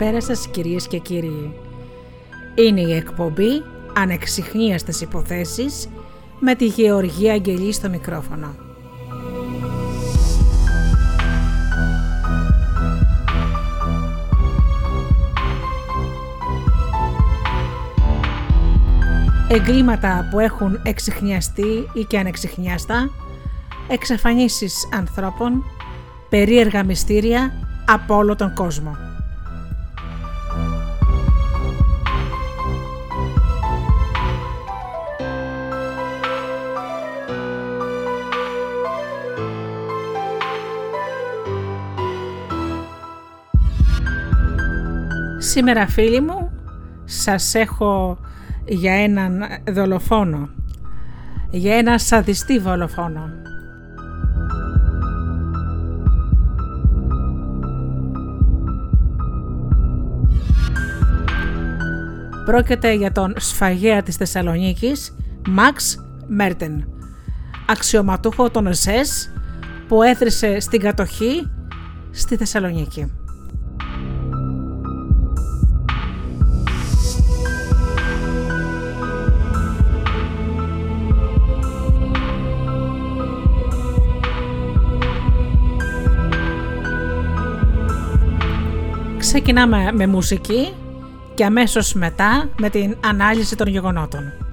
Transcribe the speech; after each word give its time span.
Καλησπέρα 0.00 0.34
σας 0.34 0.48
κυρίες 0.48 0.86
και 0.86 0.98
κύριοι. 0.98 1.52
Είναι 2.54 2.80
η 2.80 2.92
εκπομπή 2.92 3.62
Ανεξιχνίαστες 3.96 5.00
υποθέσεις 5.00 5.88
με 6.38 6.54
τη 6.54 6.66
Γεωργία 6.66 7.32
Αγγελή 7.32 7.72
στο 7.72 7.88
μικρόφωνο. 7.88 8.54
Εγκλήματα 19.48 20.28
που 20.30 20.38
έχουν 20.38 20.80
εξιχνιαστεί 20.82 21.88
ή 21.92 22.04
και 22.04 22.18
ανεξιχνιάστα, 22.18 23.10
εξαφανίσεις 23.88 24.88
ανθρώπων, 24.92 25.64
περίεργα 26.28 26.84
μυστήρια 26.84 27.52
από 27.86 28.14
όλο 28.14 28.36
τον 28.36 28.54
κόσμο. 28.54 29.09
Σήμερα 45.50 45.88
φίλοι 45.88 46.20
μου 46.20 46.50
σας 47.04 47.54
έχω 47.54 48.18
για 48.64 48.92
έναν 48.92 49.42
δολοφόνο, 49.70 50.48
για 51.50 51.76
ένα 51.76 51.98
σαδιστή 51.98 52.58
δολοφόνο. 52.58 53.20
Πρόκειται 62.44 62.92
για 62.92 63.12
τον 63.12 63.34
σφαγέα 63.36 64.02
της 64.02 64.16
Θεσσαλονίκης, 64.16 65.16
Μαξ 65.48 66.04
Μέρτεν, 66.26 66.88
αξιωματούχο 67.68 68.50
των 68.50 68.66
ΕΣΕΣ 68.66 69.32
που 69.88 70.02
έθρισε 70.02 70.60
στην 70.60 70.80
κατοχή 70.80 71.50
στη 72.10 72.36
Θεσσαλονίκη. 72.36 73.12
Ξεκινάμε 89.42 89.92
με 89.92 90.06
μουσική 90.06 90.72
και 91.34 91.44
αμέσως 91.44 91.92
μετά 91.92 92.48
με 92.58 92.70
την 92.70 92.96
ανάλυση 93.04 93.56
των 93.56 93.66
γεγονότων. 93.66 94.49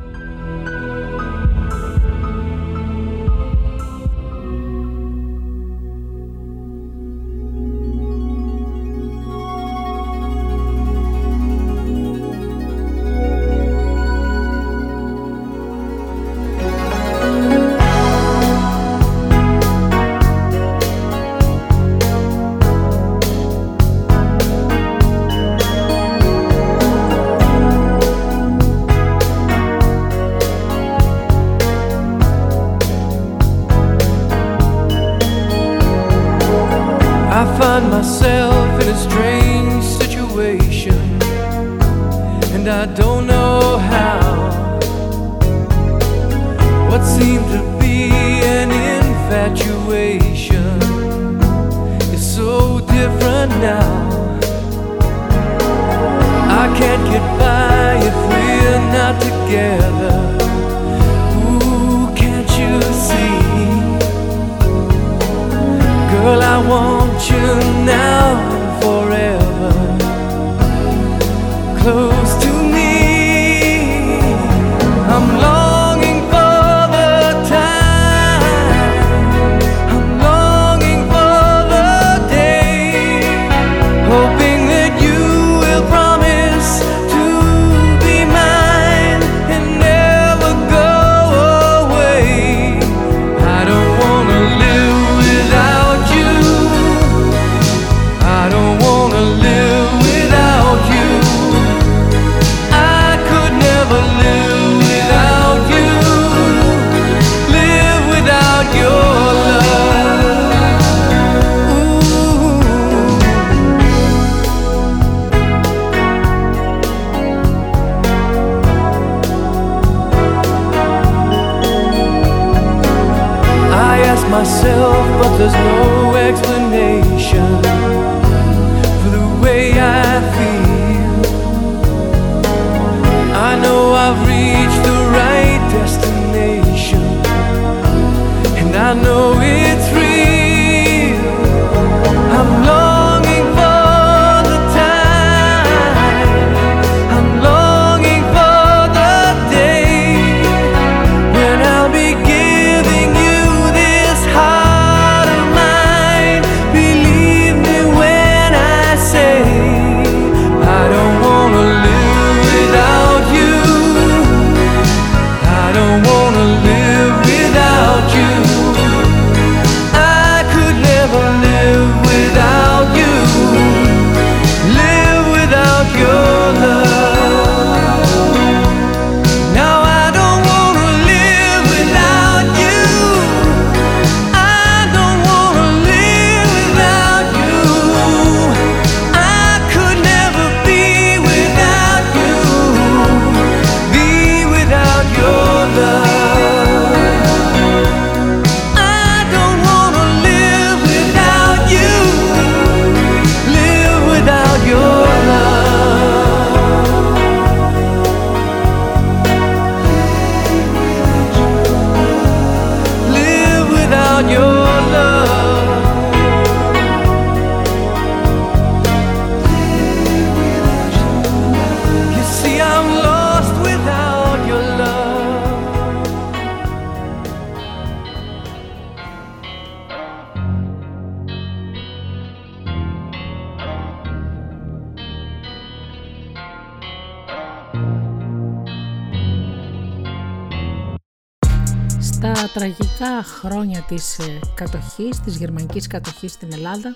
Της 243.88 244.20
ε, 244.20 244.40
κατοχής, 244.54 245.20
της 245.20 245.36
γερμανικής 245.36 245.88
κατοχής 245.88 246.32
στην 246.32 246.54
Ελλάδα, 246.54 246.96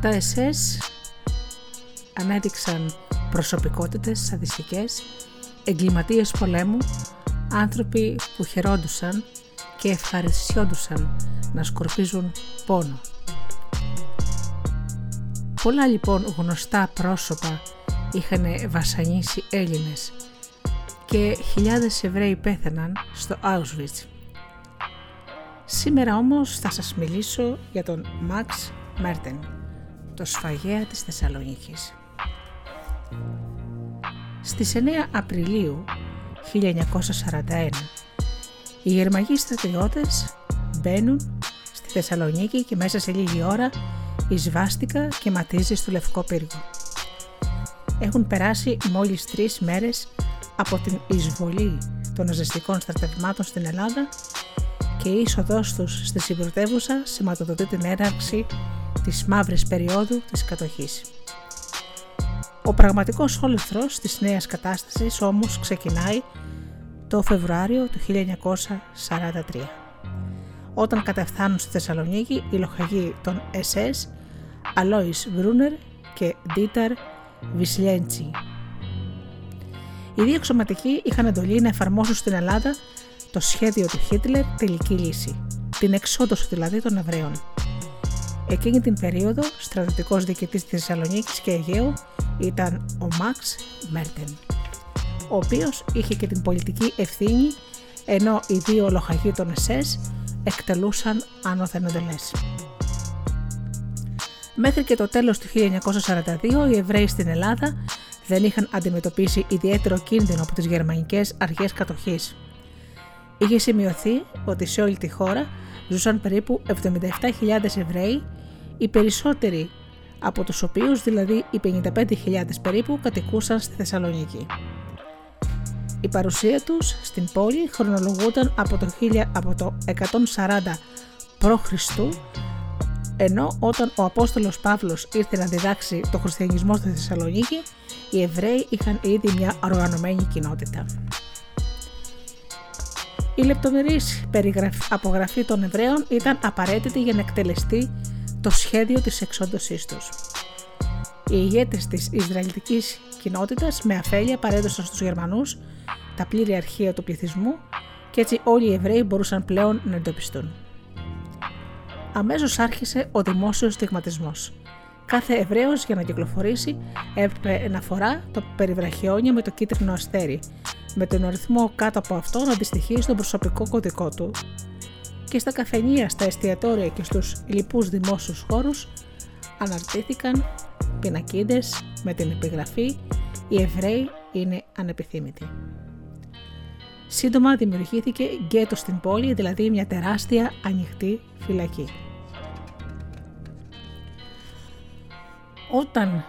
τα 0.00 0.10
SS 0.10 0.84
ανέδειξαν 2.20 2.94
προσωπικότητες 3.30 4.20
σαδιστικές, 4.20 5.02
εγκληματίες 5.64 6.30
πολέμου, 6.30 6.78
άνθρωποι 7.52 8.18
που 8.36 8.44
χαιρόντουσαν 8.44 9.24
και 9.78 9.88
ευχαριστιόντουσαν 9.88 11.16
να 11.52 11.62
σκορπίζουν 11.62 12.32
πόνο. 12.66 13.00
Πολλά 15.62 15.86
λοιπόν 15.86 16.34
γνωστά 16.36 16.90
πρόσωπα 16.94 17.60
είχαν 18.12 18.44
βασανίσει 18.68 19.44
Έλληνες 19.50 20.12
και 21.04 21.36
χιλιάδες 21.52 22.02
Εβραίοι 22.04 22.36
πέθαναν 22.36 22.92
στο 23.14 23.36
Auschwitz. 23.42 24.13
Σήμερα 25.84 26.16
όμως 26.16 26.58
θα 26.58 26.70
σας 26.70 26.94
μιλήσω 26.94 27.58
για 27.72 27.82
τον 27.82 28.06
Μαξ 28.20 28.72
Μέρτεν, 28.98 29.38
το 30.14 30.24
σφαγέα 30.24 30.84
της 30.84 31.00
Θεσσαλονίκης. 31.02 31.94
Στις 34.42 34.74
9 34.74 34.78
Απριλίου 35.12 35.84
1941 36.52 37.68
οι 38.82 38.90
Γερμανοί 38.90 39.38
στρατιώτες 39.38 40.34
μπαίνουν 40.80 41.20
στη 41.72 41.88
Θεσσαλονίκη 41.88 42.64
και 42.64 42.76
μέσα 42.76 42.98
σε 42.98 43.12
λίγη 43.12 43.42
ώρα 43.42 43.70
η 44.28 44.36
σβάστηκα 44.36 45.08
και 45.08 45.30
ματίζει 45.30 45.74
στο 45.74 45.90
Λευκό 45.92 46.22
Πύργο. 46.22 46.62
Έχουν 47.98 48.26
περάσει 48.26 48.76
μόλις 48.90 49.24
τρεις 49.24 49.58
μέρες 49.58 50.08
από 50.56 50.78
την 50.78 51.00
εισβολή 51.06 51.78
των 52.14 52.26
ναζιστικών 52.26 52.80
στρατευμάτων 52.80 53.44
στην 53.44 53.66
Ελλάδα 53.66 54.08
και 55.04 55.10
η 55.10 55.20
είσοδός 55.20 55.74
τους 55.74 56.06
στη 56.06 56.20
συμπρωτεύουσα 56.20 57.02
σηματοδοτεί 57.04 57.66
την 57.66 57.84
έναρξη 57.84 58.46
της 59.04 59.24
μαύρης 59.24 59.66
περίοδου 59.66 60.22
της 60.30 60.44
κατοχής. 60.44 61.02
Ο 62.64 62.74
πραγματικός 62.74 63.42
όλεθρος 63.42 63.98
της 63.98 64.20
νέας 64.20 64.46
κατάστασης 64.46 65.22
όμως 65.22 65.58
ξεκινάει 65.60 66.22
το 67.08 67.22
Φεβρουάριο 67.22 67.86
του 67.86 67.98
1943 67.98 69.68
όταν 70.74 71.02
καταφθάνουν 71.02 71.58
στη 71.58 71.70
Θεσσαλονίκη 71.70 72.44
οι 72.50 72.56
λοχαγοί 72.56 73.14
των 73.22 73.42
SS 73.52 74.08
Αλόις 74.74 75.28
Μπρούνερ 75.30 75.72
και 76.14 76.34
Ντίταρ 76.52 76.92
Βισλέντσι. 77.56 78.30
Οι 80.14 80.22
δύο 80.22 80.34
εξωματικοί 80.34 81.02
είχαν 81.04 81.26
εντολή 81.26 81.60
να 81.60 81.68
εφαρμόσουν 81.68 82.14
στην 82.14 82.32
Ελλάδα 82.32 82.74
το 83.34 83.40
σχέδιο 83.40 83.86
του 83.86 83.98
Χίτλερ 83.98 84.44
τελική 84.56 84.94
λύση, 84.94 85.36
την 85.78 85.92
εξόδωση 85.92 86.46
δηλαδή 86.48 86.82
των 86.82 86.96
Εβραίων. 86.96 87.32
Εκείνη 88.48 88.80
την 88.80 88.94
περίοδο, 89.00 89.42
στρατιωτικός 89.60 90.24
διοικητής 90.24 90.62
της 90.62 90.70
Θεσσαλονίκης 90.70 91.40
και 91.40 91.50
Αιγαίου 91.50 91.92
ήταν 92.38 92.86
ο 92.98 93.08
Μαξ 93.18 93.56
Μέρτεν, 93.90 94.36
ο 95.28 95.36
οποίος 95.36 95.84
είχε 95.92 96.14
και 96.14 96.26
την 96.26 96.42
πολιτική 96.42 96.92
ευθύνη 96.96 97.48
ενώ 98.04 98.40
οι 98.46 98.58
δύο 98.58 98.90
λοχαγοί 98.90 99.32
των 99.32 99.50
ΕΣΕΣ 99.56 100.00
εκτελούσαν 100.44 101.24
άνωθεν 101.42 101.84
εντελές. 101.84 102.32
Μέχρι 104.54 104.84
και 104.84 104.96
το 104.96 105.08
τέλος 105.08 105.38
του 105.38 105.46
1942 105.54 106.72
οι 106.72 106.76
Εβραίοι 106.76 107.06
στην 107.06 107.28
Ελλάδα 107.28 107.76
δεν 108.26 108.44
είχαν 108.44 108.68
αντιμετωπίσει 108.72 109.46
ιδιαίτερο 109.48 109.98
κίνδυνο 109.98 110.42
από 110.42 110.54
τις 110.54 110.66
γερμανικές 110.66 111.34
αρχές 111.38 111.72
κατοχής. 111.72 112.36
Είχε 113.38 113.58
σημειωθεί 113.58 114.22
ότι 114.44 114.66
σε 114.66 114.82
όλη 114.82 114.96
τη 114.96 115.08
χώρα 115.08 115.46
ζούσαν 115.88 116.20
περίπου 116.20 116.62
77.000 116.66 117.76
Εβραίοι, 117.76 118.22
οι 118.78 118.88
περισσότεροι 118.88 119.70
από 120.18 120.44
τους 120.44 120.62
οποίους 120.62 121.02
δηλαδή 121.02 121.44
οι 121.50 121.60
55.000 121.64 122.14
περίπου 122.62 122.98
κατοικούσαν 123.02 123.60
στη 123.60 123.74
Θεσσαλονίκη. 123.74 124.46
Η 126.00 126.08
παρουσία 126.08 126.60
τους 126.60 126.96
στην 127.02 127.28
πόλη 127.32 127.68
χρονολογούταν 127.72 128.54
από 128.56 128.76
το, 128.76 128.90
1000, 129.00 129.22
από 129.32 129.54
το 129.54 129.74
140 129.86 129.92
π.Χ. 131.38 131.98
ενώ 133.16 133.56
όταν 133.60 133.92
ο 133.96 134.04
Απόστολος 134.04 134.58
Παύλος 134.58 135.08
ήρθε 135.12 135.36
να 135.36 135.44
διδάξει 135.44 136.00
το 136.10 136.18
χριστιανισμό 136.18 136.76
στη 136.76 136.88
Θεσσαλονίκη, 136.88 137.62
οι 138.10 138.22
Εβραίοι 138.22 138.66
είχαν 138.68 139.00
ήδη 139.02 139.32
μια 139.36 139.54
οργανωμένη 139.64 140.28
κοινότητα. 140.32 140.86
Η 143.34 143.42
λεπτομερής 143.42 144.24
απογραφή 144.88 145.44
των 145.44 145.62
Εβραίων 145.62 146.04
ήταν 146.08 146.38
απαραίτητη 146.42 147.02
για 147.02 147.12
να 147.12 147.20
εκτελεστεί 147.20 147.90
το 148.40 148.50
σχέδιο 148.50 149.00
της 149.00 149.20
εξόντωσής 149.20 149.86
τους. 149.86 150.08
Οι 151.30 151.36
ηγέτες 151.36 151.86
της 151.86 152.08
Ισραηλιτικής 152.12 153.00
κοινότητας 153.22 153.82
με 153.82 153.96
αφέλεια 153.96 154.38
παρέδωσαν 154.38 154.84
στους 154.84 155.00
Γερμανούς 155.00 155.58
τα 156.16 156.26
πλήρη 156.26 156.54
αρχεία 156.54 156.92
του 156.92 157.04
πληθυσμού 157.04 157.54
και 158.10 158.20
έτσι 158.20 158.40
όλοι 158.44 158.70
οι 158.70 158.72
Εβραίοι 158.72 159.02
μπορούσαν 159.06 159.44
πλέον 159.44 159.80
να 159.84 159.96
εντοπιστούν. 159.96 160.52
Αμέσως 162.12 162.58
άρχισε 162.58 163.08
ο 163.12 163.22
δημόσιος 163.22 163.74
στιγματισμός. 163.74 164.52
Κάθε 165.06 165.34
Εβραίος 165.34 165.84
για 165.84 165.94
να 165.94 166.02
κυκλοφορήσει 166.02 166.76
έπρεπε 167.14 167.68
να 167.68 167.80
φορά 167.80 168.24
το 168.32 168.42
περιβραχιόνιο 168.56 169.32
με 169.32 169.42
το 169.42 169.50
κίτρινο 169.50 169.92
αστέρι, 169.92 170.40
με 170.94 171.06
τον 171.06 171.24
αριθμό 171.24 171.72
κάτω 171.74 171.98
από 171.98 172.14
αυτό 172.14 172.44
να 172.44 172.52
αντιστοιχεί 172.52 173.02
στον 173.02 173.16
προσωπικό 173.16 173.68
κωδικό 173.68 174.08
του. 174.08 174.30
Και 175.30 175.38
στα 175.38 175.52
καφενεία, 175.52 176.08
στα 176.08 176.24
εστιατόρια 176.24 176.88
και 176.88 177.02
στους 177.04 177.42
λοιπούς 177.46 177.88
δημόσιους 177.88 178.46
χώρους 178.50 178.88
αναρτήθηκαν 179.58 180.44
πινακίδες 181.00 181.82
με 182.02 182.14
την 182.14 182.30
επιγραφή 182.30 182.96
«Οι 183.48 183.62
Εβραίοι 183.62 184.10
είναι 184.32 184.64
ανεπιθύμητοι». 184.76 185.48
Σύντομα 187.06 187.56
δημιουργήθηκε 187.56 188.24
γκέτο 188.46 188.76
στην 188.76 189.00
πόλη, 189.00 189.34
δηλαδή 189.34 189.70
μια 189.70 189.86
τεράστια 189.86 190.52
ανοιχτή 190.64 191.20
φυλακή. 191.38 191.84
Όταν 195.70 196.24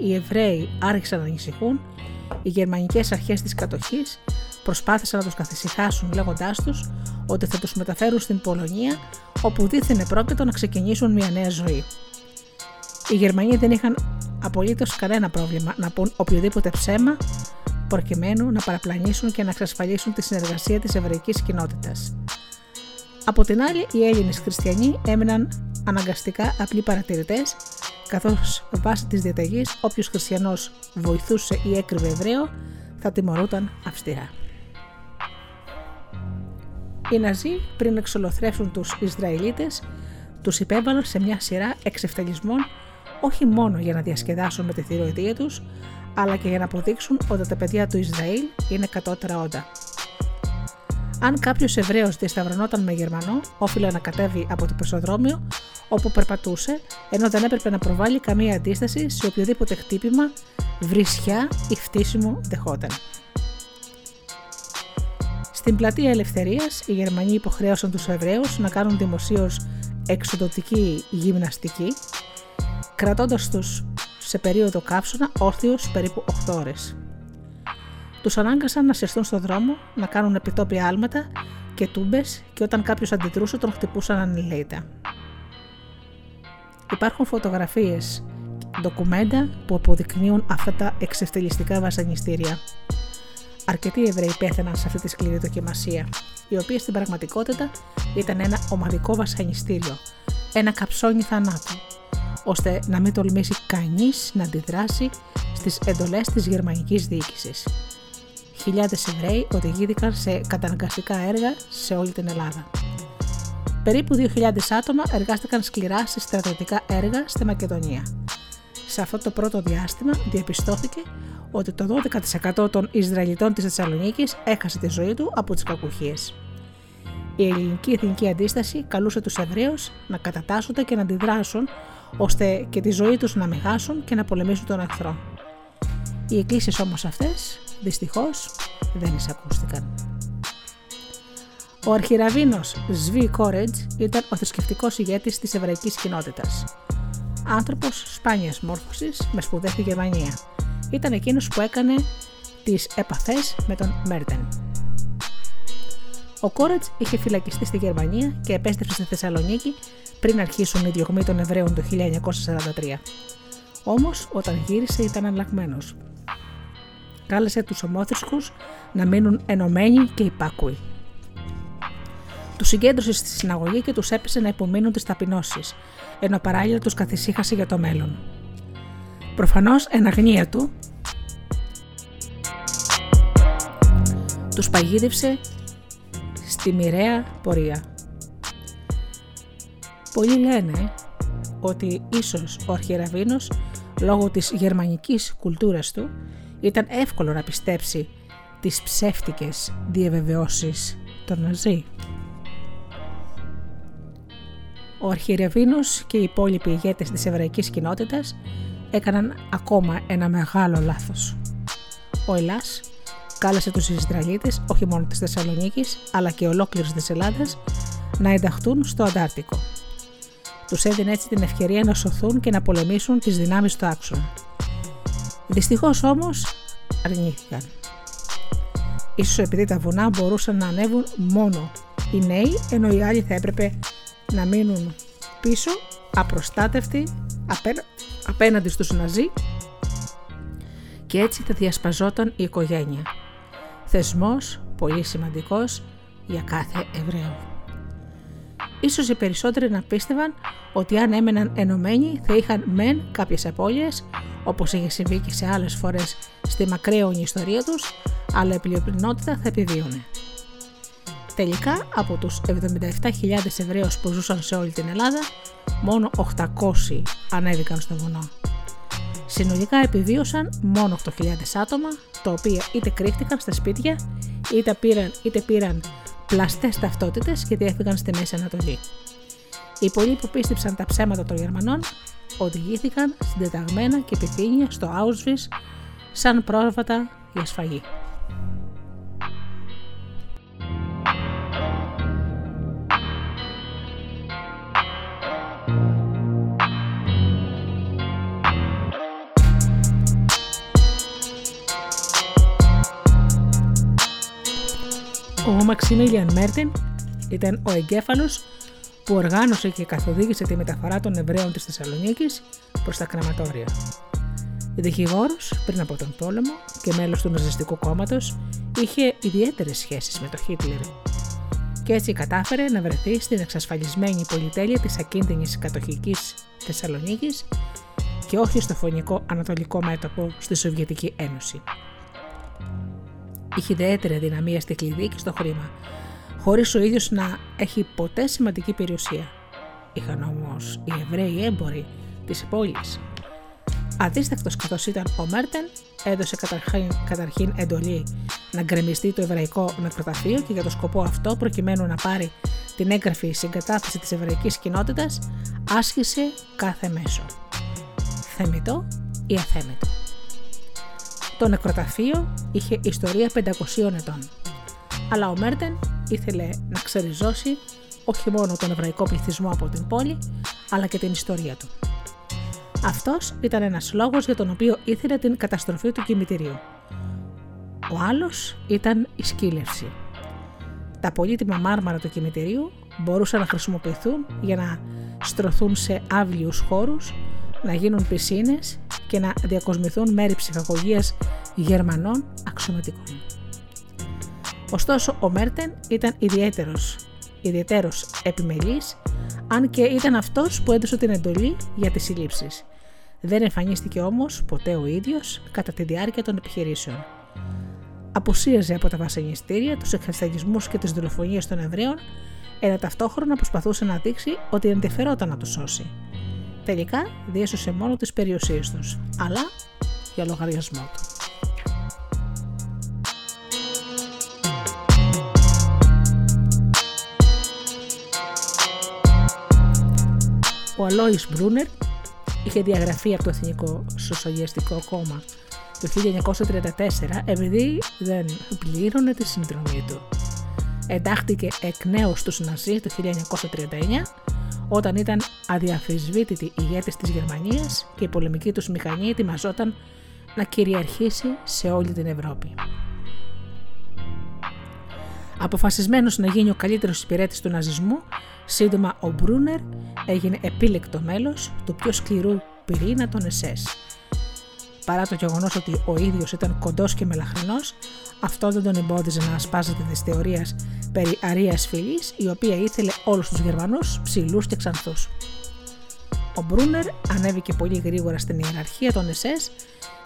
οι 0.00 0.14
Εβραίοι 0.14 0.68
άρχισαν 0.80 1.18
να 1.18 1.24
ανησυχούν, 1.24 1.80
οι 2.46 2.48
γερμανικές 2.48 3.12
αρχές 3.12 3.42
της 3.42 3.54
κατοχής 3.54 4.18
προσπάθησαν 4.64 5.18
να 5.18 5.24
τους 5.24 5.34
καθησυχάσουν 5.34 6.12
λέγοντάς 6.12 6.62
τους 6.64 6.88
ότι 7.26 7.46
θα 7.46 7.58
τους 7.58 7.74
μεταφέρουν 7.74 8.20
στην 8.20 8.40
Πολωνία 8.40 8.96
όπου 9.42 9.68
δίθεν 9.68 10.06
πρόκειτο 10.08 10.44
να 10.44 10.52
ξεκινήσουν 10.52 11.12
μια 11.12 11.30
νέα 11.30 11.50
ζωή. 11.50 11.84
Οι 13.08 13.14
Γερμανοί 13.14 13.56
δεν 13.56 13.70
είχαν 13.70 13.96
απολύτως 14.42 14.96
κανένα 14.96 15.30
πρόβλημα 15.30 15.74
να 15.76 15.90
πούν 15.90 16.12
οποιοδήποτε 16.16 16.70
ψέμα 16.70 17.16
προκειμένου 17.88 18.50
να 18.50 18.60
παραπλανήσουν 18.60 19.32
και 19.32 19.42
να 19.42 19.50
εξασφαλίσουν 19.50 20.12
τη 20.12 20.22
συνεργασία 20.22 20.80
της 20.80 20.94
εβραϊκής 20.94 21.42
κοινότητας. 21.42 22.14
Από 23.24 23.44
την 23.44 23.62
άλλη, 23.62 23.86
οι 23.92 24.06
Έλληνες 24.06 24.38
χριστιανοί 24.38 25.00
έμειναν 25.06 25.48
αναγκαστικά 25.84 26.54
απλοί 26.58 26.82
παρατηρητές, 26.82 27.56
καθώς 28.08 28.68
βάσει 28.70 29.06
της 29.06 29.20
διαταγής 29.20 29.78
όποιος 29.80 30.08
χριστιανός 30.08 30.70
βοηθούσε 30.94 31.58
ή 31.64 31.76
έκρυβε 31.76 32.08
Εβραίο 32.08 32.48
θα 32.98 33.12
τιμωρούταν 33.12 33.70
αυστηρά. 33.86 34.30
Οι 37.10 37.18
Ναζί 37.18 37.50
πριν 37.76 37.96
εξολοθρεύσουν 37.96 38.72
τους 38.72 38.96
Ισραηλίτες 39.00 39.82
τους 40.42 40.60
υπέβαλαν 40.60 41.04
σε 41.04 41.20
μια 41.20 41.40
σειρά 41.40 41.74
εξευτελισμών 41.82 42.66
όχι 43.20 43.46
μόνο 43.46 43.78
για 43.78 43.94
να 43.94 44.02
διασκεδάσουν 44.02 44.64
με 44.64 44.72
τη 44.72 44.82
θηροειδία 44.82 45.34
τους, 45.34 45.62
αλλά 46.14 46.36
και 46.36 46.48
για 46.48 46.58
να 46.58 46.64
αποδείξουν 46.64 47.18
ότι 47.28 47.48
τα 47.48 47.56
παιδιά 47.56 47.86
του 47.86 47.98
Ισραήλ 47.98 48.42
είναι 48.68 48.86
κατώτερα 48.86 49.40
όντα. 49.40 49.66
Αν 51.20 51.38
κάποιος 51.38 51.76
Εβραίος 51.76 52.16
διασταυρωνόταν 52.16 52.82
με 52.82 52.92
Γερμανό, 52.92 53.40
όφιλε 53.58 53.90
να 53.90 53.98
κατέβει 53.98 54.46
από 54.50 54.66
το 54.66 54.74
πεζοδρόμιο 54.78 55.42
όπου 55.88 56.10
περπατούσε, 56.10 56.80
ενώ 57.10 57.30
δεν 57.30 57.44
έπρεπε 57.44 57.70
να 57.70 57.78
προβάλλει 57.78 58.20
καμία 58.20 58.54
αντίσταση 58.54 59.08
σε 59.10 59.26
οποιοδήποτε 59.26 59.74
χτύπημα, 59.74 60.30
βρισιά 60.80 61.48
ή 61.68 61.74
φτύσιμο 61.74 62.40
δεχόταν. 62.48 62.90
Στην 65.52 65.76
πλατεία 65.76 66.10
Ελευθερίας, 66.10 66.82
οι 66.86 66.92
Γερμανοί 66.92 67.32
υποχρέωσαν 67.32 67.90
τους 67.90 68.08
Εβραίους 68.08 68.58
να 68.58 68.68
κάνουν 68.68 68.98
δημοσίως 68.98 69.66
εξοδοτική 70.06 71.04
γυμναστική, 71.10 71.92
κρατώντας 72.94 73.50
τους 73.50 73.84
σε 74.18 74.38
περίοδο 74.38 74.80
καύσωνα 74.80 75.30
όρθιος 75.38 75.90
περίπου 75.92 76.24
8 76.46 76.54
ώρες. 76.54 76.96
Τους 78.22 78.38
ανάγκασαν 78.38 78.86
να 78.86 78.92
συρθούν 78.92 79.24
στο 79.24 79.38
δρόμο, 79.38 79.76
να 79.94 80.06
κάνουν 80.06 80.34
επιτόπια 80.34 80.86
άλματα 80.86 81.26
και 81.74 81.86
τούμπες 81.86 82.44
και 82.52 82.62
όταν 82.62 82.82
κάποιος 82.82 83.12
αντιδρούσε 83.12 83.58
τον 83.58 83.72
χτυπούσαν 83.72 84.18
ανηλέητα. 84.18 84.86
Υπάρχουν 86.92 87.26
φωτογραφίες, 87.26 88.24
ντοκουμέντα 88.80 89.48
που 89.66 89.74
αποδεικνύουν 89.74 90.44
αυτά 90.50 90.72
τα 90.72 90.94
εξευτελιστικά 90.98 91.80
βασανιστήρια. 91.80 92.58
Αρκετοί 93.64 94.02
Εβραίοι 94.02 94.34
πέθαναν 94.38 94.76
σε 94.76 94.86
αυτή 94.86 95.00
τη 95.00 95.08
σκληρή 95.08 95.36
δοκιμασία, 95.36 96.08
η 96.48 96.58
οποία 96.58 96.78
στην 96.78 96.92
πραγματικότητα 96.92 97.70
ήταν 98.16 98.40
ένα 98.40 98.58
ομαδικό 98.70 99.14
βασανιστήριο, 99.14 99.96
ένα 100.52 100.72
καψόνι 100.72 101.22
θανάτου, 101.22 101.74
ώστε 102.44 102.80
να 102.86 103.00
μην 103.00 103.12
τολμήσει 103.12 103.54
κανείς 103.66 104.30
να 104.34 104.44
αντιδράσει 104.44 105.10
στις 105.54 105.78
εντολές 105.86 106.28
της 106.28 106.46
γερμανικής 106.46 107.06
διοίκησης. 107.06 107.66
Χιλιάδες 108.62 109.06
Εβραίοι 109.06 109.46
οδηγήθηκαν 109.52 110.14
σε 110.14 110.40
καταναγκαστικά 110.46 111.16
έργα 111.18 111.54
σε 111.68 111.96
όλη 111.96 112.12
την 112.12 112.28
Ελλάδα. 112.28 112.70
Περίπου 113.84 114.16
2.000 114.34 114.50
άτομα 114.70 115.02
εργάστηκαν 115.12 115.62
σκληρά 115.62 116.06
σε 116.06 116.20
στρατιωτικά 116.20 116.80
έργα 116.86 117.24
στη 117.26 117.44
Μακεδονία. 117.44 118.02
Σε 118.88 119.00
αυτό 119.00 119.18
το 119.18 119.30
πρώτο 119.30 119.60
διάστημα 119.60 120.12
διαπιστώθηκε 120.30 121.00
ότι 121.50 121.72
το 121.72 121.86
12% 122.62 122.70
των 122.70 122.88
Ισραηλιτών 122.92 123.54
της 123.54 123.64
Θεσσαλονίκης 123.64 124.36
έχασε 124.44 124.78
τη 124.78 124.88
ζωή 124.88 125.14
του 125.14 125.32
από 125.34 125.54
τις 125.54 125.62
κακουχίες. 125.62 126.34
Η 127.36 127.48
ελληνική 127.48 127.92
εθνική 127.92 128.28
αντίσταση 128.28 128.84
καλούσε 128.88 129.20
τους 129.20 129.36
Εβραίους 129.36 129.90
να 130.08 130.16
κατατάσσονται 130.16 130.82
και 130.82 130.94
να 130.94 131.02
αντιδράσουν 131.02 131.68
ώστε 132.16 132.66
και 132.70 132.80
τη 132.80 132.90
ζωή 132.90 133.16
τους 133.16 133.34
να 133.34 133.46
μεγάσουν 133.46 134.04
και 134.04 134.14
να 134.14 134.24
πολεμήσουν 134.24 134.66
τον 134.66 134.80
εχθρό. 134.80 135.16
Οι 136.28 136.38
εκκλήσεις 136.38 136.80
όμως 136.80 137.04
αυτές, 137.04 137.58
δυστυχώς, 137.82 138.50
δεν 138.94 139.14
εισακούστηκαν. 139.16 139.94
Ο 141.86 141.92
αρχιραβίνος 141.92 142.74
Σβί 142.90 143.28
Κόρετζ 143.28 143.80
ήταν 143.98 144.22
ο 144.28 144.36
θρησκευτικός 144.36 144.98
ηγέτης 144.98 145.38
της 145.38 145.54
εβραϊκής 145.54 145.96
κοινότητας. 145.96 146.64
Άνθρωπος 147.48 148.14
σπάνιας 148.14 148.60
μόρφωσης 148.60 149.28
με 149.32 149.40
σπουδές 149.40 149.70
στη 149.70 149.82
Γερμανία. 149.82 150.38
Ήταν 150.90 151.12
εκείνος 151.12 151.48
που 151.48 151.60
έκανε 151.60 151.94
τις 152.64 152.86
επαφές 152.94 153.56
με 153.66 153.74
τον 153.74 153.94
Μέρτεν. 154.06 154.48
Ο 156.40 156.50
Κόρετ 156.50 156.82
είχε 156.98 157.18
φυλακιστεί 157.18 157.64
στη 157.64 157.76
Γερμανία 157.76 158.40
και 158.46 158.52
επέστρεψε 158.52 158.94
στη 158.94 159.04
Θεσσαλονίκη 159.04 159.74
πριν 160.20 160.40
αρχίσουν 160.40 160.86
οι 160.86 160.90
διωγμοί 160.90 161.24
των 161.24 161.38
Εβραίων 161.38 161.74
το 161.74 161.82
1943. 161.82 163.00
Όμως, 163.84 164.28
όταν 164.32 164.62
γύρισε, 164.66 165.02
ήταν 165.02 165.24
αλλαγμένος. 165.24 165.94
Κάλεσε 167.26 167.62
τους 167.62 167.82
ομόθρησκους 167.82 168.52
να 168.92 169.06
μείνουν 169.06 169.40
ενωμένοι 169.46 170.06
και 170.14 170.22
υπάκουοι. 170.22 170.78
Τους 172.58 172.68
συγκέντρωσες 172.68 173.16
στη 173.16 173.28
συναγωγή 173.28 173.82
και 173.82 173.92
τους 173.92 174.10
έπεσε 174.10 174.40
να 174.40 174.48
υπομείνουν 174.48 174.92
τις 174.92 175.02
ταπεινώσεις, 175.02 175.74
ενώ 176.20 176.38
παράλληλα 176.38 176.78
τους 176.78 176.94
καθησύχασε 176.94 177.54
για 177.54 177.66
το 177.66 177.78
μέλλον. 177.78 178.18
Προφανώς, 179.36 179.86
εν 179.86 180.06
αγνία 180.06 180.48
του, 180.48 180.70
τους 184.54 184.70
παγίδευσε 184.70 185.38
στη 186.48 186.72
μοιραία 186.72 187.24
πορεία. 187.42 187.84
Πολλοί 190.14 190.38
λένε 190.38 190.92
ότι 191.60 192.02
ίσως 192.12 192.58
ο 192.66 192.72
Αρχιεραβίνος 192.72 193.50
λόγω 194.00 194.30
της 194.30 194.52
γερμανικής 194.54 195.34
κουλτούρας 195.40 195.92
του 195.92 196.10
ήταν 196.60 196.86
εύκολο 196.88 197.32
να 197.32 197.42
πιστέψει 197.42 198.08
τις 198.60 198.82
ψεύτικες 198.82 199.72
διαβεβαιώσεις 199.90 200.98
των 201.26 201.40
Ναζί. 201.40 201.84
Ο 205.00 205.08
Αρχιεραβίνος 205.08 206.04
και 206.06 206.16
οι 206.16 206.22
υπόλοιποι 206.22 206.70
ηγέτες 206.70 207.10
της 207.10 207.26
εβραϊκής 207.26 207.70
κοινότητας 207.70 208.36
έκαναν 208.90 209.34
ακόμα 209.52 210.00
ένα 210.06 210.28
μεγάλο 210.28 210.80
λάθος. 210.80 211.36
Ο 212.26 212.34
Ελλάς 212.34 212.80
κάλεσε 213.38 213.70
τους 213.70 213.88
Ισραηλίτες 213.88 214.62
όχι 214.68 214.86
μόνο 214.86 215.04
της 215.04 215.18
Θεσσαλονίκης 215.18 215.98
αλλά 216.12 216.30
και 216.30 216.48
ολόκληρης 216.48 216.92
της 216.92 217.10
Ελλάδας 217.10 217.58
να 218.18 218.30
ενταχθούν 218.30 218.84
στο 218.84 219.04
Αντάρτικο. 219.04 219.58
Τους 220.68 220.84
έδινε 220.84 221.12
έτσι 221.12 221.28
την 221.28 221.42
ευκαιρία 221.42 221.84
να 221.84 221.94
σωθούν 221.94 222.40
και 222.40 222.50
να 222.50 222.62
πολεμήσουν 222.62 223.18
τις 223.18 223.38
δυνάμεις 223.38 223.76
του 223.76 223.86
άξονα. 223.86 224.32
Δυστυχώς 225.46 226.02
όμως 226.02 226.44
αρνήθηκαν. 227.04 227.60
Ίσως 229.14 229.38
επειδή 229.38 229.64
τα 229.64 229.78
βουνά 229.78 230.08
μπορούσαν 230.08 230.56
να 230.56 230.66
ανέβουν 230.66 231.04
μόνο 231.16 231.70
οι 232.12 232.18
νέοι 232.18 232.58
ενώ 232.70 232.88
οι 232.88 233.02
άλλοι 233.02 233.20
θα 233.22 233.34
έπρεπε 233.34 233.78
να 234.32 234.44
μείνουν 234.44 234.94
πίσω 235.40 235.70
απροστάτευτοι 236.14 237.06
απέναντι 238.26 238.68
στους 238.68 238.90
Ναζί 238.90 239.30
και 241.06 241.20
έτσι 241.20 241.42
θα 241.42 241.54
διασπαζόταν 241.54 242.32
η 242.36 242.42
οικογένεια 242.42 243.02
θεσμός 243.84 244.60
πολύ 244.76 245.02
σημαντικός 245.02 245.82
για 246.26 246.42
κάθε 246.42 246.86
Εβραίο. 246.94 247.55
Ίσως 248.80 249.08
οι 249.08 249.14
περισσότεροι 249.14 249.70
να 249.70 249.82
πίστευαν 249.82 250.34
ότι 250.72 250.98
αν 250.98 251.12
έμεναν 251.12 251.52
ενωμένοι 251.54 252.20
θα 252.26 252.36
είχαν 252.36 252.62
μεν 252.66 253.02
κάποιες 253.12 253.46
απώλειες, 253.46 254.04
όπως 254.44 254.72
είχε 254.72 254.88
συμβεί 254.88 255.18
και 255.18 255.32
σε 255.32 255.46
άλλες 255.46 255.74
φορές 255.74 256.16
στη 256.48 256.66
μακραίωνη 256.66 257.20
ιστορία 257.20 257.62
τους, 257.62 257.92
αλλά 258.34 258.54
η 258.54 258.58
πλειοπληνότητα 258.58 259.36
θα 259.42 259.48
επιβίωνε. 259.48 260.04
Τελικά, 261.36 261.86
από 261.94 262.16
τους 262.16 262.40
77.000 262.46 263.58
Εβραίους 263.58 263.98
που 263.98 264.12
ζούσαν 264.12 264.42
σε 264.42 264.54
όλη 264.54 264.70
την 264.70 264.88
Ελλάδα, 264.88 265.18
μόνο 265.82 266.10
800 266.16 267.02
ανέβηκαν 267.30 267.80
στο 267.80 267.94
βουνό. 267.94 268.28
Συνολικά 269.26 269.76
επιβίωσαν 269.76 270.58
μόνο 270.62 270.98
8.000 271.18 271.26
άτομα, 271.54 271.88
τα 272.22 272.30
οποία 272.30 272.62
είτε 272.72 272.90
κρύφτηκαν 272.90 273.40
στα 273.40 273.52
σπίτια, 273.52 273.98
είτε 274.54 274.74
πήραν, 274.74 275.12
είτε 275.22 275.40
πήραν 275.40 275.80
πλαστές 276.26 276.78
ταυτότητες 276.78 277.44
και 277.44 277.56
διέφυγαν 277.56 277.96
στη 277.96 278.10
Μέση 278.18 278.34
Ανατολή. 278.34 278.78
Οι 279.78 279.90
πολλοί 279.90 280.16
που 280.16 280.28
πίστεψαν 280.28 280.76
τα 280.76 280.84
ψέματα 280.84 281.24
των 281.24 281.36
Γερμανών 281.36 281.80
οδηγήθηκαν 282.38 283.14
συντεταγμένα 283.24 284.00
και 284.00 284.14
επιθύνια 284.14 284.70
στο 284.70 284.90
Auschwitz 284.94 285.48
σαν 286.12 286.44
πρόβατα 286.44 287.08
για 287.34 287.44
σφαγή. 287.44 287.82
Ο 305.48 305.64
Μαξιμίλιαν 305.64 306.32
Μέρτιν; 306.32 306.72
Ήταν 307.28 307.60
ο 307.62 307.72
εγκέφαλος 307.72 308.40
που 309.04 309.14
οργάνωσε 309.14 309.68
και 309.68 309.84
καθοδήγησε 309.84 310.44
τη 310.44 310.56
μεταφορά 310.56 311.00
των 311.00 311.14
Εβραίων 311.14 311.52
της 311.52 311.64
Θεσσαλονίκης 311.64 312.42
προς 312.84 312.96
τα 312.96 313.04
κραματόρια. 313.04 313.66
Δικηγόρος 314.76 315.52
πριν 315.66 315.80
από 315.80 315.96
τον 315.96 316.14
πόλεμο 316.18 316.52
και 316.82 316.92
μέλος 316.96 317.22
του 317.22 317.30
Ναζιστικού 317.30 317.78
κόμματος, 317.78 318.36
είχε 318.80 319.14
ιδιαίτερες 319.22 319.78
σχέσεις 319.78 320.20
με 320.20 320.28
τον 320.28 320.38
Χίτλερ 320.38 320.78
και 321.82 321.92
έτσι 321.92 322.12
κατάφερε 322.12 322.64
να 322.64 322.80
βρεθεί 322.80 323.20
στην 323.20 323.40
εξασφαλισμένη 323.40 324.24
πολυτέλεια 324.28 324.80
της 324.80 324.98
ακίνδυνης 324.98 325.58
κατοχικής 325.58 326.34
Θεσσαλονίκης 326.58 327.44
και 328.28 328.38
όχι 328.38 328.60
στο 328.60 328.74
φωνικό 328.74 329.22
ανατολικό 329.26 329.84
μέτωπο 329.84 330.34
στη 330.38 330.54
Σοβιετική 330.54 331.14
Ένωση 331.16 331.62
είχε 333.56 333.72
ιδιαίτερη 333.72 334.18
δυναμία 334.18 334.60
στη 334.60 334.74
κλειδί 334.74 335.08
και 335.08 335.18
στο 335.18 335.32
χρήμα, 335.32 335.70
χωρίς 336.40 336.74
ο 336.74 336.82
ίδιος 336.82 337.10
να 337.10 337.38
έχει 337.56 337.86
ποτέ 337.94 338.26
σημαντική 338.26 338.72
περιουσία. 338.72 339.30
Είχαν 339.92 340.22
όμως 340.22 340.80
οι 340.84 340.92
Εβραίοι 341.00 341.44
έμποροι 341.44 341.86
της 342.26 342.46
πόλης. 342.50 343.00
Αντίστακτο 343.98 344.50
καθώς 344.58 344.86
ήταν 344.86 345.04
ο 345.18 345.26
Μέρτεν, 345.26 345.68
έδωσε 346.04 346.36
καταρχήν, 346.36 346.88
καταρχήν 347.08 347.52
εντολή 347.56 348.06
να 348.52 348.62
γκρεμιστεί 348.62 349.12
το 349.12 349.22
εβραϊκό 349.22 349.74
νεκροταφείο 349.82 350.40
και 350.40 350.52
για 350.52 350.62
το 350.62 350.70
σκοπό 350.70 351.00
αυτό, 351.00 351.36
προκειμένου 351.36 351.86
να 351.86 351.94
πάρει 351.94 352.32
την 352.76 352.90
έγγραφη 352.90 353.32
συγκατάθεση 353.32 353.98
της 353.98 354.12
εβραϊκής 354.12 354.58
κοινότητας, 354.58 355.18
άσχησε 355.70 356.22
κάθε 356.56 356.88
μέσο. 356.88 357.24
Θεμητό 358.36 358.86
ή 359.26 359.34
αθέμητο; 359.34 359.86
Το 361.38 361.48
νεκροταφείο 361.48 362.34
είχε 362.52 362.80
ιστορία 362.82 363.30
500 363.34 363.40
ετών. 363.78 364.18
Αλλά 365.12 365.28
ο 365.28 365.36
Μέρτεν 365.38 365.78
ήθελε 366.08 366.48
να 366.68 366.80
ξεριζώσει 366.80 367.56
όχι 368.04 368.30
μόνο 368.30 368.56
τον 368.56 368.70
εβραϊκό 368.70 369.04
πληθυσμό 369.04 369.50
από 369.50 369.68
την 369.68 369.86
πόλη, 369.86 370.18
αλλά 370.70 370.86
και 370.86 370.98
την 370.98 371.10
ιστορία 371.10 371.54
του. 371.54 371.66
Αυτός 372.84 373.34
ήταν 373.40 373.62
ένας 373.62 373.92
λόγος 373.92 374.24
για 374.24 374.36
τον 374.36 374.50
οποίο 374.50 374.78
ήθελε 374.84 375.18
την 375.18 375.36
καταστροφή 375.36 375.92
του 375.92 376.02
κημητηρίου. 376.02 376.58
Ο 377.92 377.98
άλλος 378.08 378.56
ήταν 378.66 379.08
η 379.16 379.22
σκύλευση. 379.22 379.86
Τα 381.00 381.12
πολύτιμα 381.12 381.56
μάρμαρα 381.56 381.98
του 381.98 382.08
κημητηρίου 382.08 382.72
μπορούσαν 382.98 383.40
να 383.40 383.46
χρησιμοποιηθούν 383.46 384.26
για 384.40 384.56
να 384.56 384.78
στρωθούν 385.22 385.76
σε 385.76 386.02
άβλιους 386.12 386.58
χώρους 386.58 387.14
να 387.62 387.74
γίνουν 387.74 388.06
πισίνες 388.08 388.78
και 389.06 389.18
να 389.18 389.32
διακοσμηθούν 389.42 390.12
μέρη 390.12 390.34
ψυχαγωγίας 390.34 391.16
Γερμανών 391.54 392.24
αξιωματικών. 392.48 393.20
Ωστόσο, 394.70 395.16
ο 395.20 395.30
Μέρτεν 395.30 395.72
ήταν 395.88 396.14
ιδιαίτερος, 396.18 396.96
ιδιαίτερος 397.40 398.06
επιμελής, 398.22 398.96
αν 399.46 399.70
και 399.70 399.82
ήταν 399.82 400.14
αυτός 400.14 400.62
που 400.62 400.72
έδωσε 400.72 400.96
την 400.96 401.10
εντολή 401.10 401.56
για 401.74 401.90
τις 401.90 402.04
συλλήψεις. 402.04 402.64
Δεν 403.20 403.42
εμφανίστηκε 403.42 404.00
όμως 404.00 404.42
ποτέ 404.44 404.76
ο 404.76 404.86
ίδιος 404.86 405.42
κατά 405.50 405.72
τη 405.72 405.82
διάρκεια 405.82 406.22
των 406.22 406.36
επιχειρήσεων. 406.36 407.04
Αποσίαζε 408.12 408.74
από 408.74 408.88
τα 408.88 408.96
βασανιστήρια, 408.96 409.76
τους 409.76 409.92
εξασταγισμούς 409.92 410.68
και 410.68 410.78
τις 410.78 410.92
δολοφονίες 410.92 411.46
των 411.46 411.58
Εβραίων, 411.58 411.94
ενώ 412.60 412.76
ταυτόχρονα 412.76 413.34
προσπαθούσε 413.34 413.84
να 413.84 413.96
δείξει 413.96 414.30
ότι 414.50 414.68
ενδιαφερόταν 414.68 415.28
να 415.28 415.36
του 415.36 415.46
σώσει. 415.46 415.86
Τελικά 416.66 417.06
διέσωσε 417.26 417.72
μόνο 417.72 417.96
τις 417.96 418.12
περιουσίες 418.12 418.70
τους, 418.70 418.98
αλλά 419.18 419.40
για 420.14 420.24
λογαριασμό 420.24 420.80
του. 420.80 421.00
Ο 430.78 430.84
Αλόης 430.84 431.28
Μπρούνερ 431.30 431.66
είχε 432.44 432.62
διαγραφεί 432.62 433.14
από 433.14 433.22
το 433.22 433.30
Εθνικό 433.30 433.84
Σοσιαλιστικό 433.96 434.82
Κόμμα 434.90 435.22
το 435.80 435.88
1934 436.78 437.22
επειδή 437.24 437.82
δεν 437.98 438.26
πλήρωνε 438.58 439.14
τη 439.14 439.26
συνδρομή 439.26 439.84
του. 439.86 440.00
Εντάχθηκε 440.86 441.48
εκ 441.60 441.84
νέου 441.84 442.16
στους 442.16 442.40
Ναζί 442.40 442.80
το 442.80 442.90
1939 443.02 443.04
όταν 444.68 444.96
ήταν 444.96 445.20
αδιαφυσβήτητη 445.46 446.52
ηγέτης 446.58 446.96
της 446.96 447.10
Γερμανίας 447.10 447.86
και 447.96 448.04
η 448.04 448.08
πολεμική 448.08 448.52
τους 448.52 448.68
μηχανή 448.68 449.08
ετοιμαζόταν 449.08 449.74
να 450.34 450.44
κυριαρχήσει 450.44 451.26
σε 451.44 451.70
όλη 451.70 451.92
την 451.92 452.06
Ευρώπη. 452.06 452.54
Αποφασισμένος 455.38 456.18
να 456.18 456.26
γίνει 456.26 456.50
ο 456.50 456.54
καλύτερος 456.54 457.02
υπηρέτης 457.02 457.40
του 457.40 457.48
ναζισμού, 457.48 457.98
σύντομα 458.44 458.96
ο 459.00 459.10
Μπρούνερ 459.10 459.60
έγινε 460.06 460.38
επίλεκτο 460.40 461.00
μέλος 461.00 461.52
του 461.66 461.74
πιο 461.74 461.92
σκληρού 461.92 462.40
πυρήνα 462.64 463.08
των 463.08 463.24
ΕΣΕΣ. 463.24 463.76
Παρά 464.86 465.06
το 465.06 465.14
γεγονός 465.14 465.56
ότι 465.56 465.82
ο 465.86 465.96
ίδιος 465.96 466.32
ήταν 466.32 466.58
κοντός 466.58 466.94
και 466.94 467.06
μελαχρινός, 467.06 467.74
αυτό 468.20 468.50
δεν 468.50 468.62
τον 468.62 468.76
εμπόδιζε 468.76 469.20
να 469.20 469.34
ασπάζεται 469.34 469.82
της 469.88 470.00
θεωρίας 470.00 470.54
περί 470.92 471.18
αρίας 471.22 471.66
φυλής, 471.66 472.14
η 472.16 472.28
οποία 472.28 472.56
ήθελε 472.56 472.92
όλους 473.04 473.28
τους 473.28 473.38
Γερμανούς 473.38 474.00
ψηλούς 474.02 474.46
και 474.46 474.56
ξανθούς. 474.56 475.08
Ο 476.34 476.42
Μπρούνερ 476.42 476.84
ανέβηκε 477.10 477.52
πολύ 477.52 477.78
γρήγορα 477.78 478.18
στην 478.18 478.38
ιεραρχία 478.38 478.92
των 478.92 479.08
ΕΣΕΣ 479.08 479.50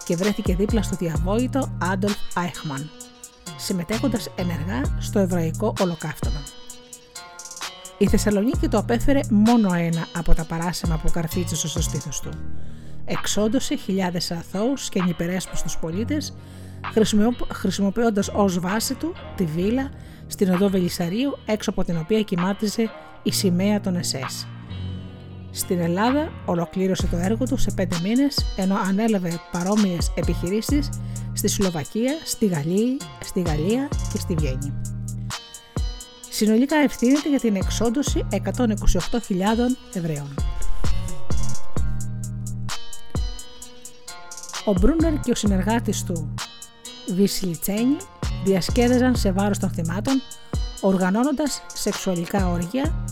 και 0.05 0.15
βρέθηκε 0.15 0.55
δίπλα 0.55 0.81
στο 0.81 0.95
διαβόητο 0.95 1.77
Άντολφ 1.91 2.17
Άιχμαν, 2.33 2.89
συμμετέχοντας 3.57 4.29
ενεργά 4.35 4.97
στο 4.99 5.19
εβραϊκό 5.19 5.73
ολοκαύτωμα. 5.79 6.41
Η 7.97 8.07
Θεσσαλονίκη 8.07 8.67
το 8.67 8.77
απέφερε 8.77 9.19
μόνο 9.29 9.73
ένα 9.73 10.07
από 10.13 10.33
τα 10.33 10.45
παράσημα 10.45 10.97
που 10.97 11.11
καρφίτσισε 11.11 11.67
στο 11.67 11.81
στήθος 11.81 12.19
του. 12.19 12.29
Εξόντωσε 13.11 13.75
χιλιάδες 13.75 14.31
αθώους 14.31 14.89
και 14.89 15.03
νυπερέσπιστους 15.03 15.77
πολίτες 15.77 16.33
χρησιμοποιώντας 17.51 18.29
ως 18.33 18.59
βάση 18.59 18.93
του 18.95 19.13
τη 19.35 19.45
βίλα 19.45 19.91
στην 20.27 20.49
οδό 20.49 20.69
Βελισσαρίου 20.69 21.37
έξω 21.45 21.69
από 21.69 21.83
την 21.83 21.97
οποία 21.97 22.21
κοιμάτιζε 22.21 22.89
η 23.23 23.31
σημαία 23.31 23.81
των 23.81 23.95
ΕΣΕΣ. 23.95 24.47
Στην 25.51 25.79
Ελλάδα 25.79 26.31
ολοκλήρωσε 26.45 27.07
το 27.07 27.17
έργο 27.17 27.45
του 27.45 27.57
σε 27.57 27.71
πέντε 27.71 27.95
μήνες 28.03 28.45
ενώ 28.57 28.75
ανέλαβε 28.75 29.39
παρόμοιες 29.51 30.11
επιχειρήσεις 30.15 30.89
στη 31.33 31.47
Σλοβακία, 31.47 32.13
στη 32.23 32.45
Γαλλία, 32.45 32.97
στη 33.19 33.41
Γαλλία 33.41 33.87
και 34.13 34.19
στη 34.19 34.33
Βιέννη. 34.33 34.73
Συνολικά 36.29 36.75
ευθύνεται 36.75 37.29
για 37.29 37.39
την 37.39 37.55
εξόντωση 37.55 38.25
128.000 38.31 38.39
Εβραίων. 39.93 40.35
Ο 44.65 44.73
Μπρούνερ 44.73 45.19
και 45.19 45.31
ο 45.31 45.35
συνεργάτης 45.35 46.03
του 46.03 46.33
Βισιλιτσένη 47.15 47.97
διασκέδαζαν 48.43 49.15
σε 49.15 49.31
βάρος 49.31 49.59
των 49.59 49.69
θυμάτων, 49.69 50.21
οργανώνοντας 50.81 51.63
σεξουαλικά 51.73 52.49
όργια 52.49 53.05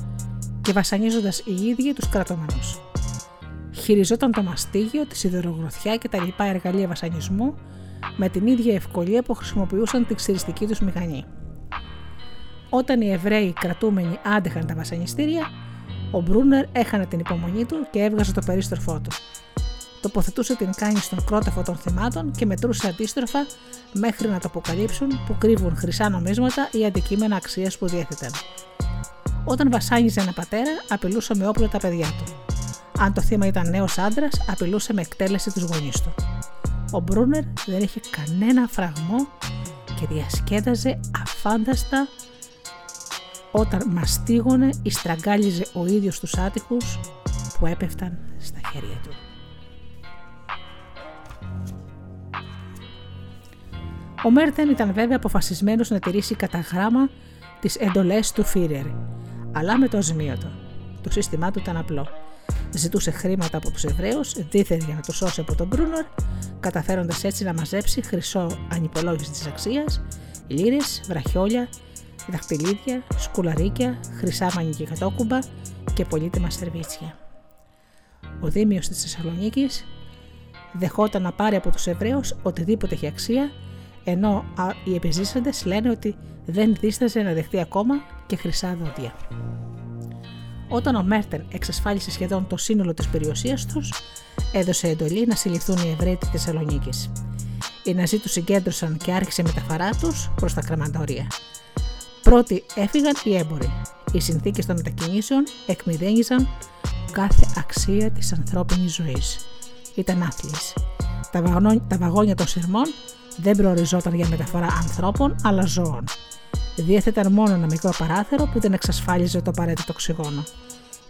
και 0.61 0.73
βασανίζοντας 0.73 1.39
οι 1.45 1.53
ίδιοι 1.53 1.93
τους 1.93 2.09
κρατούμενους. 2.09 2.79
Χειριζόταν 3.71 4.31
το 4.31 4.43
μαστίγιο, 4.43 5.05
τη 5.05 5.17
σιδερογροθιά 5.17 5.95
και 5.95 6.09
τα 6.09 6.23
λοιπά 6.23 6.43
εργαλεία 6.43 6.87
βασανισμού 6.87 7.55
με 8.17 8.29
την 8.29 8.47
ίδια 8.47 8.73
ευκολία 8.73 9.23
που 9.23 9.33
χρησιμοποιούσαν 9.33 10.07
τη 10.07 10.15
ξυριστική 10.15 10.65
τους 10.65 10.79
μηχανή. 10.79 11.25
Όταν 12.69 13.01
οι 13.01 13.11
Εβραίοι 13.11 13.53
κρατούμενοι 13.53 14.19
άντεχαν 14.23 14.65
τα 14.65 14.75
βασανιστήρια, 14.75 15.47
ο 16.11 16.21
Μπρούνερ 16.21 16.65
έχανε 16.71 17.05
την 17.05 17.19
υπομονή 17.19 17.65
του 17.65 17.87
και 17.91 18.03
έβγαζε 18.03 18.33
το 18.33 18.41
περίστροφό 18.45 18.99
του. 18.99 19.11
Τοποθετούσε 20.01 20.55
την 20.55 20.71
κάνη 20.75 20.97
στον 20.97 21.25
κρόταφο 21.25 21.61
των 21.61 21.75
θυμάτων 21.75 22.31
και 22.31 22.45
μετρούσε 22.45 22.87
αντίστροφα 22.87 23.45
μέχρι 23.93 24.27
να 24.27 24.39
το 24.39 24.47
αποκαλύψουν 24.47 25.07
που 25.25 25.35
κρύβουν 25.37 25.75
χρυσά 25.75 26.09
νομίσματα 26.09 26.69
ή 26.71 26.85
αντικείμενα 26.85 27.35
αξίας 27.35 27.77
που 27.77 27.87
διέθεταν. 27.87 28.31
Όταν 29.45 29.71
βασάνιζε 29.71 30.19
ένα 30.19 30.33
πατέρα, 30.33 30.71
απειλούσε 30.89 31.35
με 31.35 31.47
όπλο 31.47 31.67
τα 31.67 31.77
παιδιά 31.77 32.07
του. 32.07 32.53
Αν 32.99 33.13
το 33.13 33.21
θύμα 33.21 33.45
ήταν 33.45 33.69
νέος 33.69 33.97
άντρας, 33.97 34.45
απειλούσε 34.47 34.93
με 34.93 35.01
εκτέλεση 35.01 35.51
τους 35.51 35.63
γονείς 35.63 36.01
του. 36.01 36.13
Ο 36.91 36.99
Μπρούνερ 36.99 37.43
δεν 37.65 37.79
είχε 37.81 37.99
κανένα 38.09 38.67
φραγμό 38.67 39.27
και 39.99 40.07
διασκέδαζε 40.09 40.99
αφάνταστα 41.23 42.07
όταν 43.51 43.89
μαστίγωνε 43.89 44.69
ή 44.83 44.89
στραγγάλιζε 44.91 45.65
ο 45.73 45.85
ίδιος 45.85 46.19
τους 46.19 46.37
άτυχους 46.37 46.99
που 47.59 47.65
έπεφταν 47.65 48.17
στα 48.39 48.59
χέρια 48.71 48.99
του. 49.03 49.18
Ο 54.25 54.31
Μέρτεν 54.31 54.69
ήταν 54.69 54.93
βέβαια 54.93 55.15
αποφασισμένος 55.15 55.89
να 55.89 55.99
τηρήσει 55.99 56.35
κατά 56.35 56.59
γράμμα 56.59 57.09
τις 57.59 57.75
εντολές 57.75 58.31
του 58.31 58.43
Φίρερ, 58.43 58.85
αλλά 59.51 59.77
με 59.77 59.87
το 59.87 59.97
ασμίωτο. 59.97 60.51
Το 61.03 61.11
σύστημά 61.11 61.51
του 61.51 61.59
ήταν 61.59 61.77
απλό. 61.77 62.07
Ζητούσε 62.73 63.11
χρήματα 63.11 63.57
από 63.57 63.71
τους 63.71 63.83
Εβραίους, 63.83 64.33
δίθεν 64.49 64.77
για 64.77 64.95
να 64.95 65.01
τους 65.01 65.15
σώσει 65.15 65.41
από 65.41 65.55
τον 65.55 65.67
Μπρούνορ, 65.67 66.05
καταφέροντας 66.59 67.23
έτσι 67.23 67.43
να 67.43 67.53
μαζέψει 67.53 68.01
χρυσό 68.01 68.67
ανυπολόγιστη 68.73 69.49
αξίας, 69.49 70.01
λύρες, 70.47 71.01
βραχιόλια, 71.07 71.67
δαχτυλίδια, 72.27 73.03
σκουλαρίκια, 73.17 73.99
χρυσά 74.17 74.51
μανικικατόκουμπα 74.55 75.39
και 75.93 76.05
πολύτιμα 76.05 76.49
σερβίτσια. 76.49 77.17
Ο 78.39 78.47
Δήμιος 78.47 78.87
της 78.87 79.01
Θεσσαλονίκης 79.01 79.85
δεχόταν 80.73 81.21
να 81.21 81.31
πάρει 81.31 81.55
από 81.55 81.69
τους 81.69 81.87
Εβραίους 81.87 82.35
οτιδήποτε 82.43 82.93
έχει 82.93 83.07
αξία 83.07 83.51
ενώ 84.09 84.45
οι 84.83 84.95
επιζήσαντες 84.95 85.65
λένε 85.65 85.89
ότι 85.89 86.15
δεν 86.45 86.75
δίσταζε 86.79 87.21
να 87.21 87.33
δεχτεί 87.33 87.59
ακόμα 87.59 87.95
και 88.25 88.35
χρυσά 88.35 88.77
δόντια. 88.83 89.13
Όταν 90.69 90.95
ο 90.95 91.03
Μέρτεν 91.03 91.45
εξασφάλισε 91.51 92.11
σχεδόν 92.11 92.47
το 92.47 92.57
σύνολο 92.57 92.93
της 92.93 93.07
περιουσίας 93.07 93.65
τους, 93.65 93.93
έδωσε 94.53 94.87
εντολή 94.87 95.25
να 95.27 95.35
συλληφθούν 95.35 95.77
οι 95.77 95.89
Εβραίοι 95.89 96.15
της 96.17 96.29
Θεσσαλονίκης. 96.29 97.11
Οι 97.83 97.93
Ναζί 97.93 98.17
τους 98.17 98.31
συγκέντρωσαν 98.31 98.97
και 98.97 99.11
άρχισε 99.11 99.41
μεταφορά 99.41 99.89
τους 100.01 100.31
προς 100.35 100.53
τα 100.53 100.61
κρεματορία. 100.61 101.27
Πρώτοι 102.23 102.63
έφυγαν 102.75 103.13
οι 103.23 103.35
έμποροι. 103.37 103.71
Οι 104.11 104.19
συνθήκες 104.19 104.65
των 104.65 104.75
μετακινήσεων 104.75 105.43
εκμυδένιζαν 105.67 106.47
κάθε 107.11 107.45
αξία 107.57 108.11
της 108.11 108.33
ανθρώπινης 108.33 108.95
ζωής. 108.95 109.37
Ήταν 109.95 110.21
άθλιες. 110.21 110.73
Τα, 111.87 111.97
βαγόνια 111.97 112.35
των 112.35 112.47
σειρμών 112.47 112.85
δεν 113.41 113.55
προοριζόταν 113.57 114.13
για 114.13 114.27
μεταφορά 114.27 114.67
ανθρώπων 114.81 115.35
αλλά 115.43 115.65
ζώων. 115.65 116.03
Διέθεταν 116.75 117.31
μόνο 117.31 117.53
ένα 117.53 117.65
μικρό 117.65 117.91
παράθυρο 117.97 118.49
που 118.53 118.59
δεν 118.59 118.73
εξασφάλιζε 118.73 119.41
το 119.41 119.49
απαραίτητο 119.49 119.91
οξυγόνο. 119.91 120.43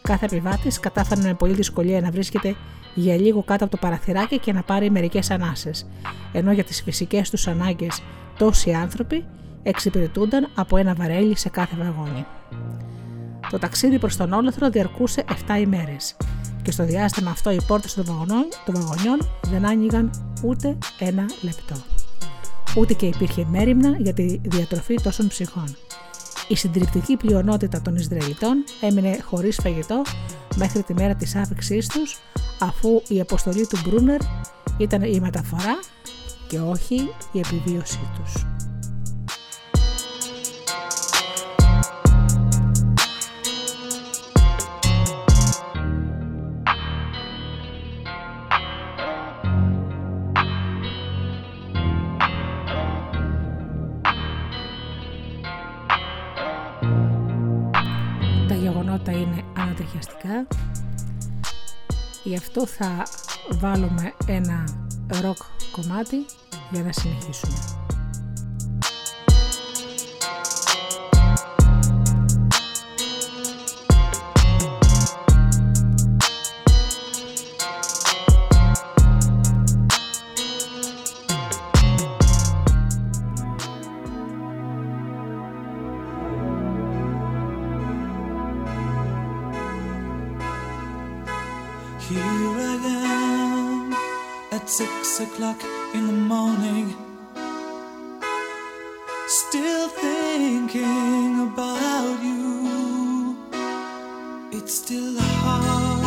Κάθε 0.02 0.26
επιβάτης 0.26 0.80
κατάφερε 0.80 1.22
με 1.22 1.34
πολύ 1.34 1.54
δυσκολία 1.54 2.02
να 2.02 2.12
βρίσκεται 2.12 2.56
για 2.94 3.16
λίγο 3.16 3.44
κάτω 3.44 3.64
από 3.64 3.74
το 3.74 3.82
παραθυράκι 3.82 4.40
και 4.40 4.54
να 4.54 4.62
πάρει 4.64 4.92
μερικές 4.92 5.30
ανάσες, 5.30 5.88
ενώ 6.32 6.52
για 6.52 6.64
τις 6.64 6.82
φυσικές 6.82 7.30
τους 7.30 7.48
ανάγκες 7.48 8.02
τόσοι 8.38 8.72
άνθρωποι 8.72 9.26
εξυπηρετούνταν 9.64 10.50
από 10.56 10.78
ένα 10.78 10.94
βαρέλι 10.94 11.38
σε 11.38 11.50
κάθε 11.50 11.76
βαγόνι. 11.76 12.26
Το 13.50 13.58
ταξίδι 13.58 14.00
προς 14.00 14.16
τον 14.16 14.34
όλεθρο 14.34 14.70
διαρκούσε 14.70 15.24
7 15.48 15.60
ημέρες 15.60 16.16
και 16.62 16.72
στο 16.72 16.86
διάστημα 16.86 17.32
αυτό 17.32 17.52
οι 17.52 17.60
πόρτες 17.68 17.94
των 17.94 18.06
βαγονιών 18.66 19.28
δεν 19.42 19.66
άνοιγαν 19.66 20.12
ούτε 20.44 20.78
ένα 21.00 21.26
λεπτό 21.42 21.99
ούτε 22.78 22.94
και 22.94 23.06
υπήρχε 23.06 23.46
μέρημνα 23.50 23.98
για 24.00 24.14
τη 24.14 24.38
διατροφή 24.44 24.96
τόσων 25.04 25.28
ψυχών. 25.28 25.76
Η 26.48 26.56
συντριπτική 26.56 27.18
πλειονότητα 27.18 27.82
των 27.82 27.96
Ισραηλιτών 27.96 28.64
έμεινε 28.82 29.20
χωρίς 29.24 29.60
φαγητό 29.62 30.02
μέχρι 30.56 30.84
τη 30.84 30.94
μέρα 30.94 31.16
της 31.16 31.36
άφηξής 31.36 31.88
τους, 31.88 32.20
αφού 32.60 33.02
η 33.08 33.20
αποστολή 33.20 33.68
του 33.68 33.78
Μπρούνερ 33.86 34.20
ήταν 34.78 35.02
η 35.02 35.20
μεταφορά 35.20 35.80
και 36.48 36.60
όχι 36.60 36.96
η 37.32 37.40
επιβίωσή 37.40 38.10
τους. 38.16 38.46
τα 59.04 59.12
είναι 59.12 59.44
ανατριχιαστικά. 59.58 60.48
Γι' 62.24 62.36
αυτό 62.36 62.66
θα 62.66 63.04
βάλουμε 63.50 64.14
ένα 64.28 64.64
ροκ 65.22 65.38
κομμάτι 65.72 66.26
για 66.72 66.84
να 66.84 66.92
συνεχίσουμε. 66.92 67.79
six 94.80 95.20
o'clock 95.20 95.62
in 95.94 96.08
the 96.08 96.14
morning, 96.14 96.96
still 99.28 99.90
thinking 99.90 101.50
about 101.50 102.18
you. 102.24 103.36
It's 104.54 104.76
still 104.76 105.20
hard 105.20 106.06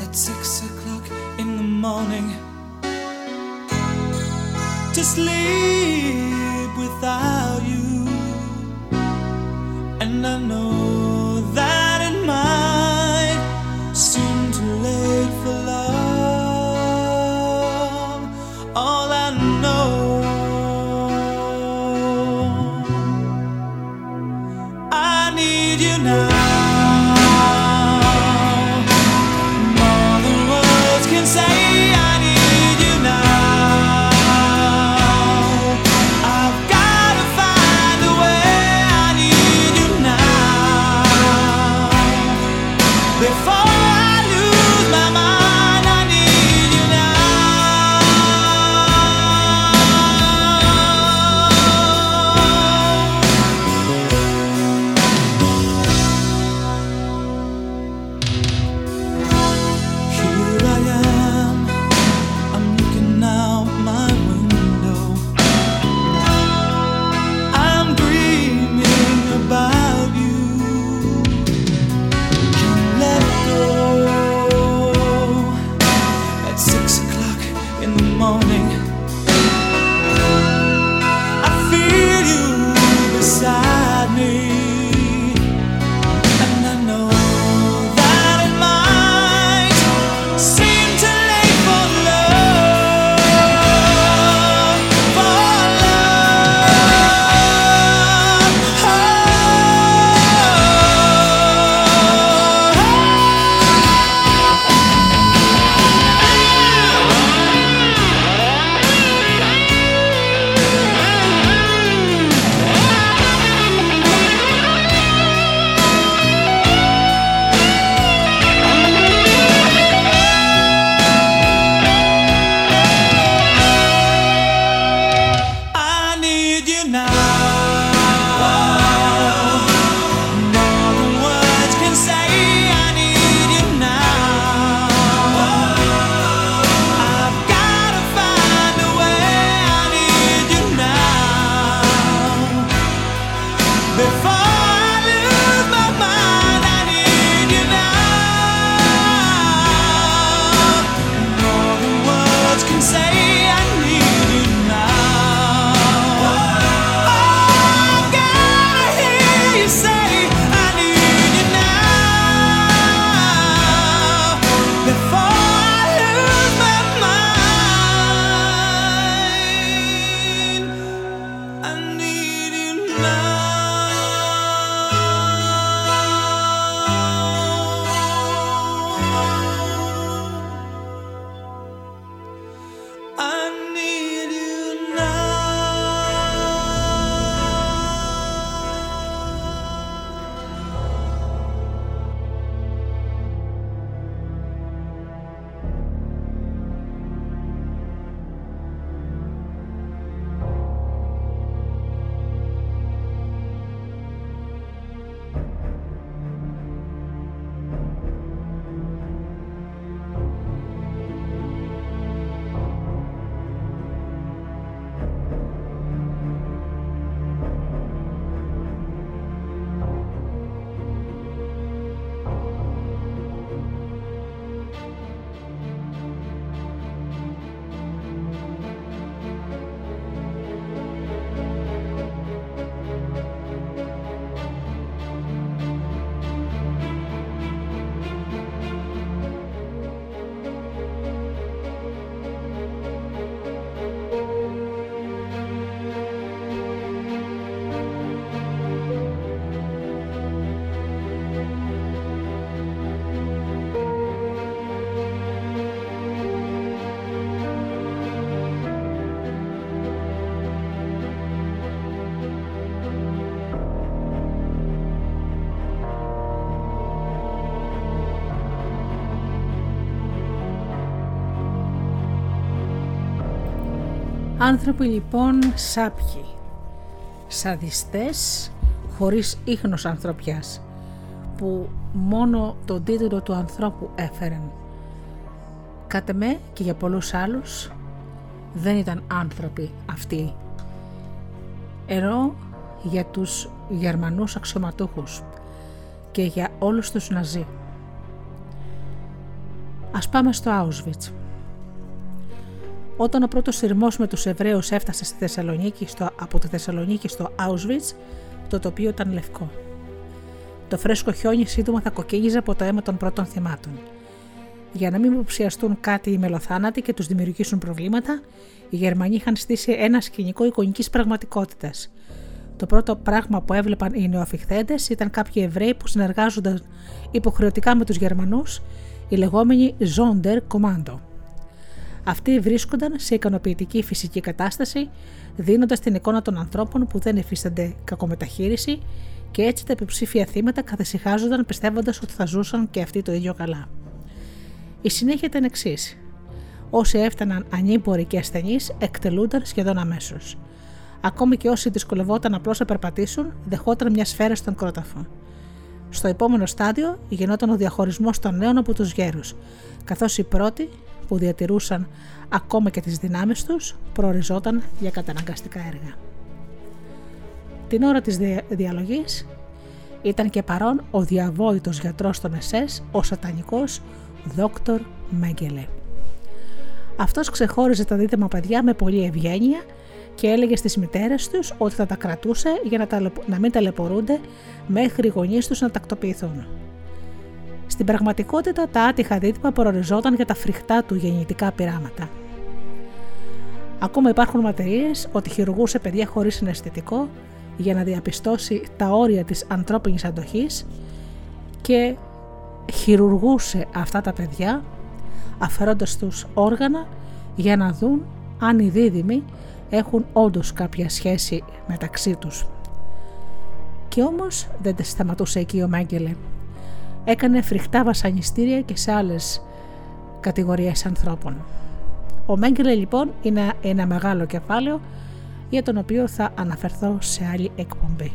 at 0.00 0.14
six 0.14 0.62
o'clock 0.68 1.04
in 1.40 1.56
the 1.56 1.68
morning 1.86 2.28
to 4.94 5.02
sleep 5.02 6.70
without 6.78 7.62
you, 7.66 8.06
and 10.00 10.24
I 10.24 10.38
know. 10.38 10.97
They 43.20 43.47
Άνθρωποι 274.48 274.84
λοιπόν 274.84 275.40
σάπιοι, 275.54 276.24
σαδιστές 277.26 278.50
χωρίς 278.98 279.38
ίχνος 279.44 279.84
ανθρωπιάς, 279.86 280.60
που 281.36 281.68
μόνο 281.92 282.56
τον 282.64 282.84
τίτλο 282.84 283.20
του 283.20 283.34
ανθρώπου 283.34 283.90
έφεραν. 283.94 284.42
Κάτε 285.86 286.12
με 286.12 286.38
και 286.52 286.62
για 286.62 286.74
πολλούς 286.74 287.14
άλλους 287.14 287.72
δεν 288.54 288.76
ήταν 288.76 289.02
άνθρωποι 289.06 289.70
αυτοί. 289.90 290.34
Ενώ 291.86 292.34
για 292.82 293.04
τους 293.04 293.48
Γερμανούς 293.68 294.36
αξιωματούχους 294.36 295.22
και 296.12 296.22
για 296.22 296.48
όλους 296.58 296.90
τους 296.90 297.10
Ναζί. 297.10 297.46
Ας 299.92 300.08
πάμε 300.08 300.32
στο 300.32 300.50
Auschwitz. 300.50 301.12
Όταν 303.00 303.22
ο 303.22 303.26
πρώτος 303.26 303.56
σειρμός 303.56 303.98
με 303.98 304.06
τους 304.06 304.26
Εβραίους 304.26 304.70
έφτασε 304.70 305.04
στη 305.04 305.16
Θεσσαλονίκη, 305.18 305.86
στο, 305.86 306.10
από 306.20 306.38
τη 306.38 306.46
Θεσσαλονίκη 306.46 307.08
στο 307.08 307.30
Auschwitz, 307.36 307.94
το 308.48 308.58
τοπίο 308.58 308.88
ήταν 308.88 309.12
λευκό. 309.12 309.50
Το 310.68 310.78
φρέσκο 310.78 311.12
χιόνι 311.12 311.46
σύντομα 311.46 311.80
θα 311.80 311.90
κοκκίγιζε 311.90 312.38
από 312.38 312.54
το 312.54 312.64
αίμα 312.64 312.82
των 312.82 312.96
πρώτων 312.96 313.24
θυμάτων. 313.26 313.72
Για 314.72 314.90
να 314.90 314.98
μην 314.98 315.12
υποψιαστούν 315.12 315.80
κάτι 315.80 316.10
οι 316.10 316.18
μελοθάνατοι 316.18 316.82
και 316.82 316.92
τους 316.92 317.06
δημιουργήσουν 317.06 317.58
προβλήματα, 317.58 318.20
οι 318.70 318.76
Γερμανοί 318.76 319.14
είχαν 319.14 319.36
στήσει 319.36 319.72
ένα 319.72 320.00
σκηνικό 320.00 320.44
εικονικής 320.44 320.90
πραγματικότητας. 320.90 321.92
Το 322.56 322.66
πρώτο 322.66 322.96
πράγμα 322.96 323.42
που 323.42 323.52
έβλεπαν 323.52 323.94
οι 323.94 324.08
νεοαφιχθέντε 324.08 324.74
ήταν 324.90 325.10
κάποιοι 325.10 325.42
Εβραίοι 325.46 325.74
που 325.74 325.86
συνεργάζονταν 325.86 326.62
υποχρεωτικά 327.10 327.76
με 327.76 327.84
τους 327.84 327.96
Γερμανούς, 327.96 328.62
οι 329.08 329.16
λεγόμενοι 329.16 329.74
Zonder 329.80 330.38
Kommando. 330.48 331.07
Αυτοί 332.08 332.40
βρίσκονταν 332.40 332.92
σε 332.96 333.14
ικανοποιητική 333.14 333.82
φυσική 333.82 334.20
κατάσταση, 334.20 334.90
δίνοντας 335.36 335.80
την 335.80 335.94
εικόνα 335.94 336.22
των 336.22 336.38
ανθρώπων 336.38 336.86
που 336.86 336.98
δεν 336.98 337.16
υφίστανται 337.16 337.74
κακομεταχείριση 337.84 338.78
και 339.30 339.42
έτσι 339.42 339.66
τα 339.66 339.72
επιψήφια 339.72 340.26
θύματα 340.26 340.62
καθησυχάζονταν 340.62 341.46
πιστεύοντας 341.46 342.02
ότι 342.02 342.12
θα 342.12 342.24
ζούσαν 342.24 342.70
και 342.70 342.82
αυτοί 342.82 343.02
το 343.02 343.12
ίδιο 343.12 343.34
καλά. 343.34 343.68
Η 344.82 344.90
συνέχεια 344.90 345.28
ήταν 345.28 345.44
εξής. 345.44 345.98
Όσοι 346.70 346.98
έφταναν 346.98 347.46
ανήμποροι 347.50 348.04
και 348.04 348.18
ασθενείς 348.18 348.72
εκτελούνταν 348.78 349.44
σχεδόν 349.44 349.78
αμέσως. 349.78 350.38
Ακόμη 351.00 351.36
και 351.36 351.48
όσοι 351.48 351.70
δυσκολευόταν 351.70 352.34
απλώς 352.34 352.58
να 352.58 352.64
περπατήσουν, 352.64 353.32
δεχόταν 353.48 353.92
μια 353.92 354.04
σφαίρα 354.04 354.34
στον 354.34 354.54
κρόταφο. 354.54 355.06
Στο 355.90 356.08
επόμενο 356.08 356.46
στάδιο 356.46 356.98
γινόταν 357.08 357.50
ο 357.50 357.56
διαχωρισμός 357.56 358.18
των 358.18 358.36
νέων 358.36 358.58
από 358.58 358.74
τους 358.74 358.92
γέρους, 358.92 359.34
καθώς 359.84 360.18
οι 360.18 360.22
πρώτοι 360.22 360.68
που 361.08 361.18
διατηρούσαν 361.18 361.88
ακόμα 362.28 362.70
και 362.70 362.80
τις 362.80 362.98
δυνάμεις 362.98 363.44
τους 363.44 363.76
προοριζόταν 363.92 364.62
για 364.80 364.90
καταναγκαστικά 364.90 365.58
έργα. 365.58 365.94
Την 367.68 367.82
ώρα 367.82 368.00
της 368.00 368.18
διαλογής 368.48 369.26
ήταν 370.02 370.30
και 370.30 370.42
παρόν 370.42 370.84
ο 370.90 371.02
διαβόητος 371.02 371.80
γιατρός 371.80 372.20
των 372.20 372.34
ΕΣΕΣ, 372.34 372.82
ο 372.90 373.02
σατανικός 373.02 373.80
Δόκτωρ 374.24 374.80
Μέγκελε. 375.10 375.66
Αυτός 376.96 377.30
ξεχώριζε 377.30 377.84
τα 377.84 377.96
δίδυμα 377.96 378.28
παιδιά 378.28 378.62
με 378.62 378.74
πολλή 378.74 379.04
ευγένεια 379.04 379.60
και 380.14 380.28
έλεγε 380.28 380.56
στις 380.56 380.76
μητέρες 380.76 381.28
τους 381.28 381.54
ότι 381.58 381.74
θα 381.74 381.86
τα 381.86 381.94
κρατούσε 381.94 382.48
για 382.64 382.78
να, 382.78 383.10
να 383.26 383.38
μην 383.38 383.52
ταλαιπωρούνται 383.52 384.20
μέχρι 384.66 385.06
οι 385.06 385.10
γονείς 385.10 385.46
τους 385.46 385.60
να 385.60 385.70
τακτοποιηθούν. 385.70 386.46
Στην 387.68 387.86
πραγματικότητα 387.86 388.68
τα 388.68 388.82
άτυχα 388.82 389.18
δίδυμα 389.18 389.52
προοριζόταν 389.52 390.14
για 390.14 390.26
τα 390.26 390.34
φρικτά 390.34 390.84
του 390.84 390.94
γεννητικά 390.94 391.52
πειράματα. 391.52 392.08
Ακόμα 393.78 394.10
υπάρχουν 394.10 394.40
ματερίες 394.40 395.08
ότι 395.12 395.30
χειρουργούσε 395.30 395.78
παιδιά 395.78 396.06
χωρίς 396.06 396.34
συναισθητικό 396.34 397.08
για 397.56 397.74
να 397.74 397.82
διαπιστώσει 397.82 398.62
τα 398.76 398.88
όρια 398.88 399.24
της 399.24 399.44
ανθρώπινης 399.48 400.04
αντοχής 400.04 400.66
και 401.60 401.96
χειρουργούσε 402.72 403.66
αυτά 403.74 404.00
τα 404.00 404.12
παιδιά 404.12 404.62
αφαιρώντας 405.38 405.96
τους 405.96 406.26
όργανα 406.34 406.86
για 407.36 407.56
να 407.56 407.72
δουν 407.72 408.04
αν 408.38 408.58
οι 408.58 408.68
δίδυμοι 408.68 409.24
έχουν 409.70 410.04
όντως 410.12 410.52
κάποια 410.52 410.88
σχέση 410.88 411.44
μεταξύ 411.68 412.16
τους. 412.16 412.46
Και 413.88 414.02
όμως 414.02 414.46
δεν 414.62 414.76
τα 414.76 414.82
σταματούσε 414.82 415.38
εκεί 415.38 415.62
ο 415.62 415.68
Μέγκελε. 415.68 416.14
Έκανε 417.08 417.42
φρικτά 417.42 417.84
βασανιστήρια 417.84 418.60
και 418.60 418.76
σε 418.76 418.92
άλλες 418.92 419.42
κατηγορίες 420.20 420.86
ανθρώπων. 420.86 421.36
Ο 422.26 422.36
Μέγκελε 422.36 422.74
λοιπόν 422.74 423.10
είναι 423.22 423.52
ένα 423.62 423.86
μεγάλο 423.86 424.26
κεφάλαιο 424.26 424.80
για 425.50 425.62
τον 425.62 425.76
οποίο 425.76 426.08
θα 426.08 426.32
αναφερθώ 426.34 426.96
σε 427.00 427.28
άλλη 427.32 427.50
εκπομπή. 427.56 428.12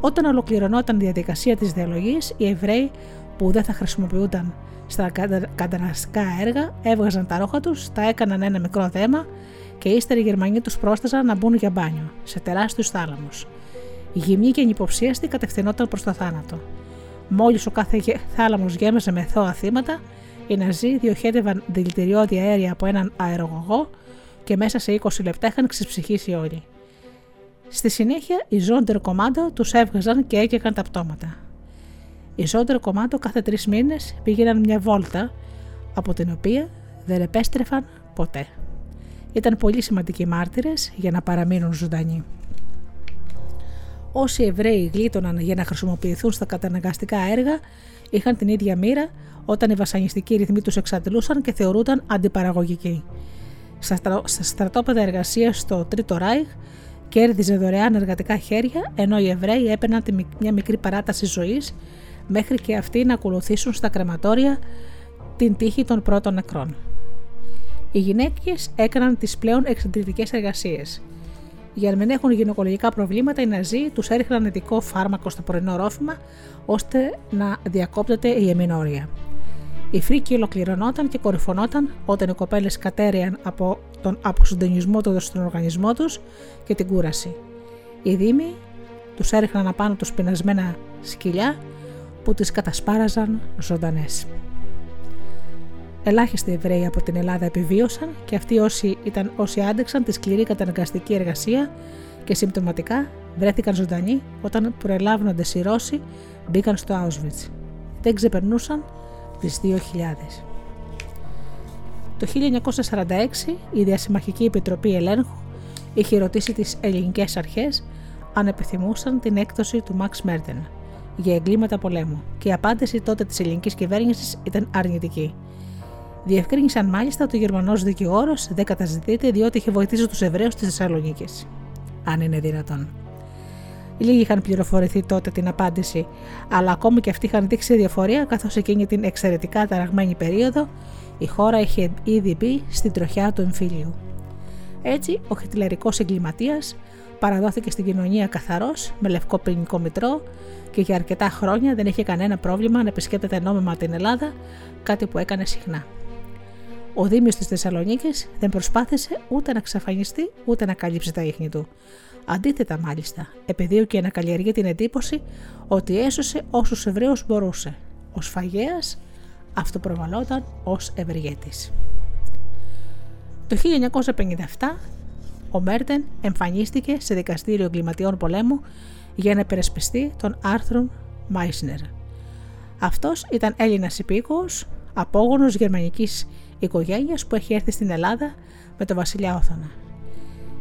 Όταν 0.00 0.24
ολοκληρωνόταν 0.24 0.96
η 0.96 0.98
διαδικασία 0.98 1.56
της 1.56 1.72
διαλογής, 1.72 2.34
οι 2.36 2.48
Εβραίοι 2.48 2.90
που 3.38 3.50
δεν 3.50 3.64
θα 3.64 3.72
χρησιμοποιούνταν 3.72 4.54
στα 4.86 5.10
καταναστικά 5.54 6.22
έργα 6.40 6.74
έβγαζαν 6.82 7.26
τα 7.26 7.38
ρόχα 7.38 7.60
τους, 7.60 7.92
τα 7.92 8.08
έκαναν 8.08 8.42
ένα 8.42 8.58
μικρό 8.58 8.88
δέμα 8.88 9.26
και 9.78 9.88
ύστερα 9.88 10.20
οι 10.20 10.22
Γερμανοί 10.22 10.60
τους 10.60 10.78
πρόσταζαν 10.78 11.26
να 11.26 11.34
μπουν 11.34 11.54
για 11.54 11.70
μπάνιο 11.70 12.10
σε 12.24 12.40
τεράστιους 12.40 12.90
θάλαμους. 12.90 13.46
Η 14.12 14.18
γυμνή 14.18 14.50
και 14.50 14.60
ανυποψίαστη 14.60 15.28
κατευθυνόταν 15.28 15.88
προς 15.88 16.02
το 16.02 16.12
θάνατο. 16.12 16.58
Μόλις 17.28 17.66
ο 17.66 17.70
κάθε 17.70 18.02
θάλαμος 18.34 18.74
γέμεζε 18.74 19.12
με 19.12 19.22
θώα 19.22 19.52
θύματα, 19.52 20.00
οι 20.46 20.56
Ναζί 20.56 20.98
διοχέτευαν 20.98 21.62
δηλητηριώδη 21.66 22.38
αέρια 22.38 22.72
από 22.72 22.86
έναν 22.86 23.12
αερογωγό 23.16 23.90
και 24.44 24.56
μέσα 24.56 24.78
σε 24.78 24.98
20 25.02 25.08
λεπτά 25.22 25.46
είχαν 25.46 25.66
ξεψυχήσει 25.66 26.34
όλοι. 26.34 26.62
Στη 27.68 27.88
συνέχεια, 27.88 28.44
οι 28.48 28.58
Ζόντερ 28.58 29.00
Κομμάντο 29.00 29.50
τους 29.50 29.72
έβγαζαν 29.72 30.26
και 30.26 30.36
έκαιγαν 30.36 30.74
τα 30.74 30.82
πτώματα. 30.82 31.36
Οι 32.36 32.46
Ζόντερ 32.46 32.78
Κομμάντο 32.78 33.18
κάθε 33.18 33.42
τρεις 33.42 33.66
μήνες 33.66 34.14
πήγαιναν 34.22 34.58
μια 34.58 34.78
βόλτα, 34.78 35.32
από 35.94 36.14
την 36.14 36.32
οποία 36.32 36.68
δεν 37.06 37.20
επέστρεφαν 37.20 37.84
ποτέ. 38.14 38.46
Ήταν 39.32 39.56
πολύ 39.56 39.82
σημαντικοί 39.82 40.26
μάρτυρες 40.26 40.92
για 40.96 41.10
να 41.10 41.22
παραμείνουν 41.22 41.72
ζωντανοί. 41.72 42.24
Όσοι 44.20 44.42
Εβραίοι 44.42 44.90
γλίτωναν 44.94 45.38
για 45.38 45.54
να 45.54 45.64
χρησιμοποιηθούν 45.64 46.32
στα 46.32 46.44
καταναγκαστικά 46.44 47.18
έργα, 47.18 47.58
είχαν 48.10 48.36
την 48.36 48.48
ίδια 48.48 48.76
μοίρα 48.76 49.08
όταν 49.44 49.70
οι 49.70 49.74
βασανιστικοί 49.74 50.36
ρυθμοί 50.36 50.60
τους 50.60 50.76
εξαντλούσαν 50.76 51.42
και 51.42 51.52
θεωρούνταν 51.52 52.02
αντιπαραγωγικοί. 52.06 53.04
Στα 53.78 54.22
στρατόπεδα 54.24 55.00
εργασίας 55.00 55.58
στο 55.58 55.84
Τρίτο 55.84 56.16
Ράιχ 56.16 56.46
κέρδιζε 57.08 57.56
δωρεάν 57.56 57.94
εργατικά 57.94 58.36
χέρια, 58.36 58.92
ενώ 58.94 59.18
οι 59.18 59.28
Εβραίοι 59.28 59.66
έπαιρναν 59.66 60.02
μια 60.38 60.52
μικρή 60.52 60.76
παράταση 60.76 61.26
ζωής 61.26 61.74
μέχρι 62.26 62.56
και 62.56 62.76
αυτοί 62.76 63.04
να 63.04 63.14
ακολουθήσουν 63.14 63.72
στα 63.72 63.88
κρεματόρια 63.88 64.58
την 65.36 65.56
τύχη 65.56 65.84
των 65.84 66.02
πρώτων 66.02 66.34
νεκρών. 66.34 66.74
Οι 67.92 67.98
γυναίκες 67.98 68.70
έκαναν 68.76 69.18
τις 69.18 69.38
πλέον 69.38 69.62
εξαντλητικές 69.66 70.32
εργασίες. 70.32 71.02
Για 71.74 71.90
να 71.90 71.96
μην 71.96 72.10
έχουν 72.10 72.30
γυναικολογικά 72.30 72.90
προβλήματα, 72.90 73.42
οι 73.42 73.46
Ναζί 73.46 73.90
τους 73.90 74.08
έριχναν 74.08 74.44
ειδικό 74.44 74.80
φάρμακο 74.80 75.30
στο 75.30 75.42
πρωινό 75.42 75.76
ρόφημα 75.76 76.16
ώστε 76.66 77.18
να 77.30 77.56
διακόπτεται 77.70 78.28
η 78.28 78.50
εμεινόρια. 78.50 79.08
Η 79.90 80.00
φρίκη 80.00 80.34
ολοκληρωνόταν 80.34 81.08
και 81.08 81.18
κορυφωνόταν 81.18 81.90
όταν 82.06 82.28
οι 82.28 82.32
κοπέλες 82.32 82.78
κατέρεαν 82.78 83.38
από 83.42 83.78
τον 84.02 84.18
αποσυντονισμό 84.22 85.00
του 85.00 85.20
στον 85.20 85.44
οργανισμό 85.44 85.94
τους 85.94 86.20
και 86.64 86.74
την 86.74 86.86
κούραση. 86.86 87.34
Οι 88.02 88.14
δήμοι 88.14 88.54
τους 89.16 89.32
έριχναν 89.32 89.66
απάνω 89.66 89.94
τους 89.94 90.12
πεινασμένα 90.12 90.76
σκυλιά 91.02 91.56
που 92.24 92.34
τις 92.34 92.50
κατασπάραζαν 92.50 93.40
ζωντανές. 93.58 94.26
Ελάχιστοι 96.08 96.52
Εβραίοι 96.52 96.86
από 96.86 97.02
την 97.02 97.16
Ελλάδα 97.16 97.44
επιβίωσαν 97.44 98.08
και 98.24 98.36
αυτοί 98.36 98.58
όσοι, 98.58 98.96
ήταν, 99.04 99.32
όσοι 99.36 99.60
άντεξαν 99.60 100.04
τη 100.04 100.12
σκληρή 100.12 100.42
καταναγκαστική 100.42 101.14
εργασία 101.14 101.70
και 102.24 102.34
συμπτωματικά 102.34 103.06
βρέθηκαν 103.38 103.74
ζωντανοί 103.74 104.22
όταν 104.42 104.74
προελάβνοντες 104.78 105.54
οι 105.54 105.62
Ρώσοι 105.62 106.00
μπήκαν 106.50 106.76
στο 106.76 107.06
Auschwitz. 107.06 107.48
Δεν 108.02 108.14
ξεπερνούσαν 108.14 108.84
τις 109.40 109.60
2000. 109.62 109.68
Το 112.18 112.26
1946 113.46 113.56
η 113.72 113.82
Διασυμμαχική 113.82 114.44
Επιτροπή 114.44 114.94
Ελέγχου 114.94 115.36
είχε 115.94 116.18
ρωτήσει 116.18 116.52
τις 116.52 116.76
ελληνικές 116.80 117.36
αρχές 117.36 117.84
αν 118.34 118.46
επιθυμούσαν 118.46 119.20
την 119.20 119.36
έκδοση 119.36 119.80
του 119.80 119.94
Μαξ 119.94 120.22
Μέρτεν 120.22 120.68
για 121.16 121.34
εγκλήματα 121.34 121.78
πολέμου 121.78 122.22
και 122.38 122.48
η 122.48 122.52
απάντηση 122.52 123.00
τότε 123.00 123.24
της 123.24 123.40
ελληνικής 123.40 123.74
κυβέρνησης 123.74 124.38
ήταν 124.42 124.68
αρνητική. 124.74 125.34
Διευκρίνησαν 126.24 126.86
μάλιστα 126.86 127.24
ότι 127.24 127.36
ο 127.36 127.40
Γερμανός 127.40 127.82
δικηγόρος 127.82 128.48
δεν 128.54 128.64
καταζητείται 128.64 129.30
διότι 129.30 129.58
είχε 129.58 129.70
βοηθήσει 129.70 130.08
τους 130.08 130.22
Εβραίους 130.22 130.54
της 130.54 130.64
Θεσσαλονίκης. 130.64 131.46
Αν 132.04 132.20
είναι 132.20 132.40
δυνατόν. 132.40 132.88
Λίγοι 133.98 134.20
είχαν 134.20 134.42
πληροφορηθεί 134.42 135.02
τότε 135.02 135.30
την 135.30 135.48
απάντηση, 135.48 136.06
αλλά 136.52 136.72
ακόμη 136.72 137.00
και 137.00 137.10
αυτοί 137.10 137.26
είχαν 137.26 137.48
δείξει 137.48 137.76
διαφορία 137.76 138.24
καθώς 138.24 138.56
εκείνη 138.56 138.86
την 138.86 139.04
εξαιρετικά 139.04 139.66
ταραγμένη 139.66 140.14
περίοδο 140.14 140.68
η 141.18 141.26
χώρα 141.26 141.60
είχε 141.60 141.90
ήδη 142.04 142.36
μπει 142.38 142.62
στην 142.70 142.92
τροχιά 142.92 143.32
του 143.32 143.40
εμφύλιου. 143.40 143.94
Έτσι, 144.82 145.20
ο 145.28 145.36
χιτλερικός 145.36 145.98
εγκληματίας 145.98 146.76
παραδόθηκε 147.18 147.70
στην 147.70 147.84
κοινωνία 147.84 148.26
καθαρός, 148.26 148.92
με 148.98 149.08
λευκό 149.08 149.38
ποινικό 149.38 149.78
μητρό 149.78 150.22
και 150.70 150.80
για 150.80 150.94
αρκετά 150.94 151.28
χρόνια 151.28 151.74
δεν 151.74 151.86
είχε 151.86 152.02
κανένα 152.02 152.36
πρόβλημα 152.36 152.82
να 152.82 152.88
επισκέπτεται 152.88 153.40
νόμιμα 153.40 153.76
την 153.76 153.92
Ελλάδα, 153.92 154.32
κάτι 154.82 155.06
που 155.06 155.18
έκανε 155.18 155.44
συχνά. 155.44 155.84
Ο 157.00 157.04
Δήμιος 157.04 157.36
της 157.36 157.46
Θεσσαλονίκης 157.46 158.28
δεν 158.40 158.48
προσπάθησε 158.48 159.20
ούτε 159.28 159.52
να 159.52 159.58
εξαφανιστεί 159.58 160.30
ούτε 160.44 160.64
να 160.64 160.74
καλύψει 160.74 161.12
τα 161.12 161.22
ίχνη 161.22 161.48
του. 161.48 161.68
Αντίθετα, 162.24 162.78
μάλιστα, 162.78 163.28
επιδίωκε 163.46 164.00
να 164.00 164.08
καλλιεργεί 164.08 164.52
την 164.52 164.64
εντύπωση 164.64 165.22
ότι 165.68 166.00
έσωσε 166.00 166.42
όσους 166.50 166.86
Εβραίους 166.86 167.26
μπορούσε. 167.26 167.76
Ο 168.12 168.20
Σφαγέα 168.20 168.78
αυτοπροβαλόταν 169.54 170.44
ως 170.64 170.92
ευεργέτης. 170.94 171.72
Το 173.46 173.56
1957 174.58 174.78
ο 175.50 175.60
Μέρτεν 175.60 176.04
εμφανίστηκε 176.20 176.96
σε 176.98 177.14
δικαστήριο 177.14 177.64
εγκληματιών 177.64 178.16
πολέμου 178.16 178.60
για 179.16 179.34
να 179.34 179.40
υπερασπιστεί 179.40 180.12
τον 180.16 180.38
Άρθρον 180.42 180.90
Μάισνερ. 181.28 181.80
Αυτός 182.78 183.24
ήταν 183.30 183.54
Έλληνας 183.56 183.98
υπήκοος, 183.98 184.64
απόγονος 184.94 185.54
γερμανικής 185.54 186.26
οικογένειας 186.58 187.26
που 187.26 187.34
έχει 187.34 187.54
έρθει 187.54 187.70
στην 187.70 187.90
Ελλάδα 187.90 188.34
με 188.78 188.84
τον 188.84 188.96
βασιλιά 188.96 189.34
Όθωνα. 189.34 189.70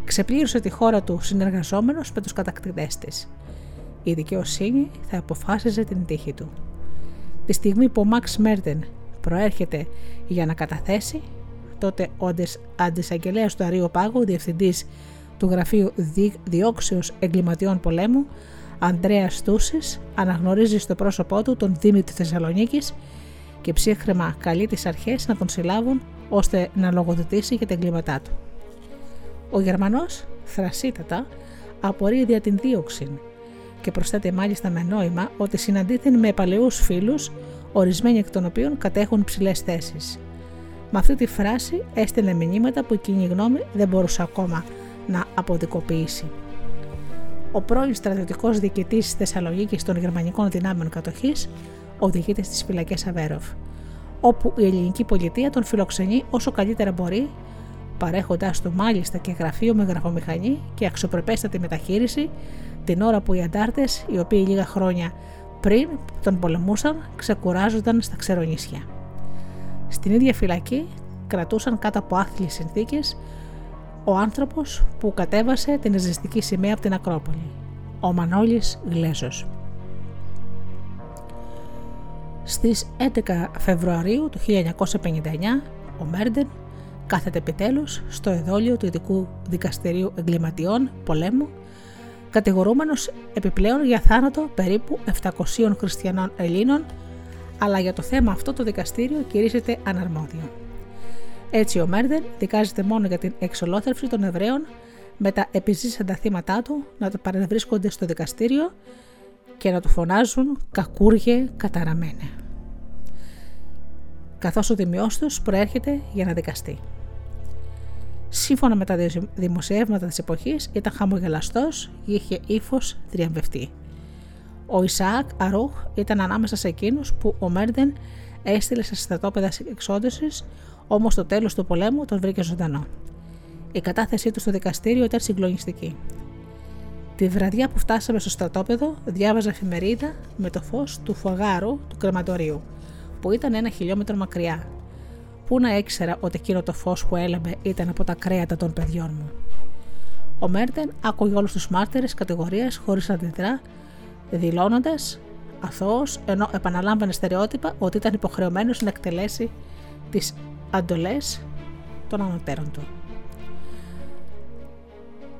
Ξεπλήρωσε 0.05 0.60
τη 0.60 0.69
χώρα 0.69 1.03
του 1.03 1.19
συνεργαζόμενος 1.21 2.12
με 2.12 2.21
τους 2.21 2.33
κατακτητές 2.33 2.97
της. 2.97 3.29
Η 4.03 4.13
δικαιοσύνη 4.13 4.91
θα 5.10 5.17
αποφάσιζε 5.17 5.83
την 5.83 6.05
τύχη 6.05 6.33
του. 6.33 6.49
Τη 7.45 7.53
στιγμή 7.53 7.89
που 7.89 8.01
ο 8.01 8.05
Μαξ 8.05 8.38
Μέρτεν 8.38 8.83
προέρχεται 9.21 9.88
για 10.27 10.45
να 10.45 10.53
καταθέσει, 10.53 11.21
τότε 11.77 12.07
ο 12.17 12.27
αντισαγγελέας 12.75 13.55
του 13.55 13.63
Αρίου 13.63 13.89
Πάγου, 13.91 14.25
διευθυντής 14.25 14.86
του 15.38 15.47
Γραφείου 15.47 15.91
Διώξεως 16.43 17.12
Εγκληματιών 17.19 17.79
Πολέμου, 17.79 18.25
Ανδρέας 18.79 19.41
Τούσης, 19.41 19.99
αναγνωρίζει 20.15 20.77
στο 20.77 20.95
πρόσωπό 20.95 21.41
του 21.41 21.55
τον 21.55 21.75
Δήμητρο 21.79 22.15
Θεσσαλονίκης 22.15 22.93
και 23.62 23.74
ψύχρεμα 23.74 24.36
καλεί 24.39 24.67
τις 24.67 24.86
αρχές 24.86 25.28
να 25.28 25.36
τον 25.36 25.50
συλλάβουν 25.50 26.02
ώστε 26.30 26.70
να 26.74 26.91
λογοδοτήσει 26.91 27.56
για 27.56 27.67
τα 27.67 27.74
εγκλήματά 27.74 28.20
του. 28.24 28.32
Ο 29.52 29.60
Γερμανός, 29.60 30.24
θρασίτατα, 30.43 31.26
απορεί 31.80 32.26
δια 32.26 32.41
την 32.41 32.58
δίωξη 32.62 33.20
και 33.82 33.91
προσθέτει 33.91 34.32
μάλιστα 34.32 34.70
με 34.70 34.86
νόημα 34.89 35.32
ότι 35.38 35.58
συναντήθηκαν 35.58 36.20
με 36.20 36.34
παλαιούς 36.34 36.80
φίλους, 36.82 37.32
ορισμένοι 37.74 38.17
εκ 38.17 38.30
των 38.30 38.46
οποίων 38.46 38.78
κατέχουν 38.78 39.24
ψηλές 39.24 39.60
θέσεις. 39.60 40.20
Με 40.91 41.00
αυτή 41.00 41.15
τη 41.15 41.26
φράση 41.26 41.84
έστειλε 41.93 42.34
μηνύματα 42.34 42.84
που 42.84 42.93
η 42.93 42.98
κοινή 42.98 43.26
γνώμη 43.26 43.60
δεν 43.74 43.88
μπορούσε 43.88 44.22
ακόμα 44.22 44.63
να 45.08 45.26
αποδικοποιήσει. 45.36 46.26
Ο 47.52 47.62
πρώην 47.62 47.96
στρατιωτικός 47.96 48.60
διοικητής 48.60 49.12
τη 49.12 49.17
Θεσσαλονίκης 49.17 49.84
των 49.84 49.98
Γερμανικών 49.98 50.50
Δυνάμεων 50.50 50.89
Κατοχής 50.89 51.50
οδηγείται 51.99 52.43
στις 52.43 52.63
φυλακές 52.63 53.07
Αβέροφ, 53.07 53.45
όπου 54.21 54.53
η 54.57 54.65
ελληνική 54.65 55.03
πολιτεία 55.03 55.49
τον 55.49 55.63
φιλοξενεί 55.63 56.23
όσο 56.29 56.51
καλύτερα 56.51 56.91
μπορεί, 56.91 57.29
παρέχοντάς 57.97 58.62
του 58.62 58.71
μάλιστα 58.75 59.17
και 59.17 59.36
γραφείο 59.39 59.73
με 59.73 59.83
γραφομηχανή 59.83 60.60
και 60.73 60.86
αξιοπρεπέστατη 60.86 61.60
μεταχείριση 61.60 62.29
την 62.83 63.01
ώρα 63.01 63.21
που 63.21 63.33
οι 63.33 63.41
αντάρτες, 63.41 64.05
οι 64.12 64.19
οποίοι 64.19 64.45
λίγα 64.47 64.65
χρόνια 64.65 65.12
πριν 65.60 65.89
τον 66.23 66.39
πολεμούσαν, 66.39 66.95
ξεκουράζονταν 67.15 68.01
στα 68.01 68.15
ξερονίσια. 68.15 68.79
Στην 69.88 70.12
ίδια 70.12 70.33
φυλακή 70.33 70.88
κρατούσαν 71.27 71.79
κάτω 71.79 71.99
από 71.99 72.15
άθλιες 72.15 72.53
συνθήκες 72.53 73.17
ο 74.03 74.15
άνθρωπος 74.15 74.83
που 74.99 75.13
κατέβασε 75.13 75.77
την 75.77 75.93
εζεστική 75.93 76.41
σημαία 76.41 76.73
από 76.73 76.81
την 76.81 76.93
Ακρόπολη, 76.93 77.51
ο 77.99 78.13
Μανώλης 78.13 78.79
Γλέζος. 78.89 79.45
Στις 82.49 82.88
11 82.97 83.47
Φεβρουαρίου 83.60 84.29
του 84.29 84.39
1959 84.47 84.83
ο 85.99 86.03
Μέρντεν 86.03 86.47
κάθεται 87.07 87.38
επιτέλους 87.38 88.03
στο 88.10 88.29
εδόλιο 88.29 88.77
του 88.77 88.86
Ειδικού 88.86 89.27
Δικαστηρίου 89.49 90.13
Εγκληματιών 90.15 90.91
Πολέμου 91.03 91.47
κατηγορούμενος 92.29 93.12
επιπλέον 93.33 93.86
για 93.86 93.99
θάνατο 93.99 94.49
περίπου 94.55 94.99
700 95.21 95.71
χριστιανών 95.77 96.31
Ελλήνων 96.38 96.86
αλλά 97.57 97.79
για 97.79 97.93
το 97.93 98.01
θέμα 98.01 98.31
αυτό 98.31 98.53
το 98.53 98.63
δικαστήριο 98.63 99.25
κηρύσσεται 99.31 99.77
αναρμόδιο. 99.83 100.51
Έτσι 101.51 101.79
ο 101.79 101.88
Μέρντεν 101.88 102.24
δικάζεται 102.39 102.84
μόνο 102.84 103.07
για 103.07 103.17
την 103.17 103.34
εξολόθρευση 103.39 104.07
των 104.07 104.24
Εβραίων 104.24 104.65
με 105.17 105.32
τα 105.32 105.47
επιζήσαντα 105.51 106.15
θύματα 106.15 106.61
του 106.61 106.86
να 106.97 107.11
το 107.11 107.17
παρευρίσκονται 107.17 107.89
στο 107.89 108.05
δικαστήριο 108.05 108.72
και 109.58 109.72
να 109.72 109.82
του 109.82 109.89
φωνάζουν 109.89 110.60
«κακούργε 110.72 111.49
καταραμένε» 111.58 112.38
καθώς 114.39 114.70
ο 114.70 114.76
δημιός 114.76 115.18
τους 115.18 115.41
προέρχεται 115.41 116.01
για 116.14 116.26
να 116.26 116.34
δικαστεί. 116.34 116.80
Σύμφωνα 118.30 118.76
με 118.76 118.86
τα 118.86 118.97
δημοσιεύματα 119.36 120.05
της 120.05 120.18
εποχής 120.18 120.70
ήταν 120.74 120.93
χαμογελαστός 120.93 121.89
και 122.05 122.12
είχε 122.12 122.39
ύφος 122.47 122.97
θριαμβευτή. 123.10 123.70
Ο 124.66 124.84
Ισαάκ 124.84 125.30
Αρούχ 125.38 125.72
ήταν 125.95 126.22
ανάμεσα 126.22 126.55
σε 126.55 126.68
εκείνους 126.68 127.14
που 127.14 127.36
ο 127.39 127.49
Μέρντεν 127.49 127.93
έστειλε 128.43 128.82
σε 128.82 128.95
στρατόπεδα 128.95 129.49
εξόντωσης, 129.70 130.45
όμως 130.88 131.14
στο 131.14 131.26
τέλος 131.26 131.55
του 131.55 131.66
πολέμου 131.66 132.05
τον 132.05 132.20
βρήκε 132.20 132.43
ζωντανό. 132.43 132.86
Η 133.72 133.82
κατάθεσή 133.82 134.32
του 134.32 134.39
στο 134.39 134.51
δικαστήριο 134.51 135.03
ήταν 135.03 135.20
συγκλονιστική. 135.20 135.95
Τη 137.18 137.28
βραδιά 137.28 137.70
που 137.70 137.80
φτάσαμε 137.80 138.20
στο 138.20 138.30
στρατόπεδο, 138.30 138.95
διάβαζα 139.05 139.49
εφημερίδα 139.49 140.13
με 140.36 140.49
το 140.49 140.61
φως 140.61 140.99
του 141.03 141.13
φωγάρου 141.13 141.80
του 141.88 141.97
κρεματορίου, 141.97 142.61
που 143.22 143.32
ήταν 143.32 143.53
ένα 143.53 143.70
χιλιόμετρο 143.70 144.15
μακριά. 144.15 144.68
Πού 145.45 145.59
να 145.59 145.78
ήξερα 145.78 146.18
ότι 146.20 146.38
εκείνο 146.39 146.63
το 146.63 146.74
φως 146.74 147.05
που 147.05 147.15
έλαμπε 147.15 147.55
ήταν 147.61 147.89
από 147.89 148.03
τα 148.03 148.15
κρέατα 148.15 148.55
των 148.55 148.74
παιδιών 148.74 149.11
μου. 149.18 149.32
Ο 150.39 150.47
Μέρτεν 150.47 150.93
άκουγε 151.01 151.36
όλους 151.36 151.51
τους 151.51 151.70
μάρτυρες 151.70 152.13
κατηγορίας 152.13 152.78
χωρίς 152.78 153.09
αντιδρά 153.09 153.61
δηλώνοντας 154.32 155.20
αθώος 155.59 156.20
ενώ 156.26 156.49
επαναλάμβανε 156.53 157.11
στερεότυπα 157.11 157.74
ότι 157.80 157.97
ήταν 157.97 158.13
υποχρεωμένος 158.13 158.82
να 158.82 158.89
εκτελέσει 158.89 159.51
τις 160.09 160.34
αντολές 160.72 161.41
των 162.09 162.22
ανωτέρων 162.22 162.72
του. 162.72 162.97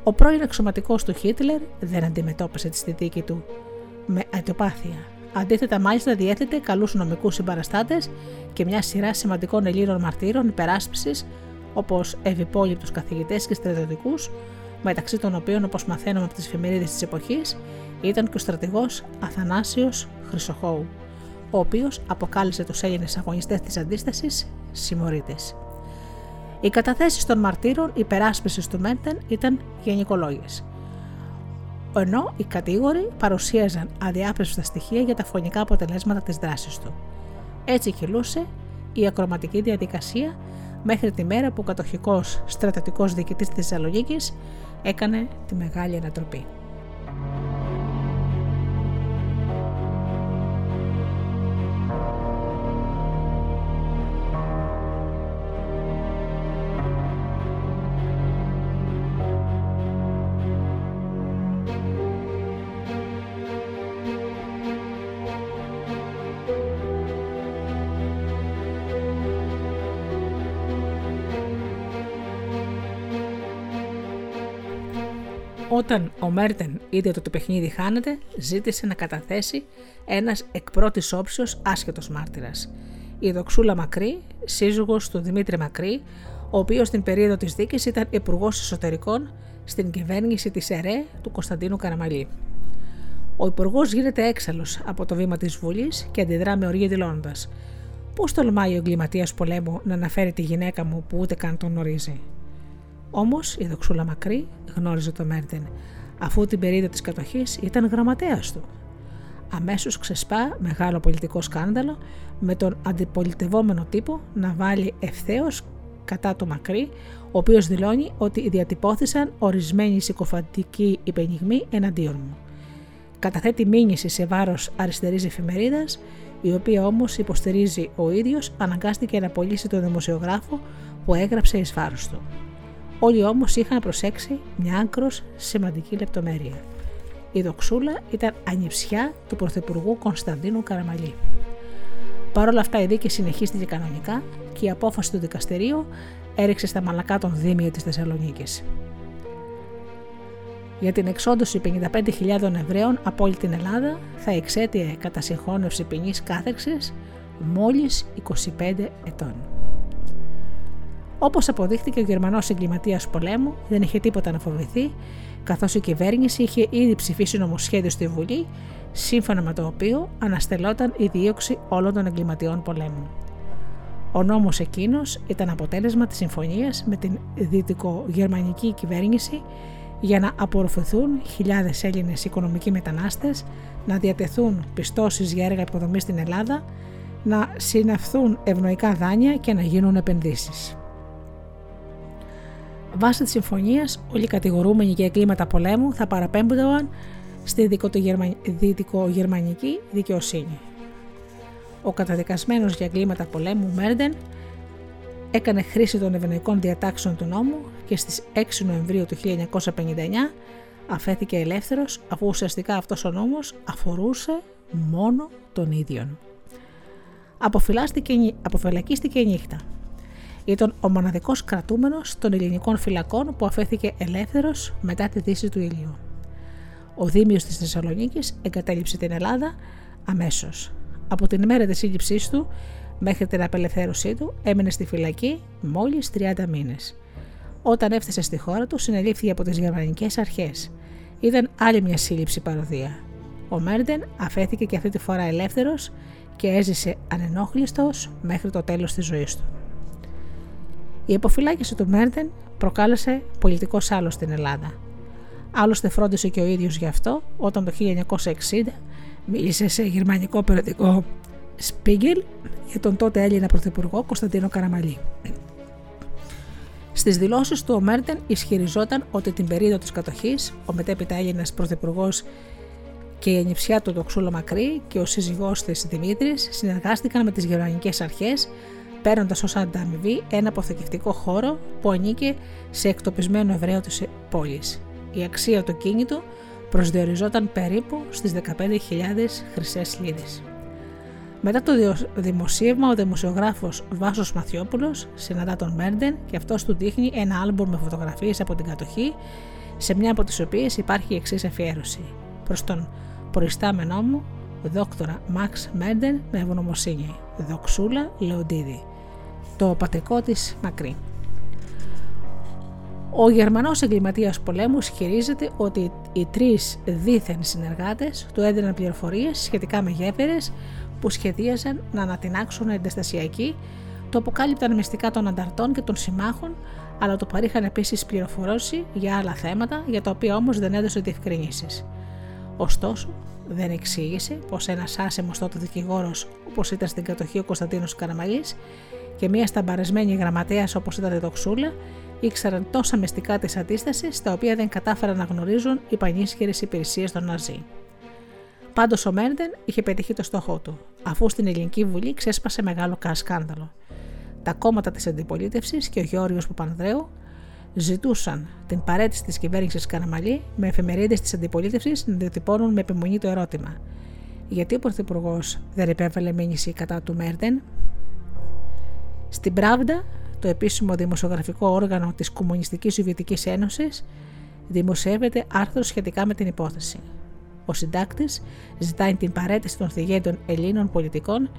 Ο 0.08 0.14
πρώην 0.14 0.42
αξιωματικό 0.42 0.96
του 0.96 1.14
Χίτλερ 1.14 1.62
δεν 1.80 2.04
αντιμετώπισε 2.04 2.70
τη 2.70 2.92
δίκη 2.92 3.22
του 3.22 3.44
με 4.06 4.24
αντιπάθεια. 4.34 4.98
Αντίθετα, 5.34 5.80
μάλιστα 5.80 6.16
διέθετε 6.16 6.58
καλούς 6.60 6.94
νομικούς 6.94 7.36
συμπαραστάτες 7.36 8.10
και 8.54 8.66
μια 8.66 8.82
σειρά 8.82 9.14
σημαντικών 9.14 9.66
Ελλήνων 9.66 10.02
μαρτύρων 10.02 10.48
υπεράσπισης, 10.48 11.26
όπως 11.74 12.16
ευυπόλοιπτους 12.24 12.92
καθηγητές 12.92 13.48
και 13.48 13.54
στρατιωτικούς, 13.54 14.32
μεταξύ 14.84 15.18
των 15.18 15.36
οποίων, 15.36 15.64
όπως 15.64 15.86
μαθαίνουμε 15.86 16.26
από 16.26 16.34
τις 16.34 16.46
εφημερίδες 16.46 16.92
της 16.92 17.02
εποχής, 17.02 17.58
ήταν 18.02 18.26
και 18.26 18.36
ο 18.36 18.40
στρατηγός 18.40 19.04
Αθανάσιος 19.20 20.08
Χρυσοχώου, 20.30 20.86
ο 21.52 21.60
οποίος 21.60 22.02
αποκάλυψε 22.08 22.64
τους 22.64 22.84
Έλληνες 22.84 23.18
αγωνιστές 23.18 23.62
της 23.62 23.78
αντίστασης 23.78 24.48
συμμορίτες. 24.72 25.56
Οι 26.62 26.70
καταθέσεις 26.70 27.26
των 27.26 27.40
μαρτύρων 27.40 27.92
υπεράσπιση 27.94 28.70
του 28.70 28.80
Μέντεν 28.80 29.18
ήταν 29.28 29.60
γενικολόγε. 29.84 30.46
Ενώ 31.96 32.34
οι 32.38 32.44
κατήγοροι 32.44 33.10
παρουσίαζαν 33.18 33.90
αδιάπευστα 34.04 34.64
στοιχεία 34.64 35.02
για 35.02 35.16
τα 35.16 35.24
φωνικά 35.24 35.62
αποτελέσματα 35.62 36.22
της 36.22 36.38
δράσης 36.38 36.80
του. 36.80 36.94
Έτσι 37.66 37.92
κυλούσε 37.92 38.46
η 38.94 39.08
ακροματική 39.08 39.62
διαδικασία 39.62 40.36
μέχρι 40.84 41.12
τη 41.12 41.24
μέρα 41.24 41.52
που 41.52 41.62
ο 41.62 41.64
κατοχικός 41.64 42.42
στρατιωτικός 42.46 43.14
διοικητής 43.14 43.48
της 43.48 43.56
Θεσσαλονίκης 43.56 44.34
έκανε 44.82 45.28
τη 45.48 45.56
μεγάλη 45.56 45.96
ανατροπή. 45.96 46.46
Ο 76.28 76.30
Μέρτεν 76.30 76.80
είδε 76.90 77.10
ότι 77.10 77.22
το 77.22 77.30
παιχνίδι 77.30 77.68
χάνεται, 77.68 78.18
ζήτησε 78.38 78.86
να 78.86 78.94
καταθέσει 78.94 79.64
ένας 80.06 80.46
εκ 80.52 80.72
πρώτης 80.72 81.14
όψεως 81.14 81.62
άσχετος 81.66 82.10
μάρτυρας. 82.10 82.74
Η 83.20 83.32
Δοξούλα 83.32 83.76
Μακρύ, 83.76 84.18
σύζυγος 84.46 85.10
του 85.10 85.20
Δημήτρη 85.20 85.58
Μακρύ, 85.58 86.02
ο 86.50 86.58
οποίος 86.58 86.88
στην 86.88 87.04
περίοδο 87.04 87.38
της 87.38 87.54
δίκης 87.54 87.86
ήταν 87.86 88.08
υπουργός 88.10 88.60
εσωτερικών 88.60 89.32
στην 89.64 89.92
κυβέρνηση 89.92 90.52
της 90.52 90.70
ΕΡΕ 90.70 91.06
του 91.22 91.32
Κωνσταντίνου 91.32 91.76
Καραμαλή. 91.76 92.28
Ο 93.38 93.48
υπουργός 93.48 93.94
γίνεται 93.94 94.28
έξαλλος 94.28 94.80
από 94.86 95.06
το 95.06 95.16
βήμα 95.16 95.38
της 95.38 95.56
Βουλής 95.56 96.08
και 96.12 96.22
αντιδρά 96.22 96.58
με 96.58 96.68
οργή 96.68 96.88
δηλώνοντας: 96.88 97.50
Πώς 98.16 98.34
τολμάει 98.34 98.74
ο 98.74 98.78
εγκληματίας 98.78 99.34
πολέμου 99.34 99.82
να 99.84 99.94
αναφέρει 99.94 100.32
τη 100.32 100.42
γυναίκα 100.42 100.84
μου 100.84 101.04
που 101.10 101.18
ούτε 101.18 101.36
καν 101.36 101.58
τον 101.58 101.70
γνωρίζει. 101.70 102.20
Όμως 103.12 103.56
η 103.56 103.68
δοξούλα 103.68 104.04
Μακρύ 104.04 104.48
γνώριζε 104.76 105.12
το 105.12 105.24
Μέρτεν, 105.24 105.68
αφού 106.20 106.46
την 106.46 106.60
περίοδο 106.60 106.88
της 106.88 107.02
κατοχής 107.02 107.58
ήταν 107.58 107.86
γραμματέας 107.86 108.54
του. 108.54 108.62
Αμέσως 109.54 109.98
ξεσπά 109.98 110.58
μεγάλο 110.60 111.00
πολιτικό 111.00 111.42
σκάνδαλο 111.42 111.98
με 112.40 112.56
τον 112.56 112.78
αντιπολιτευόμενο 112.88 113.86
τύπο 113.90 114.22
να 114.34 114.54
βάλει 114.58 114.94
ευθέως 115.00 115.62
κατά 116.06 116.36
το 116.36 116.46
Μακρύ, 116.46 116.90
ο 117.32 117.38
οποίος 117.38 117.68
δηλώνει 117.68 118.12
ότι 118.18 118.50
διατυπώθησαν 118.50 119.32
ορισμένοι 119.40 120.02
συκοφαντικοί 120.02 121.00
υπενιγμοί 121.04 121.66
εναντίον 121.70 122.16
μου. 122.28 122.38
Καταθέτει 123.20 123.66
μήνυση 123.66 124.08
σε 124.08 124.26
βάρος 124.26 124.72
αριστερής 124.76 125.26
εφημερίδας, 125.26 126.00
η 126.42 126.54
οποία 126.54 126.86
όμως 126.86 127.18
υποστηρίζει 127.18 127.90
ο 127.96 128.12
ίδιος, 128.12 128.52
αναγκάστηκε 128.58 129.20
να 129.20 129.28
απολύσει 129.28 129.68
τον 129.68 129.82
δημοσιογράφο 129.82 130.60
που 131.06 131.14
έγραψε 131.14 131.58
εις 131.58 131.74
βάρος 131.74 132.08
του. 132.08 132.22
Όλοι 133.00 133.24
όμως 133.24 133.56
είχαν 133.56 133.80
προσέξει 133.80 134.40
μια 134.56 134.78
άκρος 134.78 135.24
σημαντική 135.36 135.96
λεπτομέρεια. 135.98 136.56
Η 137.32 137.42
δοξούλα 137.42 138.00
ήταν 138.12 138.34
ανιψιά 138.50 139.14
του 139.30 139.36
Πρωθυπουργού 139.36 139.98
Κωνσταντίνου 139.98 140.64
Καραμαλή. 140.64 141.14
Παρ' 142.34 142.48
όλα 142.48 142.60
αυτά 142.60 142.82
η 142.82 142.86
δίκη 142.86 143.10
συνεχίστηκε 143.10 143.66
κανονικά 143.66 144.24
και 144.54 144.66
η 144.66 144.70
απόφαση 144.70 145.12
του 145.12 145.18
δικαστηρίου 145.18 145.86
έριξε 146.36 146.68
στα 146.68 146.82
μαλακά 146.82 147.18
των 147.18 147.32
δήμιων 147.36 147.72
της 147.72 147.84
Θεσσαλονίκης. 147.84 148.64
Για 150.80 150.92
την 150.92 151.08
εξόντωση 151.08 151.62
55.000 151.64 152.54
Εβραίων 152.56 153.00
από 153.04 153.24
όλη 153.24 153.36
την 153.36 153.54
Ελλάδα 153.54 154.00
θα 154.18 154.32
εξέτειε 154.32 154.96
κατά 155.00 155.22
συγχώνευση 155.22 155.84
ποινής 155.84 156.24
κάθεξης 156.24 156.94
μόλις 157.40 158.06
25 158.58 158.90
ετών. 159.06 159.34
Όπως 161.20 161.50
αποδείχθηκε, 161.50 162.00
ο 162.00 162.04
Γερμανός 162.04 162.50
εγκληματίας 162.50 163.08
πολέμου 163.08 163.54
δεν 163.70 163.82
είχε 163.82 164.00
τίποτα 164.00 164.32
να 164.32 164.40
φοβηθεί, 164.40 164.92
καθώς 165.44 165.76
η 165.76 165.80
κυβέρνηση 165.80 166.44
είχε 166.44 166.68
ήδη 166.70 166.96
ψηφίσει 166.96 167.38
νομοσχέδιο 167.38 167.90
στη 167.90 168.08
Βουλή, 168.08 168.46
σύμφωνα 168.92 169.42
με 169.42 169.54
το 169.54 169.66
οποίο 169.66 170.10
αναστελόταν 170.20 170.94
η 170.98 171.08
δίωξη 171.08 171.58
όλων 171.70 171.94
των 171.94 172.06
εγκληματιών 172.06 172.62
πολέμου. 172.62 173.08
Ο 174.12 174.24
νόμος 174.24 174.60
εκείνος 174.60 175.20
ήταν 175.28 175.50
αποτέλεσμα 175.50 176.08
της 176.08 176.18
συμφωνίας 176.18 176.84
με 176.88 176.96
την 176.96 177.20
δυτικογερμανική 177.36 178.74
κυβέρνηση 178.74 179.42
για 180.02 180.20
να 180.20 180.32
απορροφηθούν 180.36 181.10
χιλιάδες 181.26 181.84
Έλληνες 181.84 182.26
οικονομικοί 182.26 182.72
μετανάστες, 182.72 183.46
να 183.86 183.98
διατεθούν 183.98 184.66
πιστώσεις 184.74 185.34
για 185.34 185.46
έργα 185.46 185.62
υποδομής 185.62 186.02
στην 186.04 186.18
Ελλάδα, 186.18 186.64
να 187.24 187.54
συναυθούν 187.58 188.40
ευνοϊκά 188.44 188.94
δάνεια 188.94 189.36
και 189.36 189.54
να 189.54 189.62
γίνουν 189.62 189.96
επενδύσεις. 189.96 190.77
Βάσει 193.00 193.24
της 193.24 193.32
συμφωνίας, 193.32 194.04
όλοι 194.14 194.24
οι 194.24 194.28
κατηγορούμενοι 194.28 194.92
για 194.92 195.06
εγκλήματα 195.06 195.46
πολέμου 195.46 195.94
θα 195.94 196.08
παραπέμπονταν 196.08 196.90
στη 197.44 197.68
δυτικογερμανική 198.46 199.80
δικαιοσύνη. 199.92 200.60
Ο 201.84 201.92
καταδικασμένος 201.94 202.76
για 202.76 202.86
εγκλήματα 202.86 203.24
πολέμου 203.24 203.72
Μέρντεν 203.76 204.14
έκανε 205.32 205.62
χρήση 205.62 205.98
των 205.98 206.14
ευνοϊκών 206.14 206.62
διατάξεων 206.62 207.16
του 207.16 207.26
νόμου 207.26 207.56
και 207.86 207.98
στις 207.98 208.24
6 208.34 208.40
Νοεμβρίου 208.66 209.06
του 209.06 209.16
1959 209.16 210.32
αφέθηκε 210.88 211.38
ελεύθερος 211.38 212.02
αφού 212.10 212.28
ουσιαστικά 212.28 212.76
αυτός 212.76 213.06
ο 213.06 213.12
νόμος 213.12 213.54
αφορούσε 213.66 214.42
μόνο 214.72 215.30
τον 215.54 215.72
ίδιον. 215.72 216.18
Αποφυλακίστηκε 218.42 219.20
η 219.20 219.26
νύχτα 219.26 219.58
ήταν 220.48 220.74
ο 220.80 220.90
μοναδικό 220.90 221.34
κρατούμενο 221.46 221.96
των 222.20 222.34
ελληνικών 222.34 222.78
φυλακών 222.78 223.36
που 223.38 223.46
αφέθηκε 223.46 223.94
ελεύθερος 223.98 224.74
μετά 224.82 225.10
τη 225.10 225.20
δύση 225.20 225.50
του 225.50 225.60
ήλιου. 225.60 225.96
Ο 226.96 227.06
Δήμιος 227.06 227.44
της 227.44 227.58
Θεσσαλονίκης 227.58 228.40
εγκατέλειψε 228.42 228.98
την 228.98 229.12
Ελλάδα 229.12 229.56
αμέσως. 230.06 230.72
Από 231.08 231.28
την 231.28 231.42
ημέρα 231.42 231.66
της 231.66 231.78
σύλληψής 231.78 232.30
του 232.30 232.48
μέχρι 233.00 233.28
την 233.28 233.44
απελευθέρωσή 233.44 234.16
του 234.16 234.34
έμεινε 234.44 234.70
στη 234.70 234.86
φυλακή 234.86 235.42
μόλις 235.62 236.12
30 236.18 236.46
μήνες. 236.48 236.96
Όταν 237.62 237.92
έφτασε 237.92 238.22
στη 238.22 238.38
χώρα 238.38 238.68
του, 238.68 238.78
συνελήφθηκε 238.78 239.32
από 239.32 239.44
τις 239.44 239.58
γερμανικές 239.58 240.18
αρχές. 240.18 240.72
Ήταν 241.20 241.50
άλλη 241.60 241.82
μια 241.82 241.98
σύλληψη 241.98 242.40
παροδία. 242.40 243.00
Ο 243.50 243.60
Μέρντεν 243.60 244.10
αφέθηκε 244.18 244.66
και 244.66 244.76
αυτή 244.76 244.90
τη 244.90 244.98
φορά 244.98 245.22
ελεύθερος 245.22 245.92
και 246.36 246.48
έζησε 246.48 246.96
ανενόχλητος 247.12 248.12
μέχρι 248.22 248.50
το 248.50 248.64
τέλος 248.64 248.94
της 248.94 249.06
ζωής 249.06 249.36
του. 249.36 249.44
Η 251.10 251.16
αποφυλάκηση 251.16 251.76
του 251.76 251.88
Μέρντεν 251.88 252.32
προκάλεσε 252.58 253.22
πολιτικό 253.40 253.80
σάλο 253.80 254.10
στην 254.10 254.32
Ελλάδα. 254.32 254.74
Άλλωστε 255.52 255.90
φρόντισε 255.90 256.28
και 256.28 256.42
ο 256.42 256.46
ίδιος 256.46 256.78
γι' 256.78 256.86
αυτό 256.86 257.22
όταν 257.38 257.66
το 257.66 257.72
1960 257.80 258.72
μίλησε 259.26 259.68
σε 259.68 259.84
γερμανικό 259.84 260.44
περιοδικό 260.44 261.04
Spiegel 261.62 262.24
για 262.68 262.80
τον 262.80 262.96
τότε 262.96 263.24
Έλληνα 263.24 263.48
Πρωθυπουργό 263.48 264.04
Κωνσταντίνο 264.04 264.50
Καραμαλή. 264.50 264.98
Στις 266.94 267.18
δηλώσεις 267.18 267.64
του, 267.64 267.74
ο 267.74 267.82
Μέρντεν 267.82 268.18
ισχυριζόταν 268.28 269.06
ότι 269.12 269.32
την 269.32 269.48
περίοδο 269.48 269.78
της 269.78 269.92
κατοχής 269.92 270.54
ο 270.66 270.74
μετέπειτα 270.74 271.16
Έλληνας 271.16 271.54
Πρωθυπουργός 271.54 272.24
και 273.20 273.30
η 273.30 273.38
ανιψιά 273.38 273.82
του 273.82 273.94
Τοξούλο 273.94 274.32
Μακρύ 274.32 274.82
και 274.88 275.00
ο 275.00 275.06
σύζυγός 275.06 275.64
της 275.64 275.86
Δημήτρης 275.90 276.48
συνεργάστηκαν 276.52 277.24
με 277.24 277.32
τις 277.32 277.46
γερμανικές 277.46 278.02
αρχές 278.02 278.50
παίρνοντας 279.02 279.44
ω 279.44 279.60
ανταμοιβή 279.60 280.24
ένα 280.30 280.50
αποθηκευτικό 280.50 281.12
χώρο 281.12 281.60
που 281.82 281.92
ανήκε 281.92 282.36
σε 282.70 282.90
εκτοπισμένο 282.90 283.54
Εβραίο 283.54 283.82
της 283.82 284.04
πόλης. 284.30 284.82
Η 285.12 285.24
αξία 285.24 285.64
του 285.64 285.78
κίνητου 285.78 286.22
προσδιοριζόταν 286.70 287.50
περίπου 287.54 288.02
στις 288.10 288.34
15.000 288.34 289.44
χρυσές 289.54 290.00
λίδες. 290.02 290.42
Μετά 291.42 291.62
το 291.62 291.74
δημοσίευμα, 292.16 292.90
ο 292.90 292.94
δημοσιογράφος 292.94 293.84
Βάσος 293.90 294.34
Μαθιόπουλος 294.34 295.08
συναντά 295.16 295.56
τον 295.56 295.74
Μέρντεν 295.76 296.18
και 296.26 296.38
αυτός 296.38 296.66
του 296.66 296.76
δείχνει 296.76 297.12
ένα 297.14 297.42
άλμπορ 297.42 297.68
με 297.68 297.78
φωτογραφίες 297.84 298.42
από 298.42 298.56
την 298.56 298.66
κατοχή, 298.66 299.14
σε 299.78 299.96
μια 299.96 300.12
από 300.12 300.24
τις 300.24 300.40
οποίες 300.40 300.78
υπάρχει 300.78 301.14
η 301.14 301.16
εξής 301.16 301.46
αφιέρωση. 301.46 302.00
Προς 302.46 302.64
τον 302.64 302.88
προϊστάμενό 303.32 304.02
μου, 304.02 304.24
δόκτορα 304.64 305.22
Μαξ 305.28 305.70
Μέρντεν 305.74 306.22
με 306.32 306.40
ευγνωμοσύνη, 306.40 307.16
δοξούλα 307.50 308.12
Λεοντίδη 308.18 308.84
το 309.58 309.76
πατρικό 309.78 310.22
της 310.22 310.58
μακρύ. 310.62 310.96
Ο 313.12 313.30
Γερμανός 313.30 313.82
εγκληματίας 313.82 314.40
πολέμου 314.40 314.78
ισχυρίζεται 314.78 315.50
ότι 315.58 315.92
οι 316.14 316.26
τρεις 316.26 316.80
δίθεν 316.86 317.44
συνεργάτες 317.44 318.28
του 318.34 318.42
έδιναν 318.42 318.74
πληροφορίες 318.74 319.40
σχετικά 319.40 319.82
με 319.82 319.90
γέφυρες 319.90 320.52
που 321.02 321.10
σχεδίαζαν 321.10 321.84
να 321.92 322.02
ανατινάξουν 322.02 322.70
εντεστασιακοί, 322.70 323.56
το 324.10 324.18
αποκάλυπταν 324.18 324.76
μυστικά 324.76 325.12
των 325.12 325.28
ανταρτών 325.28 325.74
και 325.74 325.82
των 325.82 325.96
συμμάχων, 325.96 326.56
αλλά 327.00 327.16
το 327.16 327.26
παρήχαν 327.26 327.64
επίσης 327.64 328.06
πληροφορώσει 328.06 328.86
για 328.94 329.18
άλλα 329.18 329.34
θέματα, 329.34 329.84
για 329.88 330.02
τα 330.02 330.12
οποία 330.12 330.36
όμως 330.36 330.60
δεν 330.60 330.74
έδωσε 330.74 331.00
διευκρινήσεις. 331.00 331.86
Ωστόσο, 332.58 333.10
δεν 333.50 333.72
εξήγησε 333.72 334.34
πως 334.50 334.68
ένας 334.68 335.00
άσεμος 335.00 335.38
τότε 335.38 335.60
δικηγόρος, 335.60 336.28
όπως 336.58 336.72
ήταν 336.72 336.88
στην 336.88 337.04
κατοχή 337.04 337.40
ο 337.40 337.44
Κωνσταντίνος 337.44 337.96
Καραμαλής, 337.96 338.56
και 339.16 339.30
μια 339.30 339.48
σταμπαρεσμένη 339.48 340.16
γραμματέα 340.16 340.68
όπως 340.76 340.98
ήταν 340.98 341.14
η 341.14 341.18
Δοξούλα, 341.18 341.74
ήξεραν 342.20 342.68
τόσα 342.72 342.98
μυστικά 342.98 343.40
της 343.40 343.58
αντίστασης, 343.58 344.22
τα 344.22 344.32
οποία 344.32 344.56
δεν 344.56 344.70
κατάφεραν 344.70 345.18
να 345.18 345.24
γνωρίζουν 345.24 345.80
οι 345.90 345.98
πανίσχυρες 345.98 346.62
υπηρεσίες 346.62 347.12
των 347.12 347.24
Ναζί. 347.24 347.64
Πάντως 348.74 349.06
ο 349.06 349.12
Μέρντεν 349.12 349.56
είχε 349.66 349.82
πετύχει 349.82 350.14
το 350.14 350.24
στόχο 350.24 350.60
του, 350.60 350.80
αφού 351.04 351.30
στην 351.30 351.48
Ελληνική 351.48 351.86
Βουλή 351.86 352.14
ξέσπασε 352.14 352.62
μεγάλο 352.62 352.98
σκάνδαλο. 353.12 353.72
Τα 354.44 354.54
κόμματα 354.54 354.92
της 354.92 355.08
αντιπολίτευσης 355.08 355.90
και 355.90 356.00
ο 356.00 356.04
Γιώργο 356.04 356.38
Παπανδρέου 356.48 357.10
ζητούσαν 357.74 358.48
την 358.68 358.84
παρέτηση 358.84 359.24
της 359.24 359.38
κυβέρνησης 359.38 359.86
Καραμαλή 359.86 360.42
με 360.56 360.68
εφημερίδες 360.68 361.22
της 361.22 361.34
αντιπολίτευσης 361.34 362.08
να 362.08 362.16
διατυπώνουν 362.16 362.74
με 362.74 362.80
επιμονή 362.80 363.18
το 363.18 363.28
ερώτημα: 363.28 363.78
Γιατί 364.50 364.76
ο 364.76 364.80
Πρωθυπουργός 364.80 365.60
δεν 365.76 365.90
επέβαλε 365.90 366.32
μήνυση 366.32 366.74
κατά 366.74 367.02
του 367.02 367.16
Μέρντεν 367.16 367.62
στην 369.30 369.54
Πράβδα, 369.54 370.04
το 370.40 370.48
επίσημο 370.48 370.96
δημοσιογραφικό 370.96 371.68
όργανο 371.68 372.14
της 372.16 372.32
Κομμουνιστικής 372.32 372.94
Σοβιετικής 372.94 373.46
Ένωσης, 373.46 374.06
δημοσιεύεται 374.68 375.46
άρθρο 375.54 375.82
σχετικά 375.82 376.26
με 376.26 376.34
την 376.34 376.48
υπόθεση. 376.48 377.00
Ο 377.66 377.74
συντάκτης 377.74 378.42
ζητάει 378.80 379.16
την 379.16 379.32
παρέτηση 379.32 379.78
των 379.78 379.90
θηγέντων 379.90 380.38
Ελλήνων 380.46 380.90
πολιτικών 380.90 381.50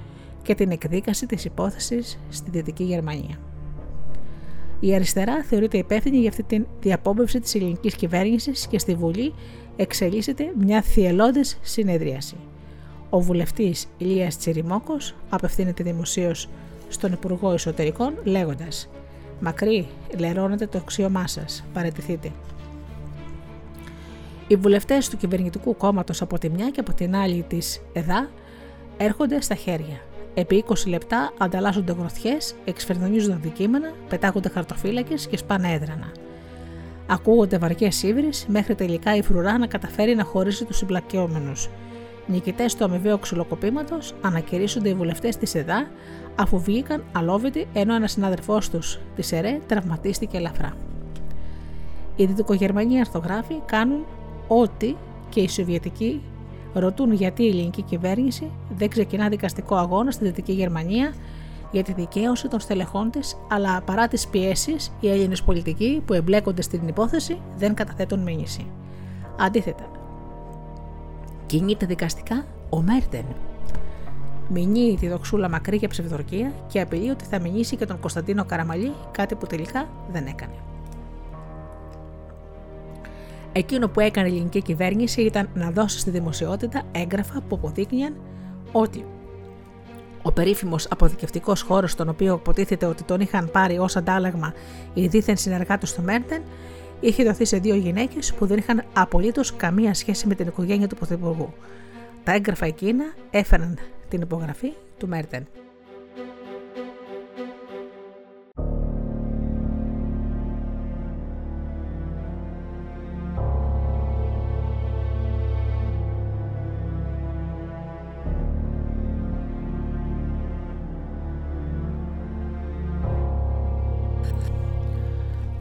και 0.41 0.55
την 0.55 0.71
εκδίκαση 0.71 1.25
της 1.25 1.45
υπόθεσης 1.45 2.19
στη 2.29 2.49
Δυτική 2.49 2.83
Γερμανία. 2.83 3.39
Η 4.79 4.95
αριστερά 4.95 5.43
θεωρείται 5.43 5.77
υπεύθυνη 5.77 6.17
για 6.17 6.29
αυτή 6.29 6.43
την 6.43 6.65
διαπόμπευση 6.79 7.39
της 7.39 7.55
ελληνικής 7.55 7.95
κυβέρνησης 7.95 8.67
και 8.67 8.79
στη 8.79 8.95
Βουλή 8.95 9.33
εξελίσσεται 9.75 10.53
μια 10.59 10.81
θυελώδης 10.81 11.59
συνεδρίαση. 11.61 12.35
Ο 13.09 13.19
βουλευτής 13.21 13.87
Ηλίας 13.97 14.37
Τσιριμόκο 14.37 14.97
απευθύνεται 15.29 15.83
δημοσίως 15.83 16.49
στον 16.89 17.11
Υπουργό 17.11 17.51
Εσωτερικών 17.51 18.13
λέγοντας: 18.23 18.89
Μακρύ, 19.39 19.87
λερώνετε 20.17 20.67
το 20.67 20.77
αξίωμά 20.77 21.27
σας, 21.27 21.63
παρετηθείτε. 21.73 22.31
Οι 24.47 24.55
βουλευτές 24.55 25.09
του 25.09 25.17
κυβερνητικού 25.17 25.77
κόμματος 25.77 26.21
από 26.21 26.39
τη 26.39 26.49
μια 26.49 26.69
και 26.69 26.79
από 26.79 26.93
την 26.93 27.15
άλλη 27.15 27.45
της 27.47 27.81
ΕΔΑ 27.93 28.29
έρχονται 28.97 29.41
στα 29.41 29.55
χέρια. 29.55 30.01
Επί 30.33 30.63
20 30.67 30.73
λεπτά 30.87 31.33
ανταλλάσσονται 31.37 31.91
γροθιές, 31.91 32.55
εξφερδονίζονται 32.65 33.33
αντικείμενα, 33.33 33.91
πετάγονται 34.09 34.49
χαρτοφύλακες 34.49 35.27
και 35.27 35.37
σπάνε 35.37 35.73
έδρανα. 35.73 36.11
Ακούγονται 37.07 37.57
βαριέ 37.57 37.89
ύβρι 38.01 38.29
μέχρι 38.47 38.75
τελικά 38.75 39.15
η 39.15 39.21
φρουρά 39.21 39.57
να 39.57 39.67
καταφέρει 39.67 40.15
να 40.15 40.23
χωρίσει 40.23 40.65
τους 40.65 40.77
συμπλακιόμενους. 40.77 41.69
Νικητές 42.29 42.75
του 42.75 42.83
αμοιβαίου 42.83 43.19
ξυλοκοπήματος 43.19 44.13
ανακηρύσσονται 44.21 44.89
οι 44.89 44.93
βουλευτές 44.93 45.37
της 45.37 45.55
ΕΔΑ 45.55 45.87
αφού 46.35 46.59
βγήκαν 46.59 47.03
αλόβητοι 47.11 47.67
ενώ 47.73 47.95
ένας 47.95 48.11
συνάδελφός 48.11 48.69
τους 48.69 48.99
της 49.15 49.31
ΕΡΕ 49.31 49.59
τραυματίστηκε 49.67 50.37
ελαφρά. 50.37 50.73
Οι 52.15 52.25
Δυτικογερμανοί 52.25 52.99
αρθογράφοι 52.99 53.53
κάνουν 53.65 54.05
ό,τι 54.47 54.95
και 55.29 55.39
οι 55.39 55.49
Σοβιετικοί 55.49 56.21
ρωτούν 56.73 57.11
γιατί 57.13 57.43
η 57.43 57.47
ελληνική 57.47 57.81
κυβέρνηση 57.81 58.51
δεν 58.77 58.89
ξεκινά 58.89 59.29
δικαστικό 59.29 59.75
αγώνα 59.75 60.11
στη 60.11 60.25
Δυτική 60.25 60.51
Γερμανία 60.51 61.13
για 61.71 61.83
τη 61.83 61.93
δικαίωση 61.93 62.47
των 62.47 62.59
στελεχών 62.59 63.11
της, 63.11 63.37
αλλά 63.49 63.81
παρά 63.81 64.07
τις 64.07 64.27
πιέσεις, 64.27 64.91
οι 64.99 65.09
Έλληνες 65.09 65.43
πολιτικοί 65.43 66.01
που 66.05 66.13
εμπλέκονται 66.13 66.61
στην 66.61 66.87
υπόθεση 66.87 67.41
δεν 67.57 67.73
καταθέτουν 67.73 68.19
μήνυση. 68.19 68.71
Αντίθετα, 69.39 69.98
κινείται 71.49 71.85
δικαστικά 71.85 72.45
ο 72.69 72.81
Μέρτεν. 72.81 73.25
Μηνύει 74.49 74.97
τη 74.99 75.07
δοξούλα 75.07 75.49
μακρύ 75.49 75.77
για 75.77 75.87
ψευδορκία 75.87 76.51
και 76.67 76.81
απειλεί 76.81 77.09
ότι 77.09 77.25
θα 77.25 77.39
μηνύσει 77.39 77.75
και 77.75 77.85
τον 77.85 77.99
Κωνσταντίνο 77.99 78.45
Καραμαλή, 78.45 78.91
κάτι 79.11 79.35
που 79.35 79.45
τελικά 79.45 79.89
δεν 80.11 80.25
έκανε. 80.25 80.53
Εκείνο 83.51 83.87
που 83.87 83.99
έκανε 83.99 84.27
η 84.27 84.31
ελληνική 84.31 84.61
κυβέρνηση 84.61 85.21
ήταν 85.21 85.49
να 85.53 85.71
δώσει 85.71 85.99
στη 85.99 86.09
δημοσιότητα 86.09 86.81
έγγραφα 86.91 87.41
που 87.41 87.55
αποδείκνυαν 87.55 88.15
ότι 88.71 89.05
ο 90.21 90.31
περίφημος 90.31 90.87
αποδικευτικό 90.89 91.53
χώρος, 91.67 91.91
στον 91.91 92.09
οποίο 92.09 92.33
υποτίθεται 92.33 92.85
ότι 92.85 93.03
τον 93.03 93.19
είχαν 93.19 93.49
πάρει 93.51 93.77
ως 93.77 93.95
αντάλλαγμα 93.95 94.53
οι 94.93 95.07
δίθεν 95.07 95.37
συνεργάτες 95.37 95.93
του 95.93 96.01
Μέρτεν, 96.01 96.41
είχε 96.99 97.23
δοθεί 97.23 97.45
σε 97.45 97.57
δύο 97.57 97.75
γυναίκες 97.75 98.33
που 98.33 98.45
δεν 98.45 98.57
είχαν 98.57 98.83
απολύτως 98.93 99.55
καμία 99.55 99.93
σχέση 99.93 100.27
με 100.27 100.35
την 100.35 100.47
οικογένεια 100.47 100.87
του 100.87 100.95
Πρωθυπουργού. 100.95 101.53
Τα 102.23 102.31
έγγραφα 102.31 102.65
εκείνα 102.65 103.13
έφεραν 103.31 103.77
την 104.09 104.21
υπογραφή 104.21 104.73
του 104.97 105.07
Μέρτεν. 105.07 105.47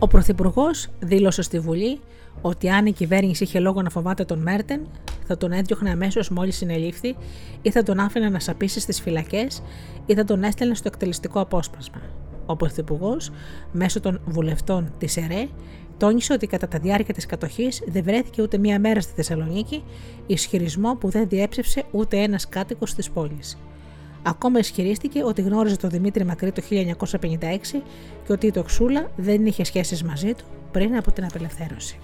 Ο 0.01 0.07
Πρωθυπουργός 0.07 0.89
δήλωσε 1.01 1.43
στη 1.43 1.59
Βουλή 1.59 2.01
ότι 2.41 2.71
αν 2.71 2.87
η 2.87 2.93
κυβέρνηση 2.93 3.45
είχε 3.45 3.61
λόγο 3.61 3.83
να 3.83 3.91
φοβάται 3.91 4.25
τον 4.25 4.39
Μέρτεν, 4.39 4.87
θα 5.27 5.37
τον 5.37 5.53
έδιωχνε 5.53 5.91
αμέσως 5.91 6.29
μόλις 6.31 6.57
συνελήφθη 6.57 7.17
ή 7.63 7.71
θα 7.71 7.83
τον 7.83 7.99
άφηνε 7.99 8.29
να 8.29 8.41
σαπίσει 8.41 8.81
στις 8.81 9.01
φυλακές 9.01 9.63
ή 10.07 10.15
θα 10.15 10.25
τον 10.25 10.43
έστελνε 10.43 10.75
στο 10.75 10.89
εκτελεστικό 10.89 11.41
απόσπασμα. 11.41 12.01
Ο 12.47 12.57
Πρωθυπουργός, 12.57 13.31
μέσω 13.73 14.01
των 14.01 14.21
βουλευτών 14.27 14.93
της 14.99 15.17
ΕΡΕ, 15.17 15.49
τόνισε 15.97 16.33
ότι 16.33 16.47
κατά 16.47 16.67
τη 16.67 16.79
διάρκεια 16.79 17.15
της 17.15 17.27
κατοχής 17.27 17.83
δεν 17.87 18.03
βρέθηκε 18.03 18.43
ούτε 18.43 18.59
μία 18.59 18.81
μέρα 18.81 19.01
στη 19.01 19.13
Θεσσαλονίκη 19.15 19.85
ισχυρισμό 20.27 20.95
που 20.95 21.09
δεν 21.09 21.29
διέψευσε 21.29 21.85
ούτε 21.91 22.17
ένας 22.17 22.49
κάτοικος 22.49 22.95
της 22.95 23.11
πόλης. 23.11 23.59
Ακόμα 24.29 24.59
ισχυρίστηκε 24.59 25.25
ότι 25.25 25.43
γνώριζε 25.43 25.77
τον 25.77 25.91
Δημήτρη 25.91 26.25
Μακρύ 26.25 26.53
το 26.53 26.63
1956 26.71 27.83
και 28.27 28.33
ότι 28.33 28.47
η 28.47 28.51
Τοξούλα 28.51 29.11
δεν 29.17 29.47
είχε 29.47 29.65
σχέσεις 29.65 30.03
μαζί 30.03 30.35
του 30.35 30.45
πριν 30.73 30.97
από 30.97 31.13
την 31.13 31.25
απελευθέρωση. 31.25 31.99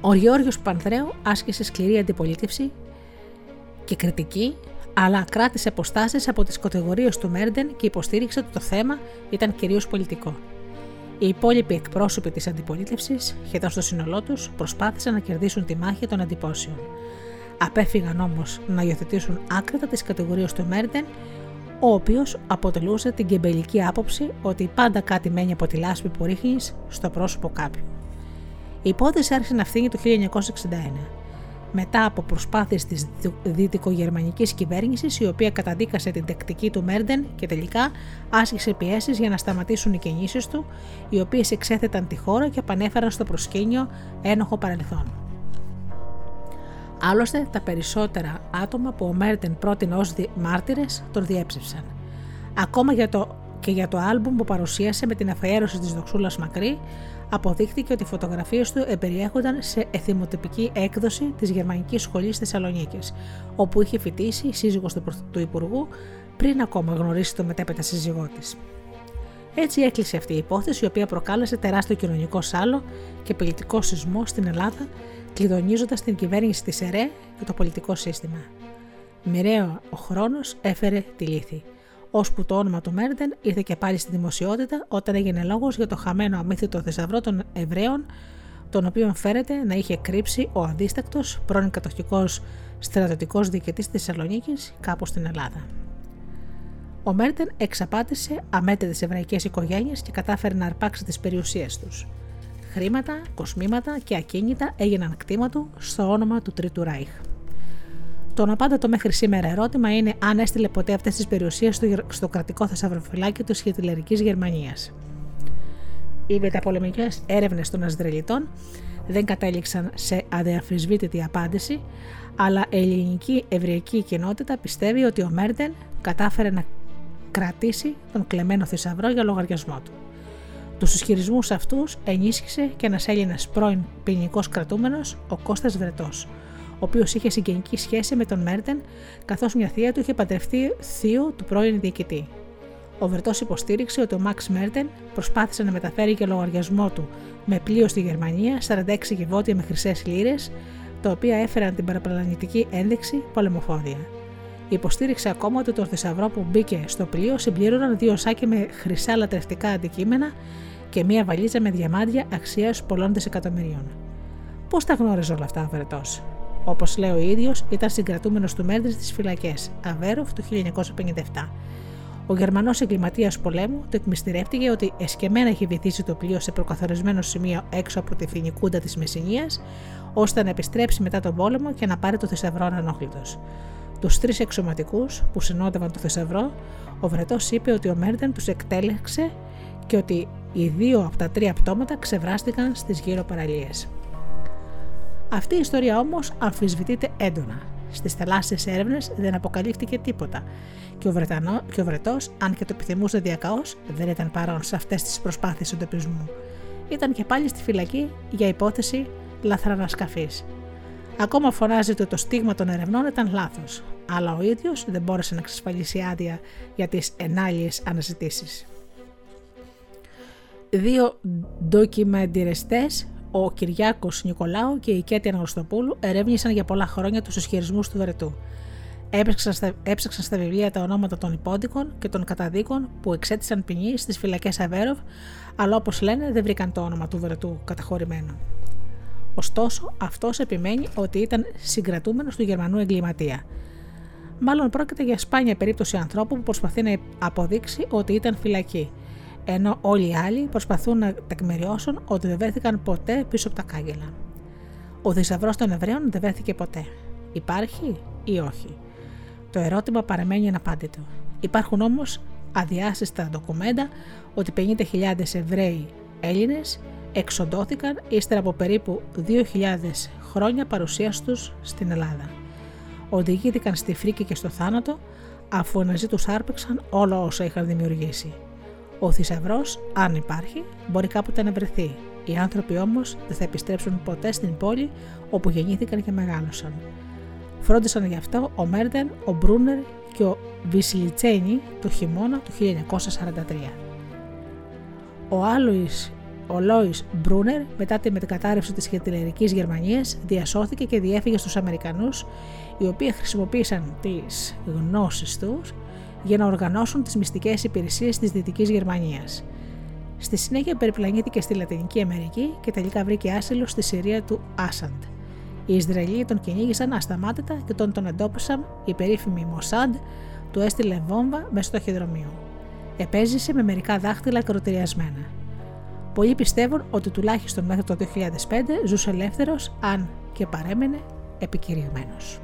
Ο 0.00 0.14
Γιώργος 0.14 0.58
Πανθρέου 0.58 1.12
άσκησε 1.22 1.64
σκληρή 1.64 1.98
αντιπολίτευση 1.98 2.70
και 3.84 3.96
κριτική, 3.96 4.56
αλλά 4.94 5.24
κράτησε 5.30 5.68
αποστάσεις 5.68 6.28
από 6.28 6.44
τις 6.44 6.58
κατηγορίες 6.58 7.18
του 7.18 7.30
Μέρντεν 7.30 7.76
και 7.76 7.86
υποστήριξε 7.86 8.38
ότι 8.38 8.48
το 8.52 8.60
θέμα 8.60 8.98
ήταν 9.30 9.54
κυρίως 9.54 9.86
πολιτικό. 9.86 10.36
Οι 11.18 11.28
υπόλοιποι 11.28 11.74
εκπρόσωποι 11.74 12.30
της 12.30 12.46
αντιπολίτευσης, 12.46 13.36
σχεδόν 13.46 13.70
στο 13.70 13.80
σύνολό 13.80 14.22
τους, 14.22 14.50
προσπάθησαν 14.56 15.12
να 15.12 15.20
κερδίσουν 15.20 15.64
τη 15.64 15.76
μάχη 15.76 16.06
των 16.06 16.20
αντιπώσεων. 16.20 16.76
Απέφυγαν 17.62 18.20
όμως 18.20 18.60
να 18.66 18.82
υιοθετήσουν 18.82 19.40
άκρητα 19.50 19.86
τις 19.86 20.02
κατηγορίες 20.02 20.52
του 20.52 20.66
Μέρντεν, 20.68 21.04
ο 21.80 21.92
οποίος 21.92 22.36
αποτελούσε 22.46 23.12
την 23.12 23.26
κεμπελική 23.26 23.82
άποψη 23.82 24.30
ότι 24.42 24.70
πάντα 24.74 25.00
κάτι 25.00 25.30
μένει 25.30 25.52
από 25.52 25.66
τη 25.66 25.76
λάσπη 25.76 26.08
που 26.08 26.24
ρίχνεις 26.24 26.76
στο 26.88 27.10
πρόσωπο 27.10 27.50
κάποιου. 27.54 27.82
Η 28.82 28.88
υπόθεση 28.88 29.34
άρχισε 29.34 29.54
να 29.54 29.64
φθήνει 29.64 29.88
το 29.88 29.98
1961, 30.04 30.06
μετά 31.72 32.04
από 32.04 32.22
προσπάθειες 32.22 32.84
της 32.84 33.08
δυτικογερμανικής 33.42 34.52
κυβέρνησης 34.52 35.20
η 35.20 35.26
οποία 35.26 35.50
καταδίκασε 35.50 36.10
την 36.10 36.24
τεκτική 36.24 36.70
του 36.70 36.82
Μέρντεν 36.82 37.26
και 37.34 37.46
τελικά 37.46 37.90
άσκησε 38.30 38.72
πιέσεις 38.72 39.18
για 39.18 39.28
να 39.28 39.36
σταματήσουν 39.36 39.92
οι 39.92 39.98
κινήσεις 39.98 40.46
του, 40.46 40.64
οι 41.08 41.20
οποίες 41.20 41.50
εξέθεταν 41.50 42.06
τη 42.06 42.16
χώρα 42.16 42.48
και 42.48 42.58
επανέφεραν 42.58 43.10
στο 43.10 43.24
προσκήνιο 43.24 43.88
ένοχο 44.22 44.56
παρελθόν. 44.56 45.29
Άλλωστε, 47.02 47.46
τα 47.50 47.60
περισσότερα 47.60 48.38
άτομα 48.62 48.92
που 48.92 49.06
ο 49.06 49.12
Μέρτεν 49.12 49.58
πρότεινε 49.58 49.94
ως 49.94 50.14
μάρτυρες 50.34 51.04
τον 51.12 51.26
διέψευσαν. 51.26 51.84
Ακόμα 52.54 52.92
για 52.92 53.08
το, 53.08 53.36
και 53.60 53.70
για 53.70 53.88
το 53.88 53.98
άλμπουμ 53.98 54.36
που 54.36 54.44
παρουσίασε 54.44 55.06
με 55.06 55.14
την 55.14 55.30
αφιέρωση 55.30 55.78
της 55.78 55.92
Δοξούλας 55.92 56.36
Μακρύ, 56.36 56.78
αποδείχθηκε 57.30 57.92
ότι 57.92 58.02
οι 58.02 58.06
φωτογραφίες 58.06 58.72
του 58.72 58.84
εμπεριέχονταν 58.86 59.56
σε 59.62 59.86
εθιμοτυπική 59.90 60.70
έκδοση 60.74 61.34
της 61.38 61.50
Γερμανικής 61.50 62.02
Σχολής 62.02 62.38
Θεσσαλονίκης, 62.38 63.12
όπου 63.56 63.82
είχε 63.82 63.98
φοιτήσει 63.98 64.46
η 64.46 64.52
σύζυγο 64.52 64.88
του 65.30 65.40
Υπουργού 65.40 65.88
πριν 66.36 66.60
ακόμα 66.60 66.94
γνωρίσει 66.94 67.36
το 67.36 67.44
μετέπειτα 67.44 67.82
σύζυγό 67.82 68.28
της. 68.38 68.56
Έτσι 69.54 69.80
έκλεισε 69.80 70.16
αυτή 70.16 70.32
η 70.32 70.36
υπόθεση, 70.36 70.84
η 70.84 70.88
οποία 70.88 71.06
προκάλεσε 71.06 71.56
τεράστιο 71.56 71.94
κοινωνικό 71.94 72.40
σάλο 72.40 72.82
και 73.22 73.34
πολιτικό 73.34 73.82
σεισμό 73.82 74.26
στην 74.26 74.46
Ελλάδα 74.46 74.86
κλειδονίζοντας 75.32 76.02
την 76.02 76.14
κυβέρνηση 76.14 76.64
της 76.64 76.80
ΕΡΕ 76.80 77.10
και 77.38 77.44
το 77.44 77.52
πολιτικό 77.52 77.94
σύστημα. 77.94 78.38
Μοιραίο 79.24 79.80
ο 79.90 79.96
χρόνος 79.96 80.56
έφερε 80.60 81.04
τη 81.16 81.26
λύθη, 81.26 81.62
ώσπου 82.10 82.44
το 82.44 82.58
όνομα 82.58 82.80
του 82.80 82.92
Μέρντεν 82.92 83.36
ήρθε 83.40 83.62
και 83.62 83.76
πάλι 83.76 83.96
στη 83.96 84.10
δημοσιότητα 84.10 84.84
όταν 84.88 85.14
έγινε 85.14 85.44
λόγος 85.44 85.76
για 85.76 85.86
το 85.86 85.96
χαμένο 85.96 86.38
αμύθιτο 86.38 86.82
θησαυρό 86.82 87.20
των 87.20 87.42
Εβραίων, 87.52 88.06
τον 88.70 88.86
οποίο 88.86 89.14
φέρεται 89.14 89.54
να 89.64 89.74
είχε 89.74 89.96
κρύψει 89.96 90.48
ο 90.52 90.62
αντίστακτο 90.62 91.20
πρώην 91.46 91.70
κατοχικός 91.70 92.42
στρατιωτικός 92.78 93.48
διοικητής 93.48 93.90
της 93.90 94.04
Θεσσαλονίκης 94.04 94.74
κάπου 94.80 95.06
στην 95.06 95.26
Ελλάδα. 95.26 95.66
Ο 97.02 97.12
Μέρτεν 97.12 97.50
εξαπάτησε 97.56 98.42
αμέτρητες 98.50 99.02
εβραϊκές 99.02 99.44
οικογένειες 99.44 100.02
και 100.02 100.10
κατάφερε 100.10 100.54
να 100.54 100.66
αρπάξει 100.66 101.04
τις 101.04 101.20
περιουσίες 101.20 101.78
τους. 101.78 102.06
Χρήματα, 102.72 103.20
κοσμήματα 103.34 103.98
και 104.04 104.16
ακίνητα 104.16 104.74
έγιναν 104.76 105.14
κτήμα 105.16 105.48
του 105.48 105.70
στο 105.78 106.10
όνομα 106.10 106.42
του 106.42 106.52
Τρίτου 106.52 106.84
Ράιχ. 106.84 107.08
Το 108.34 108.42
απάντατο 108.42 108.88
μέχρι 108.88 109.12
σήμερα 109.12 109.48
ερώτημα 109.48 109.96
είναι 109.96 110.14
αν 110.18 110.38
έστειλε 110.38 110.68
ποτέ 110.68 110.92
αυτές 110.92 111.16
τις 111.16 111.26
περιουσίες 111.26 111.80
στο 112.08 112.28
κρατικό 112.28 112.66
θεσσαυροφυλάκιο 112.66 113.44
της 113.44 113.60
Χιτλερικής 113.60 114.20
Γερμανίας. 114.20 114.92
Οι 116.26 116.38
μεταπολεμικές 116.38 117.22
έρευνες 117.26 117.70
των 117.70 117.82
Ασδρελιτών 117.82 118.48
δεν 119.08 119.24
κατέληξαν 119.24 119.90
σε 119.94 120.24
αδιαφυσβήτητη 120.28 121.22
απάντηση, 121.22 121.80
αλλά 122.36 122.66
η 122.68 122.76
ελληνική 122.76 123.44
ευριακή 123.48 124.02
κοινότητα 124.02 124.58
πιστεύει 124.58 125.04
ότι 125.04 125.22
ο 125.22 125.30
Μέρντεν 125.32 125.74
κατάφερε 126.00 126.50
να 126.50 126.64
κρατήσει 127.30 127.94
τον 128.12 128.26
κλεμμένο 128.26 128.64
θησαυρό 128.64 129.10
για 129.10 129.22
λογαριασμό 129.22 129.80
του. 129.84 129.92
Τους 130.80 130.94
ισχυρισμούς 130.94 131.50
αυτούς 131.50 131.96
ενίσχυσε 132.04 132.70
και 132.76 132.86
ένας 132.86 133.08
Έλληνας 133.08 133.48
πρώην 133.48 133.78
ποινικό 134.02 134.40
κρατούμενος, 134.50 135.16
ο 135.28 135.36
Κώστας 135.36 135.78
Βρετός, 135.78 136.28
ο 136.72 136.78
οποίος 136.78 137.14
είχε 137.14 137.30
συγγενική 137.30 137.76
σχέση 137.76 138.16
με 138.16 138.24
τον 138.24 138.38
Μέρτεν, 138.38 138.80
καθώς 139.24 139.54
μια 139.54 139.68
θεία 139.68 139.92
του 139.92 140.00
είχε 140.00 140.14
παντρευτεί 140.14 140.76
θείο 140.80 141.34
του 141.36 141.44
πρώην 141.44 141.80
διοικητή. 141.80 142.28
Ο 142.98 143.08
Βρετός 143.08 143.40
υποστήριξε 143.40 144.00
ότι 144.00 144.14
ο 144.14 144.18
Μαξ 144.18 144.48
Μέρτεν 144.48 144.88
προσπάθησε 145.14 145.62
να 145.62 145.70
μεταφέρει 145.70 146.14
και 146.14 146.26
λογαριασμό 146.26 146.90
του 146.90 147.08
με 147.44 147.60
πλοίο 147.64 147.88
στη 147.88 148.00
Γερμανία 148.00 148.58
46 148.66 148.96
γεβότια 149.10 149.54
με 149.54 149.62
χρυσές 149.62 150.06
λίρες, 150.06 150.50
τα 151.02 151.10
οποία 151.10 151.36
έφεραν 151.36 151.74
την 151.74 151.84
παραπλανητική 151.84 152.66
ένδειξη 152.70 153.22
πολεμοφόδια. 153.32 153.98
Υποστήριξε 154.68 155.28
ακόμα 155.28 155.60
ότι 155.60 155.72
το 155.72 155.84
θησαυρό 155.84 156.28
που 156.28 156.46
μπήκε 156.50 156.84
στο 156.86 157.04
πλοίο 157.04 157.38
συμπλήρωναν 157.38 157.98
δύο 157.98 158.16
σάκια 158.16 158.48
με 158.48 158.66
χρυσά 158.70 159.16
λατρευτικά 159.16 159.68
αντικείμενα 159.68 160.32
και 160.90 161.04
μία 161.04 161.24
βαλίτσα 161.24 161.60
με 161.60 161.70
διαμάντια 161.70 162.24
αξίας 162.32 162.82
πολλών 162.82 163.14
δισεκατομμυρίων. 163.14 163.82
Πώς 164.68 164.84
τα 164.84 164.94
γνώριζε 164.94 165.32
όλα 165.32 165.44
αυτά 165.44 165.62
ο 165.62 165.68
Βρετό. 165.72 166.00
Όπως 166.64 166.96
λέει 166.98 167.10
ο 167.10 167.18
ίδιος, 167.18 167.64
ήταν 167.70 167.90
συγκρατούμενος 167.90 168.54
του 168.54 168.64
Μέρντε 168.64 168.90
στις 168.90 169.12
φυλακές 169.12 169.70
Αβέροφ 169.84 170.32
του 170.32 170.42
1957. 170.42 171.48
Ο 172.26 172.36
Γερμανός 172.36 172.80
εγκληματίας 172.80 173.38
πολέμου 173.38 173.80
το 173.80 173.96
εκμυστηρεύτηκε 173.96 174.70
ότι 174.70 174.92
εσκεμμένα 174.98 175.50
είχε 175.50 175.66
βυθίσει 175.66 176.02
το 176.02 176.14
πλοίο 176.14 176.40
σε 176.40 176.52
προκαθορισμένο 176.52 177.22
σημείο 177.22 177.62
έξω 177.70 178.00
από 178.00 178.14
τη 178.14 178.26
φινικούντα 178.26 178.78
της 178.78 178.96
Μεσσηνίας, 178.96 179.62
ώστε 180.14 180.42
να 180.42 180.50
επιστρέψει 180.50 181.02
μετά 181.02 181.20
τον 181.20 181.34
πόλεμο 181.34 181.72
και 181.72 181.86
να 181.86 181.96
πάρει 181.96 182.16
το 182.16 182.26
θησαυρό 182.26 182.64
ανόχλητο. 182.64 183.22
Τους 184.00 184.18
τρεις 184.18 184.40
εξωματικούς 184.40 185.22
που 185.32 185.40
συνόδευαν 185.40 185.92
το 185.92 185.98
θησαυρό, 185.98 186.52
ο 187.00 187.08
Βρετός 187.08 187.50
είπε 187.50 187.72
ότι 187.72 187.88
ο 187.88 187.94
Μέρντεν 187.94 188.32
τους 188.32 188.46
εκτέλεξε 188.46 189.30
και 189.90 189.96
ότι 189.96 190.28
οι 190.52 190.68
δύο 190.68 191.00
από 191.00 191.16
τα 191.16 191.30
τρία 191.30 191.52
πτώματα 191.52 191.96
ξεβράστηκαν 191.96 192.74
στις 192.74 193.00
γύρω 193.00 193.22
παραλίες. 193.22 193.88
Αυτή 195.32 195.54
η 195.54 195.58
ιστορία 195.58 195.98
όμως 195.98 196.32
αμφισβητείται 196.38 197.08
έντονα. 197.16 197.62
Στις 197.90 198.14
θαλάσσιες 198.14 198.66
έρευνες 198.66 199.12
δεν 199.16 199.34
αποκαλύφθηκε 199.34 199.98
τίποτα 199.98 200.42
και 200.98 201.08
ο, 201.08 201.12
Βρετανό, 201.12 201.60
και 201.72 201.80
ο 201.80 201.84
Βρετός, 201.84 202.30
αν 202.42 202.54
και 202.54 202.64
το 202.64 202.74
επιθυμούσε 202.74 203.18
διακαώς, 203.18 203.76
δεν 203.96 204.08
ήταν 204.08 204.30
παρόν 204.30 204.62
σε 204.62 204.76
αυτές 204.76 205.02
τις 205.02 205.20
προσπάθειες 205.20 205.72
εντοπισμού. 205.72 206.28
Ήταν 206.88 207.12
και 207.12 207.24
πάλι 207.24 207.48
στη 207.48 207.62
φυλακή 207.62 208.10
για 208.30 208.48
υπόθεση 208.48 209.06
λαθρανασκαφής. 209.42 210.44
Ακόμα 211.20 211.50
φωνάζει 211.50 211.90
ότι 211.90 212.06
το 212.06 212.16
στίγμα 212.16 212.54
των 212.54 212.68
ερευνών 212.68 213.06
ήταν 213.06 213.30
λάθος, 213.32 213.82
αλλά 214.10 214.36
ο 214.36 214.42
ίδιος 214.42 214.84
δεν 214.88 215.02
μπόρεσε 215.02 215.34
να 215.34 215.40
εξασφαλίσει 215.40 216.00
άδεια 216.10 216.40
για 216.76 216.88
τις 216.88 217.10
ενάλλειε 217.16 217.68
αναζητήσεις. 217.84 218.64
Δύο 220.70 221.20
ντοκιμαντιρεστέ, 221.68 222.86
ο 223.30 223.52
Κυριάκος 223.52 224.24
Νικολάου 224.24 224.78
και 224.80 224.90
η 224.90 225.02
Κέτη 225.02 225.28
Αναγνωστοπούλου, 225.28 225.96
ερεύνησαν 226.00 226.52
για 226.52 226.64
πολλά 226.64 226.86
χρόνια 226.86 227.22
τους 227.22 227.36
ισχυρισμούς 227.36 227.88
του 227.88 227.98
Βερετού. 227.98 228.34
Έψαξαν 229.10 229.52
στα, 229.52 229.72
έψαξαν 229.82 230.24
στα 230.24 230.38
βιβλία 230.38 230.70
τα 230.70 230.82
ονόματα 230.82 231.18
των 231.18 231.32
υπόδικων 231.32 231.92
και 231.98 232.08
των 232.08 232.24
καταδίκων 232.24 232.88
που 233.00 233.12
εξέτησαν 233.12 233.64
ποινή 233.64 233.98
στις 233.98 234.18
φυλακές 234.18 234.60
Αβέροβ, 234.60 234.98
αλλά 235.56 235.76
όπως 235.76 236.00
λένε 236.00 236.32
δεν 236.32 236.42
βρήκαν 236.42 236.72
το 236.72 236.80
όνομα 236.80 237.08
του 237.08 237.18
Βερετού 237.18 237.58
καταχωρημένο. 237.64 238.38
Ωστόσο, 239.34 239.92
αυτός 239.98 240.38
επιμένει 240.38 240.86
ότι 240.94 241.18
ήταν 241.18 241.44
συγκρατούμενος 241.56 242.36
του 242.36 242.42
Γερμανού 242.42 242.78
εγκληματία. 242.78 243.42
Μάλλον 244.38 244.70
πρόκειται 244.70 245.04
για 245.04 245.18
σπάνια 245.18 245.56
περίπτωση 245.56 245.96
ανθρώπου 245.96 246.36
που 246.36 246.42
προσπαθεί 246.42 246.82
να 246.82 246.96
αποδείξει 247.18 247.86
ότι 247.90 248.12
ήταν 248.12 248.36
φυλακή, 248.36 248.90
ενώ 249.52 249.78
όλοι 249.80 250.08
οι 250.08 250.14
άλλοι 250.14 250.46
προσπαθούν 250.46 250.98
να 250.98 251.14
τεκμηριώσουν 251.26 252.00
ότι 252.06 252.26
δεν 252.26 252.38
βρέθηκαν 252.38 252.82
ποτέ 252.82 253.24
πίσω 253.28 253.48
από 253.48 253.56
τα 253.56 253.62
κάγκελα. 253.62 254.12
Ο 255.02 255.12
θησαυρός 255.12 255.56
των 255.56 255.70
Εβραίων 255.70 256.10
δεν 256.10 256.20
βρέθηκε 256.20 256.54
ποτέ. 256.54 256.84
Υπάρχει 257.32 257.96
ή 258.24 258.38
όχι; 258.38 258.76
Το 259.50 259.58
ερώτημα 259.58 260.02
παραμένει 260.02 260.48
αναπάντητο. 260.48 260.98
Υπάρχουν 261.40 261.80
όμως 261.80 262.20
αδιάσυστα 262.52 263.28
ντοκουμέντα 263.30 263.88
ότι 264.34 264.52
50.000 264.92 265.34
Εβραίοι 265.34 265.86
Έλληνες 266.20 266.80
εξοντώθηκαν 267.12 268.00
ύστερα 268.08 268.40
από 268.40 268.52
περίπου 268.52 269.02
2.000 269.26 269.42
χρόνια 270.32 270.66
παρουσίας 270.66 271.22
τους 271.22 271.52
στην 271.62 271.90
Ελλάδα. 271.90 272.30
Οδηγήθηκαν 273.10 273.74
στη 273.76 273.94
φρίκη 273.94 274.24
και 274.24 274.34
στο 274.34 274.48
θάνατο 274.48 274.98
αφού 275.48 275.84
μαζί 275.84 276.06
τους 276.06 276.28
άρπεξαν 276.28 276.82
όλα 276.90 277.20
όσα 277.20 277.44
είχαν 277.44 277.66
δημιουργήσει. 277.66 278.32
Ο 279.00 279.10
θησαυρός, 279.12 279.78
αν 279.92 280.14
υπάρχει, 280.14 280.64
μπορεί 280.86 281.06
κάποτε 281.06 281.42
να 281.42 281.52
βρεθεί. 281.52 281.94
Οι 282.24 282.36
άνθρωποι 282.36 282.78
όμως 282.78 283.16
δεν 283.28 283.36
θα 283.36 283.44
επιστρέψουν 283.44 284.00
ποτέ 284.04 284.32
στην 284.32 284.56
πόλη 284.56 284.90
όπου 285.30 285.50
γεννήθηκαν 285.50 286.02
και 286.04 286.12
μεγάλωσαν. 286.12 286.72
Φρόντισαν 287.60 288.04
γι' 288.04 288.16
αυτό 288.16 288.50
ο 288.54 288.66
Μέρντεν, 288.66 289.10
ο 289.24 289.32
Μπρούνερ 289.32 289.78
και 290.12 290.24
ο 290.24 290.38
Βισιλιτσένι 290.70 291.60
το 291.80 291.88
χειμώνα 291.88 292.38
του 292.38 292.52
1943. 292.52 293.70
Ο 295.28 295.44
Άλοης 295.44 296.12
ο 296.52 296.60
Λόις 296.60 297.04
Μπρούνερ, 297.12 297.62
μετά 297.78 297.98
τη 297.98 298.10
μετακατάρρευση 298.10 298.72
της 298.72 298.86
χιτλερική 298.86 299.44
Γερμανίας, 299.44 300.18
διασώθηκε 300.26 300.84
και 300.84 301.00
διέφυγε 301.00 301.38
στους 301.38 301.56
Αμερικανούς, 301.56 302.26
οι 302.78 302.86
οποίοι 302.86 303.12
χρησιμοποίησαν 303.12 303.96
τις 304.00 304.56
γνώσεις 304.66 305.38
τους 305.38 305.72
για 306.22 306.38
να 306.38 306.46
οργανώσουν 306.46 307.02
τις 307.02 307.16
μυστικές 307.16 307.64
υπηρεσίες 307.64 308.18
της 308.18 308.30
Δυτικής 308.30 308.70
Γερμανίας. 308.70 309.44
Στη 310.18 310.36
συνέχεια 310.36 310.76
περιπλανήθηκε 310.76 311.40
στη 311.40 311.54
Λατινική 311.54 312.02
Αμερική 312.02 312.54
και 312.60 312.70
τελικά 312.70 313.04
βρήκε 313.04 313.30
άσυλο 313.30 313.66
στη 313.66 313.82
Συρία 313.82 314.22
του 314.22 314.40
Άσαντ. 314.54 315.02
Οι 315.66 315.74
Ισραηλοί 315.74 316.24
τον 316.24 316.40
κυνήγησαν 316.40 316.92
ασταμάτητα 316.92 317.58
και 317.66 317.74
τον 317.74 317.92
τον 317.92 318.06
εντόπισαν 318.06 318.66
η 318.84 318.94
περίφημη 318.94 319.44
Μοσάντ, 319.44 319.94
του 320.50 320.60
έστειλε 320.60 321.02
βόμβα 321.06 321.48
μες 321.50 321.66
στο 321.66 321.78
ταχυδρομείο. 321.78 322.32
Επέζησε 322.96 323.52
με 323.52 323.62
μερικά 323.62 323.98
δάχτυλα 323.98 324.42
κροτηριασμένα. 324.42 325.26
Πολλοί 326.14 326.34
πιστεύουν 326.34 326.84
ότι 326.90 327.10
τουλάχιστον 327.10 327.64
μέχρι 327.64 327.84
το 327.84 327.96
2005 327.96 328.86
ζούσε 328.86 329.10
ελεύθερος 329.10 329.72
αν 329.80 330.08
και 330.32 330.46
παρέμενε 330.46 330.98
επικηρυγμένος. 331.38 332.40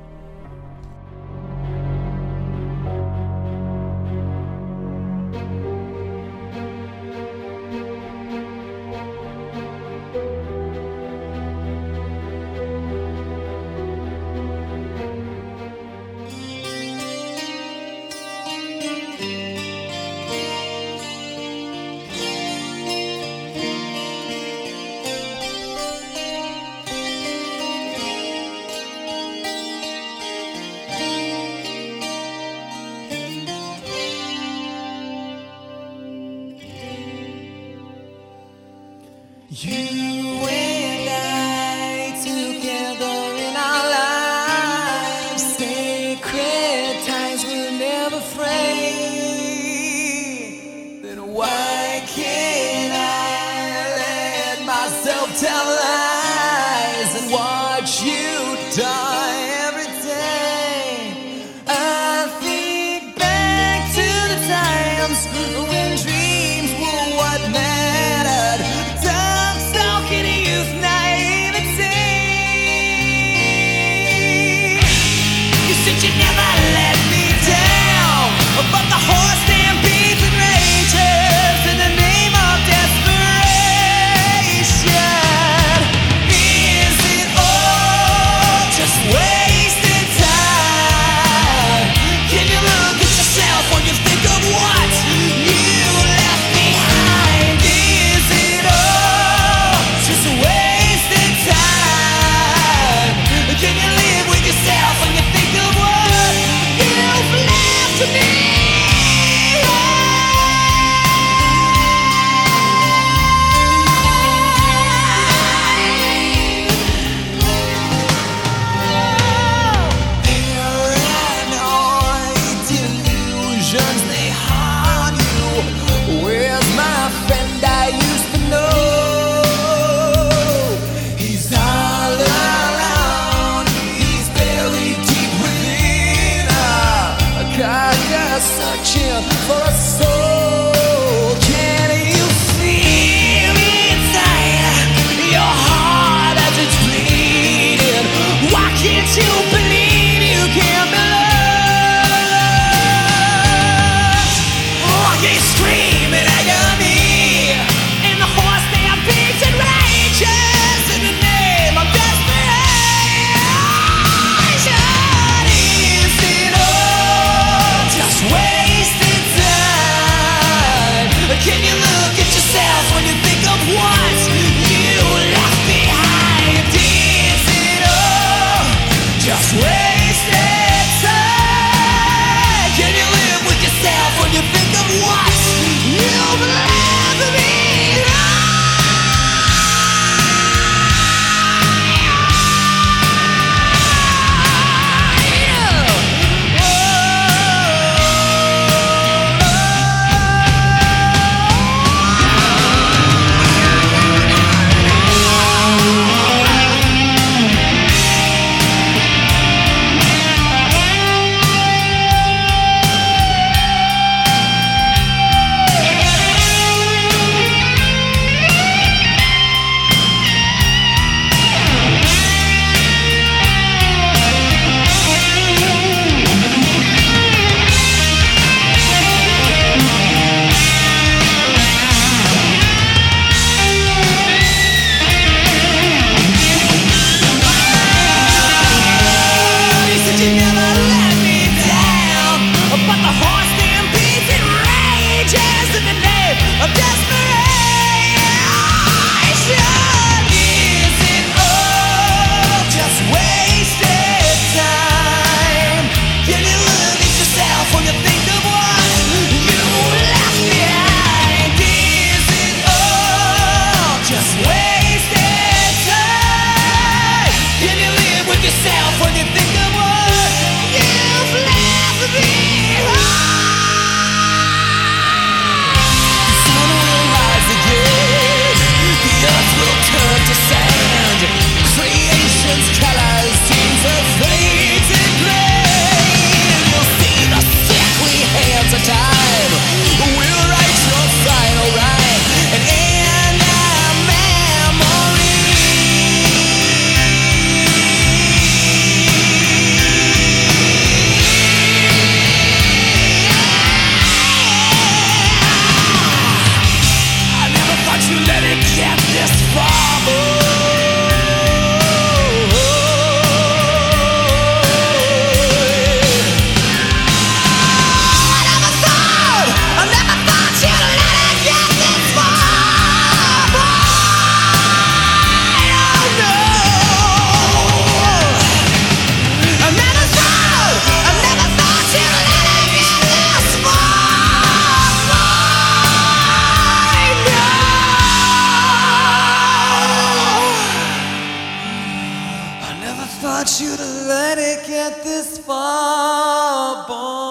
want 343.46 343.60
you 343.60 343.76
to 343.76 344.08
let 344.08 344.38
it 344.38 344.66
get 344.66 345.04
this 345.04 345.38
far, 345.38 346.84
boy. 346.88 347.25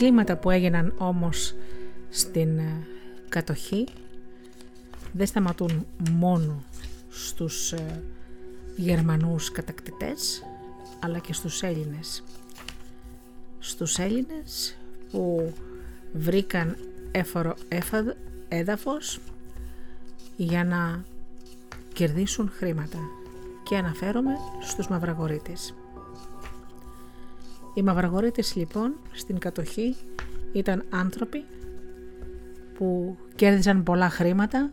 Εγκλήματα 0.00 0.36
που 0.36 0.50
έγιναν 0.50 0.94
όμως 0.98 1.54
στην 2.08 2.58
ε, 2.58 2.86
κατοχή 3.28 3.86
δεν 5.12 5.26
σταματούν 5.26 5.86
μόνο 6.10 6.62
στους 7.08 7.72
ε, 7.72 8.02
Γερμανούς 8.76 9.52
κατακτητές 9.52 10.42
αλλά 11.00 11.18
και 11.18 11.32
στους 11.32 11.62
Έλληνες. 11.62 12.24
Στους 13.58 13.98
Έλληνες 13.98 14.76
που 15.10 15.52
βρήκαν 16.12 16.76
έφορο 17.10 17.54
έδαφος 18.48 19.20
για 20.36 20.64
να 20.64 21.04
κερδίσουν 21.92 22.50
χρήματα 22.56 22.98
και 23.62 23.76
αναφέρομαι 23.76 24.32
στους 24.62 24.88
Μαυραγορείτες. 24.88 25.74
Οι 27.74 27.82
Μαυραγορείτες 27.82 28.56
λοιπόν 28.56 28.94
στην 29.12 29.38
κατοχή 29.38 29.96
ήταν 30.52 30.84
άνθρωποι 30.90 31.44
που 32.74 33.16
κέρδισαν 33.34 33.82
πολλά 33.82 34.08
χρήματα 34.08 34.70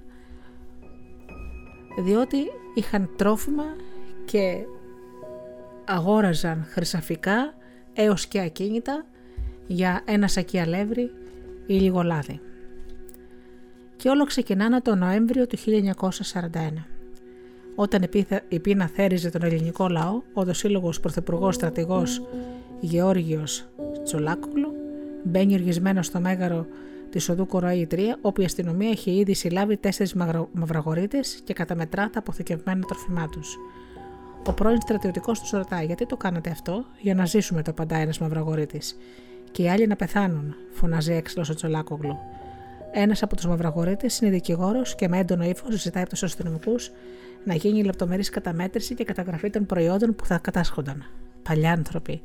διότι 2.00 2.38
είχαν 2.74 3.10
τρόφιμα 3.16 3.66
και 4.26 4.58
αγόραζαν 5.86 6.66
χρυσαφικά 6.70 7.54
έως 7.94 8.28
και 8.28 8.40
ακίνητα 8.40 9.06
για 9.68 10.02
ένα 10.06 10.28
σακί 10.28 10.60
αλεύρι 10.60 11.12
ή 11.66 11.74
λίγο 11.74 12.02
λάδι. 12.02 12.40
Και 13.96 14.10
όλο 14.10 14.26
ξεκινάνα 14.26 14.82
το 14.82 14.96
Νοέμβριο 14.96 15.48
του 15.48 15.58
1941. 15.58 16.86
Όταν 17.76 18.10
η 18.48 18.60
πείνα 18.60 18.88
θέριζε 18.88 19.30
τον 19.30 19.44
ελληνικό 19.44 19.88
λαό, 19.88 20.22
ο 20.34 20.44
δοσύλλογος 20.44 21.00
πρωθυπουργός 21.00 21.56
στρατηγός 21.56 22.22
Γεώργιος 22.80 23.68
Τσολάκογλου 24.04 24.74
μπαίνει 25.24 25.54
οργισμένος 25.54 26.06
στο 26.06 26.20
μέγαρο 26.20 26.66
της 27.10 27.30
οδού 27.30 27.46
Κοραή 27.46 27.88
3, 27.92 27.98
όπου 28.22 28.42
η 28.42 28.46
αστυνομία 28.46 28.90
είχε 28.90 29.12
ήδη 29.12 29.34
συλλάβει 29.34 29.78
τέσσερις 29.78 30.14
μαυραγωρίτε 30.52 31.20
και 31.44 31.54
καταμετρά 31.54 32.10
τα 32.10 32.20
αποθηκευμένα 32.20 32.86
τροφιμά 32.86 33.30
τους. 33.30 33.58
Ο 34.48 34.54
πρώην 34.54 34.82
στρατιωτικός 34.82 35.40
τους 35.40 35.50
ρωτάει: 35.50 35.86
Γιατί 35.86 36.06
το 36.06 36.18
κάνατε 36.18 36.50
αυτό, 36.50 36.86
για 37.02 37.16
να 37.16 37.26
ζήσουμε, 37.26 37.62
το 37.62 37.72
απαντά 37.72 37.96
ένας 37.96 38.20
μαυραγωρίτης; 38.20 38.98
Και 39.52 39.64
οι 39.64 39.70
άλλοι 39.70 39.88
να 39.88 39.96
πεθάνουν, 39.96 40.56
φωνάζει 40.72 41.14
έξυπνο 41.14 41.46
ο 41.52 41.54
Τσολάκογλου. 41.54 42.18
Ένας 42.92 43.24
από 43.24 43.36
τους 43.36 43.46
μαυραγωρίτες 43.46 44.20
είναι 44.20 44.32
δικηγόρος 44.32 44.96
και 44.96 45.08
με 45.08 45.18
έντονο 45.20 45.44
ύφος 45.44 45.82
ζητάει 45.82 46.02
από 46.02 46.12
τους 46.12 46.24
αστυνομικούς 46.24 46.92
να 47.44 47.54
γίνει 47.54 47.84
λεπτομερής 47.84 48.30
καταμέτρηση 48.30 48.96
και 48.96 49.04
καταγραφή 49.04 49.50
των 49.50 49.66
προϊόντων 49.66 50.16
που 50.16 50.26
θα 50.26 50.38
κατάσχονταν. 50.38 51.06
Παλιάνθρωποι, 51.44 52.22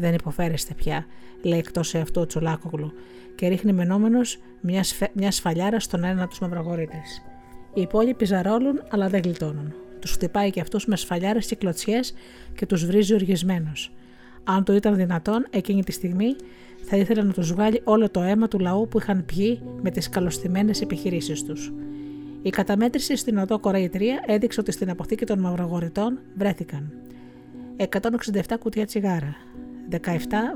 δεν 0.00 0.14
υποφέρεστε 0.14 0.74
πια, 0.74 1.06
λέει 1.42 1.58
εκτός 1.58 1.88
σε 1.88 1.98
αυτό 1.98 2.20
ο 2.20 2.26
Τσολάκογλου 2.26 2.92
και 3.34 3.48
ρίχνει 3.48 3.72
μενόμενος 3.72 4.38
μια, 4.60 4.82
σφε... 4.82 5.10
μια 5.12 5.30
σφαλιάρα 5.30 5.80
στον 5.80 6.04
ένα 6.04 6.20
από 6.20 6.30
τους 6.30 6.38
μαυρογορίτες. 6.38 7.22
Οι 7.74 7.80
υπόλοιποι 7.80 8.24
ζαρόλουν, 8.24 8.82
αλλά 8.88 9.08
δεν 9.08 9.20
γλιτώνουν. 9.22 9.74
Τους 10.00 10.10
χτυπάει 10.10 10.50
και 10.50 10.60
αυτού 10.60 10.80
με 10.86 10.96
σφαλιάρες 10.96 11.46
και 11.46 11.56
κλωτσιές 11.56 12.14
και 12.54 12.66
τους 12.66 12.86
βρίζει 12.86 13.14
οργισμένου. 13.14 13.72
Αν 14.44 14.64
το 14.64 14.74
ήταν 14.74 14.96
δυνατόν, 14.96 15.46
εκείνη 15.50 15.84
τη 15.84 15.92
στιγμή 15.92 16.36
θα 16.82 16.96
ήθελε 16.96 17.22
να 17.22 17.32
τους 17.32 17.52
βγάλει 17.52 17.80
όλο 17.84 18.10
το 18.10 18.20
αίμα 18.20 18.48
του 18.48 18.58
λαού 18.58 18.88
που 18.88 18.98
είχαν 18.98 19.24
πιει 19.24 19.60
με 19.82 19.90
τις 19.90 20.08
καλωστημένες 20.08 20.80
επιχειρήσεις 20.80 21.42
τους. 21.44 21.72
Η 22.42 22.50
καταμέτρηση 22.50 23.16
στην 23.16 23.38
οδό 23.38 23.58
Κοραϊτρία 23.58 24.22
έδειξε 24.26 24.60
ότι 24.60 24.72
στην 24.72 24.90
αποθήκη 24.90 25.24
των 25.24 25.38
μαυρογορητών 25.38 26.18
βρέθηκαν 26.34 26.92
167 27.78 28.56
κουτιά 28.58 28.86
τσιγάρα, 28.86 29.36
17 29.90 29.96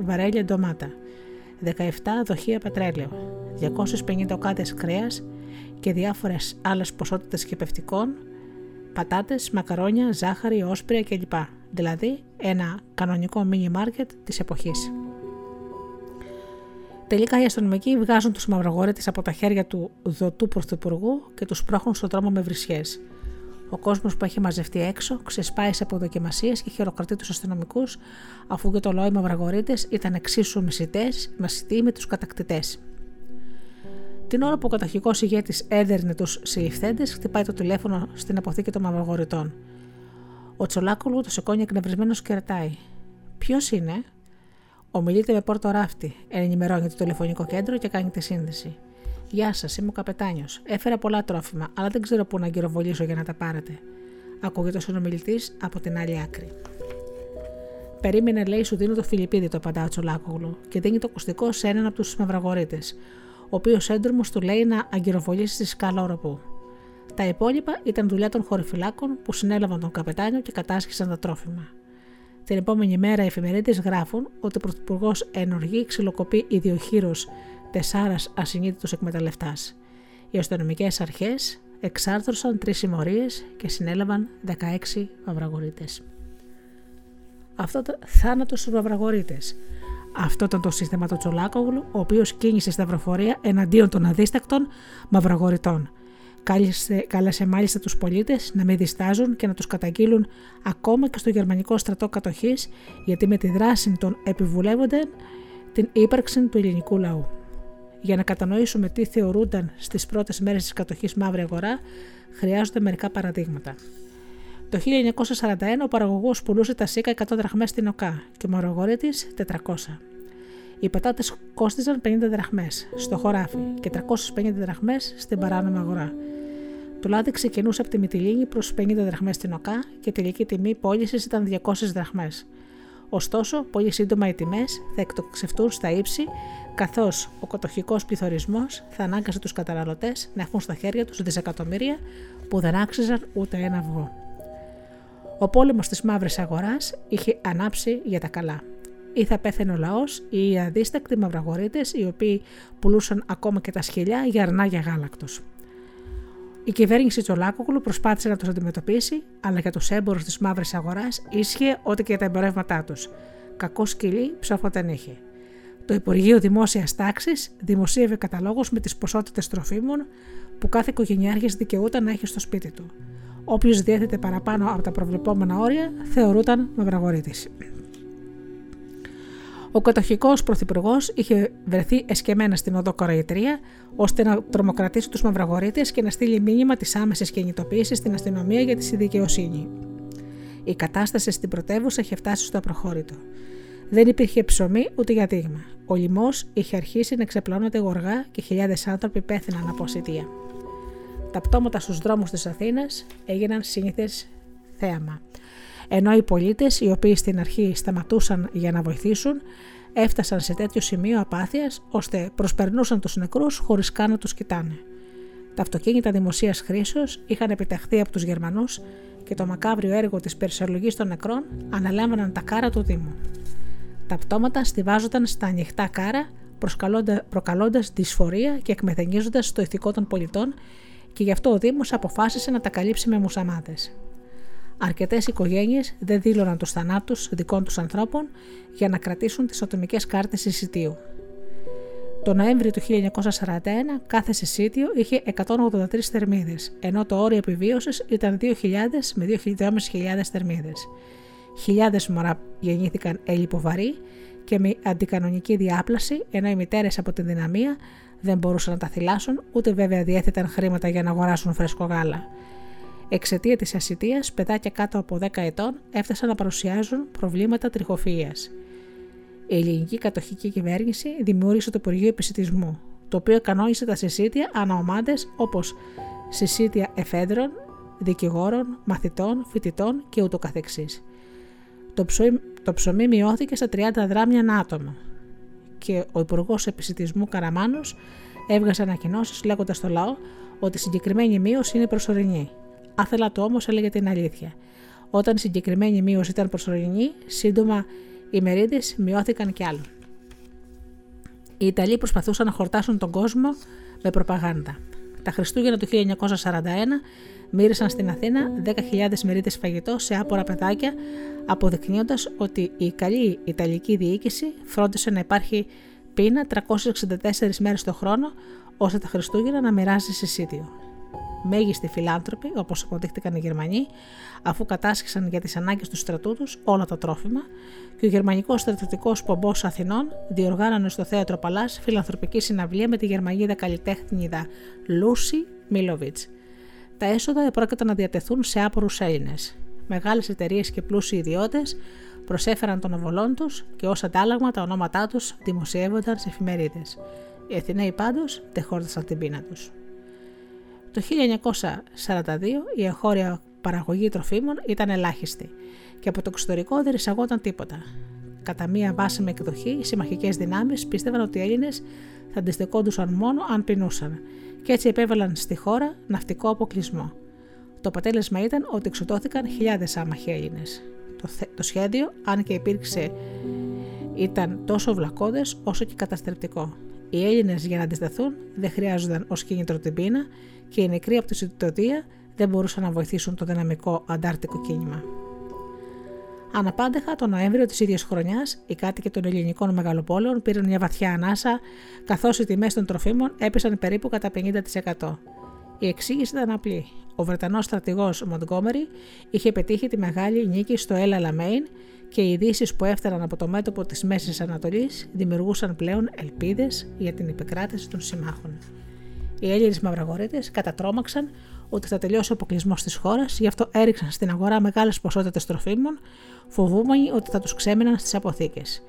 βαρέλια 0.01 0.45
ντομάτα, 0.45 0.91
17 1.64 1.70
δοχεία 2.24 2.59
πετρέλαιο, 2.59 3.11
250 3.61 4.33
οκάτες 4.33 4.74
κρέας 4.74 5.22
και 5.80 5.93
διάφορες 5.93 6.59
άλλες 6.62 6.93
ποσότητες 6.93 7.45
κυπευτικών, 7.45 8.14
πατάτες, 8.93 9.51
μακαρόνια, 9.51 10.12
ζάχαρη, 10.12 10.62
όσπρια 10.62 11.03
κλπ. 11.03 11.33
Δηλαδή 11.70 12.18
ένα 12.37 12.80
κανονικό 12.95 13.45
μίνι 13.45 13.68
μάρκετ 13.68 14.11
της 14.24 14.41
εποχής. 14.41 14.93
Τελικά 17.07 17.43
οι 17.43 17.45
αστυνομικοί 17.45 17.99
βγάζουν 17.99 18.33
τους 18.33 18.47
μαυρογόρετες 18.47 19.09
από 19.09 19.22
τα 19.22 19.33
χέρια 19.33 19.66
του 19.66 19.91
δοτού 20.03 20.49
πρωθυπουργού 20.49 21.22
και 21.35 21.45
τους 21.45 21.64
πρόχνουν 21.64 21.95
στον 21.95 22.09
δρόμο 22.09 22.30
με 22.30 22.41
βρισιές. 22.41 23.01
Ο 23.73 23.79
κόσμος 23.79 24.16
που 24.16 24.25
έχει 24.25 24.41
μαζευτεί 24.41 24.81
έξω 24.83 25.18
ξεσπάει 25.23 25.73
σε 25.73 25.83
αποδοκιμασίες 25.83 26.62
και 26.62 26.70
χειροκρατεί 26.70 27.16
τους 27.16 27.31
αστυνομικούς, 27.31 27.97
αφού 28.47 28.73
και 28.73 28.81
το 28.81 28.93
λόιμα 28.93 29.20
βραγωρίτε 29.20 29.75
ήταν 29.89 30.14
εξίσου 30.14 30.64
μεσητοί 31.37 31.83
με 31.83 31.93
τους 31.93 32.07
κατακτητές. 32.07 32.79
Την 34.27 34.43
ώρα 34.43 34.55
που 34.59 34.66
ο 34.66 34.68
καταρχικό 34.68 35.11
ηγέτης 35.20 35.64
έδερνε 35.68 36.14
τους 36.14 36.41
συλληφθέντες, 36.43 37.12
χτυπάει 37.12 37.43
το 37.45 37.53
τηλέφωνο 37.53 38.09
στην 38.14 38.39
αποθήκη 38.39 38.70
των 38.70 38.83
μαυρογορητών. 38.83 39.53
Ο 40.57 40.66
Τσολάκουλου 40.66 41.20
το 41.20 41.31
σηκώνει 41.31 41.62
εκνευρισμένος 41.62 42.23
και 42.23 42.35
ρωτάει: 42.35 42.70
Ποιος 43.39 43.70
είναι, 43.70 44.05
Ομιλείται 44.95 45.33
με 45.33 45.41
πόρτο 45.41 45.70
ράφτη, 45.70 46.14
ενημερώνει 46.29 46.89
το 46.89 46.95
τηλεφωνικό 46.95 47.47
κέντρο 47.47 47.79
και 47.79 47.89
κάνει 47.89 48.11
τη 48.11 48.20
σύνδεση. 48.20 48.77
Γεια 49.35 49.53
σας, 49.53 49.76
είμαι 49.76 49.89
ο 49.89 49.93
καπετάνιος. 49.93 50.61
Έφερα 50.64 50.99
πολλά 50.99 51.24
τρόφιμα, 51.24 51.68
αλλά 51.74 51.89
δεν 51.89 52.03
ξέρω 52.03 52.24
πού 52.24 52.39
να 52.39 52.47
γυροβολήσω 52.47 53.05
για 53.05 53.14
να 53.14 53.24
τα 53.24 53.35
πάρετε. 53.35 53.78
Ακούγεται 54.41 54.76
ο 54.76 54.80
συνομιλητής 54.80 55.57
από 55.61 55.80
την 55.80 55.99
άλλη 55.99 56.20
άκρη. 56.20 56.49
Περίμενε, 58.01 58.45
λέει, 58.45 58.64
σου 58.64 58.76
δίνω 58.76 58.95
το 58.95 59.03
Φιλιππίδι, 59.03 59.49
το 59.49 59.57
απαντά 59.57 59.85
ο 59.85 59.89
Τσολάκογλου, 59.89 60.57
και 60.68 60.80
δίνει 60.80 60.99
το 60.99 61.07
ακουστικό 61.11 61.53
σε 61.53 61.68
έναν 61.68 61.87
από 61.87 61.97
τους 61.97 62.16
μαυραγωρίτε, 62.16 62.78
ο 63.45 63.57
οποίος 63.57 63.91
έντρομος 63.91 64.30
του 64.30 64.41
λέει 64.41 64.64
να 64.64 64.89
αγκυροβολήσει 64.93 65.55
στη 65.55 65.64
σκάλα 65.64 66.03
οροπού. 66.03 66.39
Τα 67.14 67.26
υπόλοιπα 67.26 67.80
ήταν 67.83 68.09
δουλειά 68.09 68.28
των 68.28 68.43
χωροφυλάκων 68.43 69.18
που 69.22 69.33
συνέλαβαν 69.33 69.80
τον 69.80 69.91
καπετάνιο 69.91 70.41
και 70.41 70.53
κατάσχεσαν 70.53 71.09
τα 71.09 71.18
τρόφιμα. 71.18 71.68
Την 72.45 72.57
επόμενη 72.57 72.99
μέρα 72.99 73.22
οι 73.22 73.26
εφημερίδες 73.26 73.80
γράφουν 73.80 74.28
ότι 74.41 74.57
ο 74.57 74.61
Πρωθυπουργός 74.61 75.28
ενεργεί 75.30 75.85
ξυλοκοπεί 75.85 76.45
ιδιοχείρο 76.49 77.11
τεσσάρας 77.73 78.33
ασυνείδητος 78.37 78.93
εκμεταλλευτάς. 78.93 79.77
Οι 80.31 80.39
αστυνομικές 80.39 81.01
αρχές 81.01 81.61
εξάρθρωσαν 81.81 82.59
τρεις 82.59 82.79
συμμορίες 82.79 83.45
και 83.57 83.68
συνέλαβαν 83.68 84.29
16 84.47 85.09
βαβραγωρίτε. 85.25 85.85
Αυτό 87.55 87.83
το 87.83 87.99
θάνατος 88.07 88.61
στους 88.61 88.73
βαβραγωρίτε. 88.73 89.39
Αυτό 90.16 90.45
ήταν 90.45 90.61
το 90.61 90.70
σύστημα 90.70 91.07
του 91.07 91.16
Τσολάκογλου, 91.16 91.85
ο 91.93 91.99
οποίος 91.99 92.33
κίνησε 92.33 92.70
σταυροφορία 92.70 93.39
εναντίον 93.41 93.89
των 93.89 94.05
αδίστακτων 94.05 94.68
μαυραγορητών. 95.09 95.91
Κάλεσε, 96.43 96.99
κάλεσε 97.09 97.47
μάλιστα 97.47 97.79
τους 97.79 97.97
πολίτες 97.97 98.51
να 98.55 98.64
μην 98.64 98.77
διστάζουν 98.77 99.37
και 99.37 99.47
να 99.47 99.55
τους 99.55 99.66
καταγγείλουν 99.66 100.27
ακόμα 100.62 101.09
και 101.09 101.18
στο 101.18 101.31
γερμανικό 101.31 101.79
στρατό 101.79 102.09
κατοχής 102.09 102.68
γιατί 103.05 103.27
με 103.27 103.37
τη 103.37 103.49
δράση 103.49 103.97
των 103.99 104.16
επιβουλεύονται 104.25 104.99
την 105.73 105.89
ύπαρξη 105.93 106.47
του 106.47 106.59
ελληνικού 106.59 106.99
λαού. 106.99 107.41
Για 108.03 108.16
να 108.16 108.22
κατανοήσουμε 108.22 108.88
τι 108.88 109.05
θεωρούνταν 109.05 109.70
στις 109.76 110.07
πρώτες 110.07 110.40
μέρες 110.40 110.62
της 110.62 110.72
κατοχής 110.72 111.14
Μαύρη 111.14 111.40
Αγορά, 111.40 111.80
χρειάζονται 112.32 112.80
μερικά 112.80 113.11
παραδείγματα. 113.11 113.74
Το 114.68 114.78
1941 114.78 115.82
ο 115.82 115.88
παραγωγός 115.88 116.42
πουλούσε 116.42 116.74
τα 116.74 116.86
σίκα 116.86 117.14
100 117.16 117.24
δραχμές 117.36 117.70
στην 117.70 117.86
ΟΚΑ 117.86 118.22
και 118.36 118.46
ο 118.46 118.48
μαρογόριτη 118.48 119.09
400. 119.36 119.74
Οι 120.80 120.88
πατάτες 120.88 121.34
κόστιζαν 121.55 122.00
50 122.05 122.09
δραχμές 122.30 122.88
στο 122.96 123.16
χωράφι 123.16 123.59
και 123.80 123.90
350 124.34 124.53
δραχμές 124.53 125.14
στην 125.18 125.38
παράνομη 125.38 125.78
αγορά. 125.78 126.12
Το 127.00 127.09
λάδι 127.09 127.30
ξεκινούσε 127.30 127.80
από 127.80 127.90
τη 127.90 127.98
Μυτιλίνη 127.98 128.46
προς 128.46 128.74
50 128.78 128.94
δραχμές 128.94 129.36
στην 129.36 129.53
ΟΚΑ 129.53 129.84
και 130.00 130.09
η 130.09 130.12
τελική 130.12 130.44
τιμή 130.44 130.74
πώλησης 130.74 131.24
ήταν 131.24 131.61
200 131.62 131.72
δραχμές. 131.92 132.46
Ωστόσο, 133.09 133.62
πολύ 133.62 133.90
σύντομα 133.90 134.28
οι 134.28 134.34
τιμές 134.34 134.80
θα 134.94 135.00
εκτοξευτούν 135.00 135.70
στα 135.70 135.90
ύψη, 135.90 136.24
καθώς 136.75 137.31
ο 137.41 137.47
κατοχικό 137.47 137.97
πληθωρισμός 138.07 138.83
θα 138.91 139.05
ανάγκασε 139.05 139.39
τους 139.39 139.53
καταναλωτές 139.53 140.31
να 140.35 140.43
έχουν 140.43 140.61
στα 140.61 140.75
χέρια 140.75 141.05
τους 141.05 141.23
δισεκατομμύρια 141.23 141.97
που 142.49 142.61
δεν 142.61 142.75
άξιζαν 142.75 143.20
ούτε 143.33 143.57
ένα 143.57 143.79
αυγό. 143.79 144.12
Ο 145.39 145.49
πόλεμος 145.49 145.89
της 145.89 146.03
μαύρης 146.03 146.39
αγοράς 146.39 146.95
είχε 147.09 147.39
ανάψει 147.43 148.01
για 148.05 148.20
τα 148.20 148.29
καλά. 148.29 148.61
Ή 149.14 149.25
θα 149.25 149.39
πέθαινε 149.39 149.73
ο 149.73 149.77
λαός 149.77 150.23
ή 150.31 150.51
οι 150.51 150.59
αδίστακτοι 150.59 151.16
μαυραγωρίτε, 151.16 151.81
οι 151.93 152.05
οποίοι 152.05 152.43
πουλούσαν 152.79 153.25
ακόμα 153.27 153.61
και 153.61 153.70
τα 153.70 153.83
σχελιά 153.83 154.25
για 154.25 154.43
αρνάγια 154.43 154.81
γάλακτος. 154.81 155.41
Η 156.64 156.73
κυβέρνηση 156.73 157.23
Τσολάκογλου 157.23 157.81
προσπάθησε 157.81 158.29
να 158.29 158.37
τους 158.37 158.49
αντιμετωπίσει, 158.49 159.23
αλλά 159.41 159.59
για 159.59 159.73
τους 159.73 159.91
έμπορους 159.91 160.25
της 160.25 160.39
μαύρης 160.39 160.75
αγοράς 160.75 161.23
ίσχυε 161.31 161.79
ότι 161.83 162.03
και 162.03 162.09
για 162.09 162.18
τα 162.18 162.25
εμπορεύματά 162.25 162.85
τους. 162.85 163.09
Κακό 163.57 163.87
σκυλί 163.87 164.37
ψόφο 164.41 164.68
δεν 164.68 164.89
είχε. 164.89 165.16
Το 165.93 165.99
Υπουργείο 165.99 166.40
Δημόσιας 166.40 166.95
Τάξης 166.95 167.51
δημοσίευε 167.61 168.16
καταλόγους 168.16 168.70
με 168.70 168.80
τις 168.80 168.97
ποσότητες 168.97 169.49
τροφίμων 169.49 170.07
που 170.59 170.68
κάθε 170.68 170.90
οικογενειάρχης 170.90 171.55
δικαιούταν 171.55 172.05
να 172.05 172.11
έχει 172.11 172.26
στο 172.26 172.40
σπίτι 172.40 172.70
του. 172.70 172.86
Όποιος 173.45 173.82
διέθετε 173.82 174.18
παραπάνω 174.18 174.70
από 174.72 174.82
τα 174.82 174.90
προβλεπόμενα 174.90 175.59
όρια 175.59 175.93
θεωρούταν 176.12 176.68
μαυραγωρίτη. 176.76 177.34
Ο 179.72 179.80
κατοχικός 179.80 180.43
πρωθυπουργός 180.43 181.12
είχε 181.14 181.53
βρεθεί 181.64 182.05
εσκεμμένα 182.07 182.57
στην 182.57 182.74
οδό 182.74 182.93
Κοραϊτρία 182.95 183.59
ώστε 183.97 184.22
να 184.22 184.43
τρομοκρατήσει 184.43 185.11
τους 185.11 185.22
Μαυραγωρίτε 185.22 185.80
και 185.80 186.03
να 186.03 186.11
στείλει 186.11 186.40
μήνυμα 186.40 186.76
της 186.76 186.97
άμεσης 186.97 187.30
κινητοποίησης 187.30 187.99
στην 187.99 188.14
αστυνομία 188.14 188.61
για 188.61 188.76
τη 188.76 188.97
δικαιοσύνη. 188.97 189.68
Η 190.64 190.74
κατάσταση 190.74 191.30
στην 191.30 191.49
πρωτεύουσα 191.49 192.01
είχε 192.01 192.16
φτάσει 192.16 192.45
στο 192.45 192.59
απροχώρητο. 192.59 193.14
Δεν 193.93 194.09
υπήρχε 194.09 194.45
ψωμί 194.45 194.88
ούτε 194.95 195.12
για 195.12 195.26
δείγμα. 195.26 195.64
Ο 195.86 195.95
λοιμός 195.95 196.45
είχε 196.53 196.76
αρχίσει 196.76 197.16
να 197.16 197.24
ξεπλώνεται 197.24 197.78
γοργά 197.78 198.24
και 198.30 198.43
χιλιάδες 198.43 198.86
άνθρωποι 198.86 199.20
πέθυναν 199.20 199.68
από 199.68 199.84
ασυτεία. 199.84 200.26
Τα 201.32 201.40
πτώματα 201.40 201.80
στους 201.80 201.99
δρόμους 201.99 202.30
της 202.30 202.47
Αθήνας 202.47 203.07
έγιναν 203.26 203.62
σύνηθες 203.62 204.28
θέαμα. 204.76 205.20
Ενώ 205.88 206.12
οι 206.12 206.22
πολίτες, 206.22 206.80
οι 206.80 206.90
οποίοι 206.90 207.16
στην 207.16 207.38
αρχή 207.38 207.72
σταματούσαν 207.74 208.49
για 208.53 208.72
να 208.72 208.82
βοηθήσουν, 208.82 209.40
έφτασαν 209.93 210.40
σε 210.40 210.55
τέτοιο 210.55 210.80
σημείο 210.80 211.20
απάθειας 211.20 211.82
ώστε 211.90 212.30
προσπερνούσαν 212.34 213.01
τους 213.01 213.16
νεκρούς 213.16 213.59
χωρίς 213.59 213.93
καν 213.93 214.11
να 214.11 214.18
τους 214.18 214.34
κοιτάνε. 214.34 214.78
Τα 215.55 215.62
αυτοκίνητα 215.62 216.11
δημοσίας 216.11 216.61
χρήσεως 216.61 217.20
είχαν 217.26 217.51
επιταχθεί 217.51 218.01
από 218.01 218.11
τους 218.11 218.22
Γερμανούς 218.22 218.80
και 219.24 219.34
το 219.34 219.47
μακάβριο 219.47 219.95
έργο 219.95 220.20
της 220.20 220.36
περισυλλογής 220.36 220.97
των 220.97 221.09
νεκρών 221.09 221.45
αναλάμβαναν 221.70 222.32
τα 222.32 222.40
κάρα 222.40 222.70
του 222.70 222.82
Δήμου. 222.82 223.14
Τα 224.12 224.18
πτώματα 224.18 224.64
στηβάζονταν 224.64 225.26
στα 225.26 225.46
ανοιχτά 225.46 225.88
κάρα, 225.88 226.28
προκαλώντας 227.28 227.92
δυσφορία 227.94 228.58
και 228.62 228.72
εκμεθενίζοντας 228.72 229.52
το 229.52 229.62
ηθικό 229.62 229.92
των 229.92 230.06
πολιτών, 230.06 230.54
και 231.12 231.22
γι' 231.22 231.32
αυτό 231.32 231.50
ο 231.50 231.58
Δήμος 231.58 231.92
αποφάσισε 231.92 232.50
να 232.50 232.60
τα 232.60 232.68
καλύψει 232.68 233.08
με 233.08 233.18
μουσαμάδε. 233.18 233.74
Αρκετές 234.78 235.26
οικογένειες 235.26 235.94
δεν 235.98 236.20
δήλωναν 236.20 236.58
τους 236.58 236.72
θανάτους 236.72 237.28
δικών 237.32 237.64
τους 237.64 237.78
ανθρώπων 237.78 238.28
για 238.74 238.88
να 238.88 238.98
κρατήσουν 238.98 239.46
τις 239.46 239.62
ατομικές 239.62 240.06
κάρτες 240.06 240.44
εισιτίου. 240.44 240.96
Το 242.22 242.34
Νοέμβριο 242.34 242.70
του 242.70 242.80
1941 242.80 244.00
κάθε 244.06 244.32
συσίτιο 244.32 244.86
είχε 244.94 245.22
183 245.24 246.00
θερμίδες, 246.00 246.72
ενώ 246.80 247.06
το 247.06 247.16
όριο 247.16 247.38
επιβίωσης 247.38 248.04
ήταν 248.08 248.38
2.000 248.40 249.12
με 249.14 249.24
2.500 249.24 250.30
θερμίδες. 250.32 250.88
Χιλιάδες 251.59 252.09
μωρά 252.09 252.40
γεννήθηκαν 252.61 253.20
ελιποβαροί 253.24 253.94
και 254.44 254.59
με 254.59 254.76
αντικανονική 254.82 255.57
διάπλαση, 255.57 256.24
ενώ 256.30 256.48
οι 256.48 256.55
μητέρες 256.55 256.98
από 256.98 257.12
την 257.12 257.26
δυναμία 257.26 257.76
δεν 258.20 258.38
μπορούσαν 258.38 258.72
να 258.72 258.78
τα 258.78 258.86
θυλάσουν, 258.86 259.42
ούτε 259.53 259.72
βέβαια 259.72 260.05
διέθεταν 260.05 260.48
χρήματα 260.48 260.88
για 260.88 261.03
να 261.03 261.11
αγοράσουν 261.11 261.53
φρέσκο 261.53 261.84
γάλα. 261.84 262.28
Εξαιτία 263.09 263.57
της 263.57 263.74
ασυτείας, 263.74 264.32
παιδάκια 264.32 264.70
κάτω 264.70 264.98
από 264.98 265.18
10 265.20 265.26
ετών 265.32 265.80
έφτασαν 265.90 266.28
να 266.28 266.34
παρουσιάζουν 266.34 267.11
προβλήματα 267.18 267.70
τριχοφυα. 267.70 268.32
Η 269.46 269.57
ελληνική 269.57 269.98
κατοχική 269.98 270.50
κυβέρνηση 270.50 271.09
δημιούργησε 271.22 271.70
το 271.70 271.78
Υπουργείο 271.80 272.09
Επισητισμού, 272.09 272.80
το 273.09 273.16
οποίο 273.16 273.40
κανόνισε 273.40 273.84
τα 273.84 273.94
συσίτια 273.94 274.50
αναομάδε 274.55 275.12
όπως 275.36 275.74
συσίτια 276.28 276.90
εφέδρων, 276.94 277.50
δικηγόρων, 277.98 278.78
μαθητών, 278.84 279.44
φοιτητών 279.50 280.05
και 280.09 280.22
ούτω 280.22 280.38
καθεξής. 280.38 281.05
Το 281.95 282.05
ψωμί, 282.05 282.40
το 282.62 282.72
ψωμί 282.72 283.09
μειώθηκε 283.09 283.57
στα 283.57 283.66
30 283.72 283.78
δράμια 284.09 284.38
ένα 284.38 284.55
άτομο 284.55 284.95
και 285.78 286.05
ο 286.12 286.20
Υπουργός 286.20 286.66
Επισητισμού 286.66 287.28
Καραμάνος 287.28 287.97
έβγαζε 288.47 288.82
ανακοινώσεις 288.82 289.44
λέγοντας 289.44 289.77
στο 289.77 289.89
λαό 289.89 290.16
ότι 290.60 290.77
η 290.77 290.81
συγκεκριμένη 290.81 291.39
μείωση 291.39 291.77
είναι 291.77 291.86
προσωρινή. 291.86 292.51
Άθελα 292.94 293.32
το 293.32 293.43
όμως 293.43 293.69
έλεγε 293.69 293.89
την 293.89 294.09
αλήθεια. 294.09 294.52
Όταν 295.10 295.36
η 295.36 295.39
συγκεκριμένη 295.39 296.02
μείωση 296.02 296.31
ήταν 296.31 296.48
προσωρινή, 296.48 297.10
σύντομα 297.27 297.85
οι 298.31 298.40
μερίδες 298.40 298.94
μειώθηκαν 298.98 299.52
κι 299.52 299.64
άλλο. 299.64 299.81
Οι 301.59 301.66
Ιταλοί 301.66 301.98
προσπαθούσαν 301.98 302.47
να 302.47 302.52
χορτάσουν 302.52 302.98
τον 302.98 303.10
κόσμο 303.10 303.48
με 304.02 304.10
προπαγάνδα. 304.10 304.78
Τα 305.23 305.31
Χριστούγεννα 305.31 305.78
του 305.78 305.86
1941 305.86 305.93
μοίρασαν 307.53 307.91
στην 307.91 308.11
Αθήνα 308.11 308.51
10.000 308.65 308.73
μερίδε 309.23 309.51
φαγητό 309.51 309.99
σε 309.99 310.15
άπορα 310.15 310.43
παιδάκια, 310.45 310.95
αποδεικνύοντας 311.47 312.29
ότι 312.37 312.73
η 312.77 312.93
καλή 312.93 313.39
Ιταλική 313.45 313.97
διοίκηση 313.97 314.47
φρόντισε 314.65 315.11
να 315.11 315.19
υπάρχει 315.19 315.66
πείνα 316.15 316.47
364 316.47 317.57
μέρες 317.59 317.83
το 317.83 317.93
χρόνο, 317.93 318.33
ώστε 318.77 318.99
τα 318.99 319.09
Χριστούγεννα 319.09 319.61
να 319.61 319.73
μοιράζει 319.73 320.12
σε 320.12 320.27
σίδιο 320.27 320.83
μέγιστοι 321.43 321.87
φιλάνθρωποι, 321.87 322.53
όπως 322.55 322.83
αποδείχτηκαν 322.83 323.35
οι 323.35 323.39
Γερμανοί, 323.39 323.87
αφού 324.43 324.65
κατάσχεσαν 324.65 325.29
για 325.29 325.41
τις 325.41 325.57
ανάγκες 325.57 325.89
του 325.89 325.97
στρατού 325.97 326.35
τους 326.35 326.59
όλα 326.65 326.85
τα 326.85 326.99
τρόφιμα, 326.99 327.41
και 328.01 328.07
ο 328.07 328.09
γερμανικός 328.09 328.61
στρατιωτικός 328.61 329.23
πομπός 329.23 329.65
Αθηνών 329.65 330.09
διοργάνωνε 330.29 330.89
στο 330.89 331.05
θέατρο 331.05 331.39
Παλάς 331.39 331.81
φιλανθρωπική 331.83 332.41
συναυλία 332.41 332.89
με 332.89 332.97
τη 332.97 333.07
γερμανίδα 333.07 333.55
καλλιτέχνηδα 333.55 334.47
Λούση 334.87 335.47
Μίλοβιτ. 335.69 336.16
Τα 337.03 337.09
έσοδα 337.09 337.43
επρόκειται 337.43 337.85
να 337.85 337.95
διατεθούν 337.95 338.43
σε 338.43 338.61
άπορους 338.61 339.01
Έλληνες. 339.01 339.57
Μεγάλες 339.87 340.29
εταιρείες 340.29 340.70
και 340.70 340.83
πλούσιοι 340.83 341.16
ιδιώτες 341.16 341.77
προσέφεραν 342.27 342.81
των 342.81 342.93
οβολών 342.93 343.35
τους 343.35 343.65
και 343.77 343.87
ως 343.87 344.05
αντάλλαγμα 344.05 344.51
τα 344.51 344.62
ονόματά 344.62 345.07
τους 345.07 345.35
δημοσιεύονταν 345.45 346.19
σε 346.19 346.29
εφημερίδες. 346.29 346.99
Οι 347.49 347.57
Αθηναίοι 347.57 347.93
πάντως 347.93 348.43
δεν 348.53 348.65
χόρτασαν 348.65 349.05
την 349.05 349.19
πείνα 349.19 349.43
τους. 349.43 349.70
Το 350.91 351.01
1942 351.01 352.65
η 352.77 352.85
εγχώρια 352.85 353.41
παραγωγή 353.61 354.09
τροφίμων 354.09 354.62
ήταν 354.66 354.91
ελάχιστη 354.91 355.51
και 356.01 356.09
από 356.09 356.23
το 356.23 356.31
εξωτερικό 356.33 356.83
δεν 356.83 356.95
εισαγόταν 356.95 357.41
τίποτα. 357.41 357.83
Κατά 358.43 358.66
μία 358.66 358.93
βάσιμη 358.95 359.31
εκδοχή, 359.31 359.70
οι 359.70 359.85
συμμαχικές 359.85 360.37
δυνάμεις 360.37 360.87
πίστευαν 360.87 361.20
ότι 361.20 361.39
οι 361.39 361.43
Έλληνες 361.43 361.83
θα 362.33 362.39
αντιστεκόντουσαν 362.39 363.12
μόνο 363.12 363.43
αν 363.51 363.65
πεινούσαν 363.65 364.20
και 364.62 364.72
έτσι 364.72 364.89
επέβαλαν 364.89 365.36
στη 365.36 365.56
χώρα 365.56 365.94
ναυτικό 366.06 366.48
αποκλεισμό. 366.48 367.12
Το 367.80 367.89
αποτέλεσμα 367.89 368.40
ήταν 368.43 368.68
ότι 368.70 368.89
εξωτώθηκαν 368.89 369.48
χιλιάδες 369.48 369.97
άμαχοι 369.97 370.30
Έλληνες. 370.30 370.82
Το, 371.22 371.28
το 371.55 371.62
σχέδιο, 371.62 372.12
αν 372.24 372.43
και 372.43 372.55
υπήρξε, 372.55 373.12
ήταν 374.14 374.60
τόσο 374.64 374.94
βλακώδες 374.94 375.60
όσο 375.64 375.84
και 375.84 375.94
καταστρεπτικό. 375.97 376.76
Οι 377.10 377.24
Έλληνες 377.24 377.66
για 377.66 377.76
να 377.76 377.82
αντισταθούν 377.82 378.34
δεν 378.56 378.70
χρειάζονταν 378.70 379.24
ως 379.28 379.44
κίνητρο 379.44 379.78
την 379.78 379.94
πείνα 379.94 380.26
και 380.68 380.82
οι 380.82 380.89
νεκροί 380.89 381.16
από 381.16 381.26
τη 381.26 381.34
συντηρητοδία 381.34 382.06
δεν 382.36 382.48
μπορούσαν 382.48 382.82
να 382.82 382.90
βοηθήσουν 382.90 383.34
το 383.34 383.44
δυναμικό 383.44 384.05
αντάρτικο 384.06 384.60
κίνημα. 384.60 385.02
Αναπάντεχα, 386.55 387.15
τον 387.15 387.31
Νοέμβριο 387.31 387.66
της 387.66 387.81
ίδιας 387.81 388.03
χρονιάς, 388.03 388.62
οι 388.66 388.74
κάτοικοι 388.74 389.11
των 389.11 389.24
ελληνικών 389.24 389.74
μεγαλοπόλεων 389.74 390.43
πήραν 390.43 390.66
μια 390.66 390.79
βαθιά 390.79 391.12
ανάσα, 391.12 391.61
καθώς 392.05 392.39
οι 392.39 392.45
τιμές 392.45 392.74
των 392.74 392.87
τροφίμων 392.87 393.33
έπεσαν 393.39 393.79
περίπου 393.79 394.09
κατά 394.09 394.31
50%. 394.31 395.19
Η 395.79 395.89
εξήγηση 395.89 396.37
ήταν 396.37 396.51
απλή. 396.51 396.85
Ο 397.15 397.24
Βρετανός 397.24 397.65
στρατηγός 397.65 398.23
Μοντγκόμερι 398.23 398.89
είχε 399.31 399.53
πετύχει 399.53 399.89
τη 399.89 399.99
μεγάλη 399.99 400.49
νίκη 400.49 400.77
στο 400.77 400.95
Έλα 400.95 401.20
Λαμέιν 401.20 401.69
και 402.09 402.23
οι 402.23 402.33
ειδήσεις 402.33 402.74
που 402.74 402.85
έφταναν 402.85 403.23
από 403.23 403.37
το 403.37 403.49
μέτωπο 403.49 403.87
της 403.87 404.05
Μέσης 404.05 404.41
Ανατολής 404.41 405.09
δημιουργούσαν 405.12 405.77
πλέον 405.77 406.11
ελπίδες 406.15 406.93
για 406.99 407.12
την 407.12 407.29
επικράτηση 407.29 407.89
των 407.89 408.01
συμμάχων. 408.01 408.59
Οι 409.41 409.51
Έλληνες 409.51 409.81
μαυραγωρίτε 409.81 410.43
κατατρώμαξαν 410.53 411.31
ότι 411.69 411.89
θα 411.89 411.99
τελειώσει 411.99 412.33
ο 412.33 412.35
αποκλεισμός 412.35 412.83
της 412.83 412.95
χώρας, 412.95 413.39
γι' 413.39 413.47
αυτό 413.47 413.69
έριξαν 413.70 414.11
στην 414.11 414.31
αγορά 414.31 414.61
μεγάλες 414.61 415.01
ποσότητες 415.01 415.47
τροφίμων, 415.47 415.99
φοβούμενοι 416.53 417.11
ότι 417.11 417.31
θα 417.31 417.41
τους 417.41 417.55
ξέμειναν 417.55 417.99
στις 417.99 418.15
αποθήκες. 418.15 418.83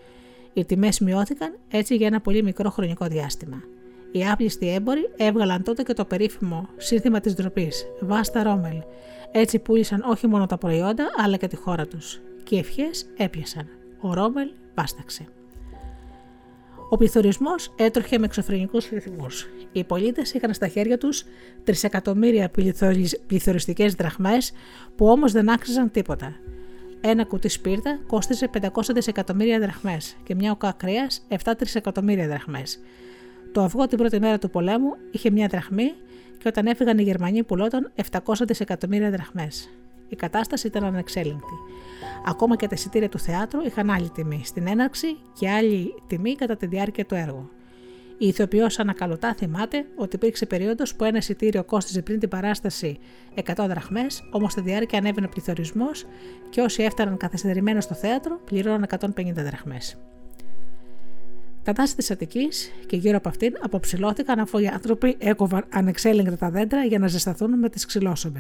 Οι 0.54 0.66
τιμές 0.66 1.00
μειώθηκαν 1.00 1.58
έτσι 1.72 1.96
για 1.96 2.08
ένα 2.08 2.22
πολύ 2.22 2.44
μικρό 2.44 2.70
χρονικό 2.70 3.06
διάστημα. 3.06 3.64
Οι 4.12 4.26
άπλιστοι 4.28 4.74
έμποροι 4.74 5.10
έβγαλαν 5.18 5.64
τότε 5.64 5.84
και 5.84 5.94
το 5.94 6.06
περίφημο 6.06 6.68
σύνθημα 6.78 7.20
της 7.20 7.34
ντροπής, 7.34 7.86
Βάστα 8.00 8.44
Ρόμελ. 8.44 8.82
Έτσι 9.32 9.60
πούλησαν 9.60 10.04
όχι 10.08 10.28
μόνο 10.28 10.46
τα 10.46 10.58
προϊόντα, 10.58 11.10
αλλά 11.18 11.38
και 11.38 11.48
τη 11.48 11.56
χώρα 11.56 11.88
τους. 11.88 12.22
Και 12.44 12.56
οι 12.56 12.60
ευχές 12.60 13.06
έπιασαν. 13.18 13.68
Ο 14.02 14.14
Ρόμελ 14.14 14.48
βάσταξε. 14.76 15.26
Ο 16.90 16.98
πληθωρισμός 16.98 17.74
έτροχε 17.76 18.18
με 18.18 18.26
εξωφρενικούς 18.26 18.90
ρυθμούς. 18.90 19.48
Οι 19.72 19.84
πολίτες 19.84 20.34
είχαν 20.34 20.54
στα 20.54 20.68
χέρια 20.68 20.98
τους 20.98 21.24
τρισεκατομμύρια 21.64 22.52
πληθωριστικές 23.28 23.94
δραχμές 23.94 24.52
που 24.96 25.08
όμως 25.08 25.32
δεν 25.32 25.50
άξιζαν 25.50 25.92
τίποτα. 25.92 26.36
Ένα 27.06 27.26
κουτί 27.26 27.50
σπίρτα 27.50 28.00
κόστιζε 28.08 28.50
500 28.62 28.68
δισεκατομμύρια 28.94 29.60
δραχμές 29.60 30.16
και 30.24 30.36
μια 30.36 30.52
οκά 30.52 30.72
κρέα 30.78 31.08
7 31.30 31.54
τρισεκατομμύρια 31.58 32.28
δραχμές. 32.28 32.80
Το 33.52 33.62
αυγό 33.62 33.88
την 33.88 33.98
πρώτη 33.98 34.20
μέρα 34.20 34.40
του 34.40 34.50
πολέμου 34.50 34.96
είχε 35.12 35.30
μια 35.30 35.48
δραχμή 35.48 35.94
και 36.38 36.48
όταν 36.48 36.66
έφυγαν 36.66 36.98
οι 36.98 37.04
Γερμανοί 37.04 37.44
πουλόταν 37.44 37.92
700 38.12 38.34
δισεκατομμύρια 38.46 39.12
δραχμές. 39.12 39.70
Η 40.08 40.16
κατάσταση 40.16 40.68
ήταν 40.68 40.84
ανεξέλεγκτη. 40.84 41.54
Ακόμα 42.26 42.56
και 42.56 42.68
τα 42.68 42.76
εισιτήρια 42.76 43.10
του 43.10 43.20
θεάτρου 43.20 43.62
είχαν 43.62 43.90
άλλη 43.90 44.10
τιμή 44.10 44.42
στην 44.46 44.68
έναρξη 44.68 45.18
και 45.40 45.50
άλλη 45.50 45.94
τιμή 46.08 46.36
κατά 46.36 46.56
τη 46.56 46.66
διάρκεια 46.66 47.06
του 47.06 47.16
έργου. 47.16 47.50
Η 48.18 48.28
ηθοποιός 48.28 48.80
ανακαλωτά 48.80 49.34
θυμάται 49.34 49.86
ότι 49.96 50.16
υπήρξε 50.16 50.46
περίοδος 50.46 50.96
που 50.96 51.04
ένα 51.04 51.18
εισιτήριο 51.18 51.64
κόστιζε 51.64 52.02
πριν 52.02 52.20
την 52.20 52.30
παράσταση 52.30 53.00
100 53.36 53.66
δραχμές, 53.68 54.24
όμως 54.32 54.52
στη 54.52 54.62
διάρκεια 54.62 55.00
ανέβαινε 55.00 55.26
ο 55.26 55.30
πληθωρισμός 55.30 56.06
και 56.50 56.62
όσοι 56.62 56.84
έφταναν 56.84 57.18
καθυστερημένοι 57.18 57.82
στο 57.82 57.94
θέατρο 57.94 58.40
πληρώναν 58.46 58.86
150 59.16 59.34
δραχμές. 59.34 59.98
Τα 61.64 61.74
δάση 61.74 61.96
της 61.96 62.12
Αττικής 62.12 62.72
και 62.86 62.96
γύρω 62.96 63.18
από 63.18 63.30
αυτήν 63.30 63.54
αποψηλώθηκαν 63.62 64.40
αφού 64.40 64.58
οι 64.58 64.68
άνθρωποι 64.68 65.16
έκοβαν 65.20 65.66
ανεξέλεγκτα 65.70 66.38
τα 66.38 66.50
δέντρα 66.50 66.84
για 66.84 67.00
να 67.00 67.08
ζεσταθούν 67.08 67.60
με 67.60 67.70
τις 67.70 67.86
ξυλόσωμε. 67.86 68.40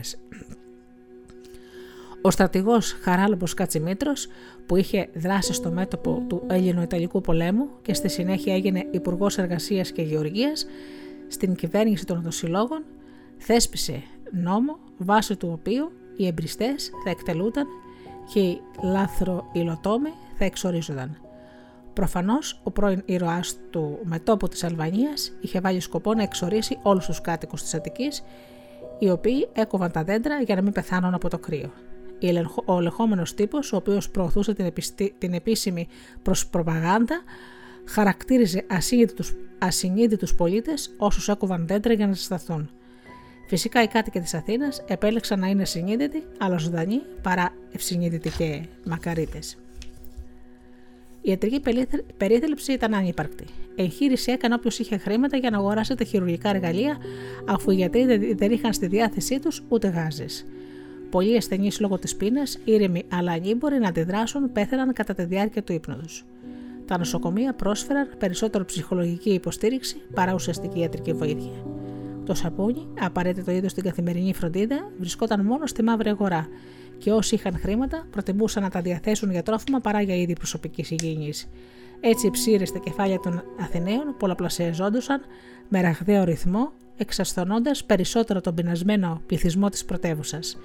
Ο 2.26 2.32
στρατηγός 2.32 2.92
Χαράλαμπος 3.02 3.54
Κατσιμήτρο, 3.54 4.12
που 4.66 4.76
είχε 4.76 5.10
δράσει 5.14 5.54
στο 5.54 5.72
μέτωπο 5.72 6.26
του 6.28 6.44
Έλληνο-Ιταλικού 6.48 7.22
πολέμου 7.22 7.70
και 7.82 7.94
στη 7.94 8.10
συνέχεια 8.10 8.54
έγινε 8.54 8.88
Υπουργός 8.92 9.38
Εργασίας 9.38 9.92
και 9.92 10.02
Γεωργίας 10.02 10.66
στην 11.28 11.56
κυβέρνηση 11.56 12.06
των 12.06 12.18
οδοσυλλόγων, 12.18 12.84
θέσπισε 13.38 14.04
νόμο 14.32 14.78
βάσει 14.98 15.36
του 15.36 15.50
οποίου 15.60 15.92
οι 16.18 16.28
εμπριστές 16.28 16.92
θα 17.04 17.10
εκτελούνταν 17.10 17.66
και 18.34 18.40
οι 18.40 18.62
λάθροϊλοτόμοι 18.82 20.10
θα 20.38 20.46
εξορίζονταν. 20.46 21.18
Προφανώς, 21.94 22.62
ο 22.64 22.72
πρώην 22.72 23.02
ήρωάς 23.06 23.56
του 23.70 24.00
μετόπου 24.04 24.48
της 24.48 24.64
Αλβανίας 24.64 25.32
είχε 25.42 25.60
βάλει 25.60 25.80
σκοπό 25.80 26.14
να 26.14 26.24
εξορίσει 26.24 26.80
όλους 26.82 27.06
τους 27.06 27.22
κάτοικους 27.22 27.62
της 27.62 27.74
Αττικής, 27.74 28.24
οι 29.00 29.10
οποίοι 29.10 29.50
έκοβαν 29.54 29.92
τα 29.92 30.04
δέντρα 30.04 30.42
για 30.42 30.56
να 30.56 30.62
μην 30.62 30.72
πεθάνουν 30.72 31.14
από 31.14 31.30
το 31.30 31.38
κρύο. 31.38 31.72
Ο 32.66 32.78
ελεγχόμενος 32.78 33.34
τύπος, 33.34 33.74
ο 33.74 33.76
οποίος 33.76 34.10
προωθούσε 34.10 34.54
την, 34.54 34.66
επιστη... 34.66 35.14
την 35.18 35.34
επίσημη 35.34 35.88
προ 36.22 36.34
προπαγάνδα, 36.52 37.24
χαρακτήριζε 37.86 38.66
ασυνείδητους, 38.70 39.34
ασυνείδητους 39.60 40.36
πολίτες 40.36 40.94
όσους 40.98 41.30
έκοβαν 41.30 41.68
δέντρα 41.68 41.94
για 41.94 42.08
να 42.08 42.14
ζεσταθούν. 42.14 42.70
Φυσικά 43.48 43.84
οι 43.84 43.88
κάτοικοι 43.88 44.20
της 44.20 44.34
Αθήνας 44.34 44.84
επέλεξαν 44.88 45.40
να 45.40 45.48
είναι 45.48 45.66
συνείδητοι, 45.66 46.24
αλλά 46.38 46.58
ζωντανοί 46.58 47.02
παρά 47.22 47.54
ευσυνείδητοι 47.72 48.30
και 48.30 48.62
μακαρίτες. 48.86 49.58
Η 51.22 51.30
ιατρική 51.30 51.62
περίθαλψη 52.18 52.74
ήταν 52.74 52.94
ανύπαρκτη. 52.94 53.46
Εγχείρηση 53.76 54.32
έκανε 54.32 54.54
όποιος 54.54 54.80
είχε 54.80 54.98
χρήματα 54.98 55.38
για 55.38 55.50
να 55.50 55.58
αγοράσει 55.58 55.96
τα 55.96 56.04
χειρουργικά 56.04 56.50
εργαλεία, 56.50 56.98
αφού 57.48 57.72
οι 57.72 57.76
γιατροί 57.76 58.34
δεν 58.34 58.52
είχαν 58.52 58.74
στη 58.74 58.88
διάθεσή 58.88 59.40
τους 59.40 59.64
ούτε 59.70 59.88
γάζες. 59.88 60.46
Πολλοί 61.14 61.38
ασθενείς 61.38 61.80
λόγω 61.80 62.00
της 62.00 62.16
πείνας, 62.16 62.60
ήρεμοι 62.64 63.04
αλλά 63.12 63.32
ανήμποροι 63.32 63.80
να 63.80 63.88
αντιδράσουν, 63.88 64.52
πέθαναν 64.52 64.94
κατά 64.94 65.14
τη 65.14 65.24
διάρκεια 65.24 65.64
του 65.64 65.74
ύπνου 65.74 65.96
του. 65.96 66.08
Τα 66.86 66.98
νοσοκομεία 66.98 67.54
πρόσφεραν 67.54 68.10
περισσότερο 68.18 68.66
ψυχολογική 68.66 69.30
υποστήριξη 69.30 70.02
παρά 70.14 70.34
ουσιαστική 70.34 70.80
ιατρική 70.80 71.14
βοήθεια. 71.14 71.66
Το 72.26 72.34
σαπούνι, 72.34 72.88
απαραίτητο 73.00 73.52
είδος 73.52 73.72
στην 73.72 73.84
καθημερινή 73.84 74.34
φροντίδα, 74.34 74.92
βρισκόταν 75.00 75.46
μόνο 75.46 75.66
στη 75.66 75.84
μαύρη 75.84 76.10
αγορά 76.10 76.48
και 76.98 77.12
όσοι 77.12 77.36
είχαν 77.36 77.58
χρήματα 77.58 78.08
προτιμούσαν 78.12 78.64
να 78.64 78.70
τα 78.70 78.82
διαθέσουν 78.82 79.32
για 79.32 79.44
τρόφιμα 79.44 79.80
παρά 79.80 80.02
για 80.02 80.16
είδη 80.16 80.34
προσωπικής 80.34 80.92
υγιεινής. 80.92 81.50
Έτσι 82.00 82.28
οι 82.28 82.32
ψήρες 82.32 82.70
στα 82.70 82.80
κεφάλια 82.80 83.20
των 83.20 83.44
Αθηναίων 83.60 84.16
πολλαπλασιαζόντουσαν 84.20 85.22
με 85.70 85.82
ραγδαίο 85.82 86.24
ρυθμό, 86.24 86.72
εξασθενώντας 86.98 87.84
περισσότερο 87.86 88.42
τον 88.42 88.56
πεινασμένο 88.56 89.22
πληθυσμό 89.26 89.70
της 89.70 89.86
πρωτεύουσας. 89.86 90.58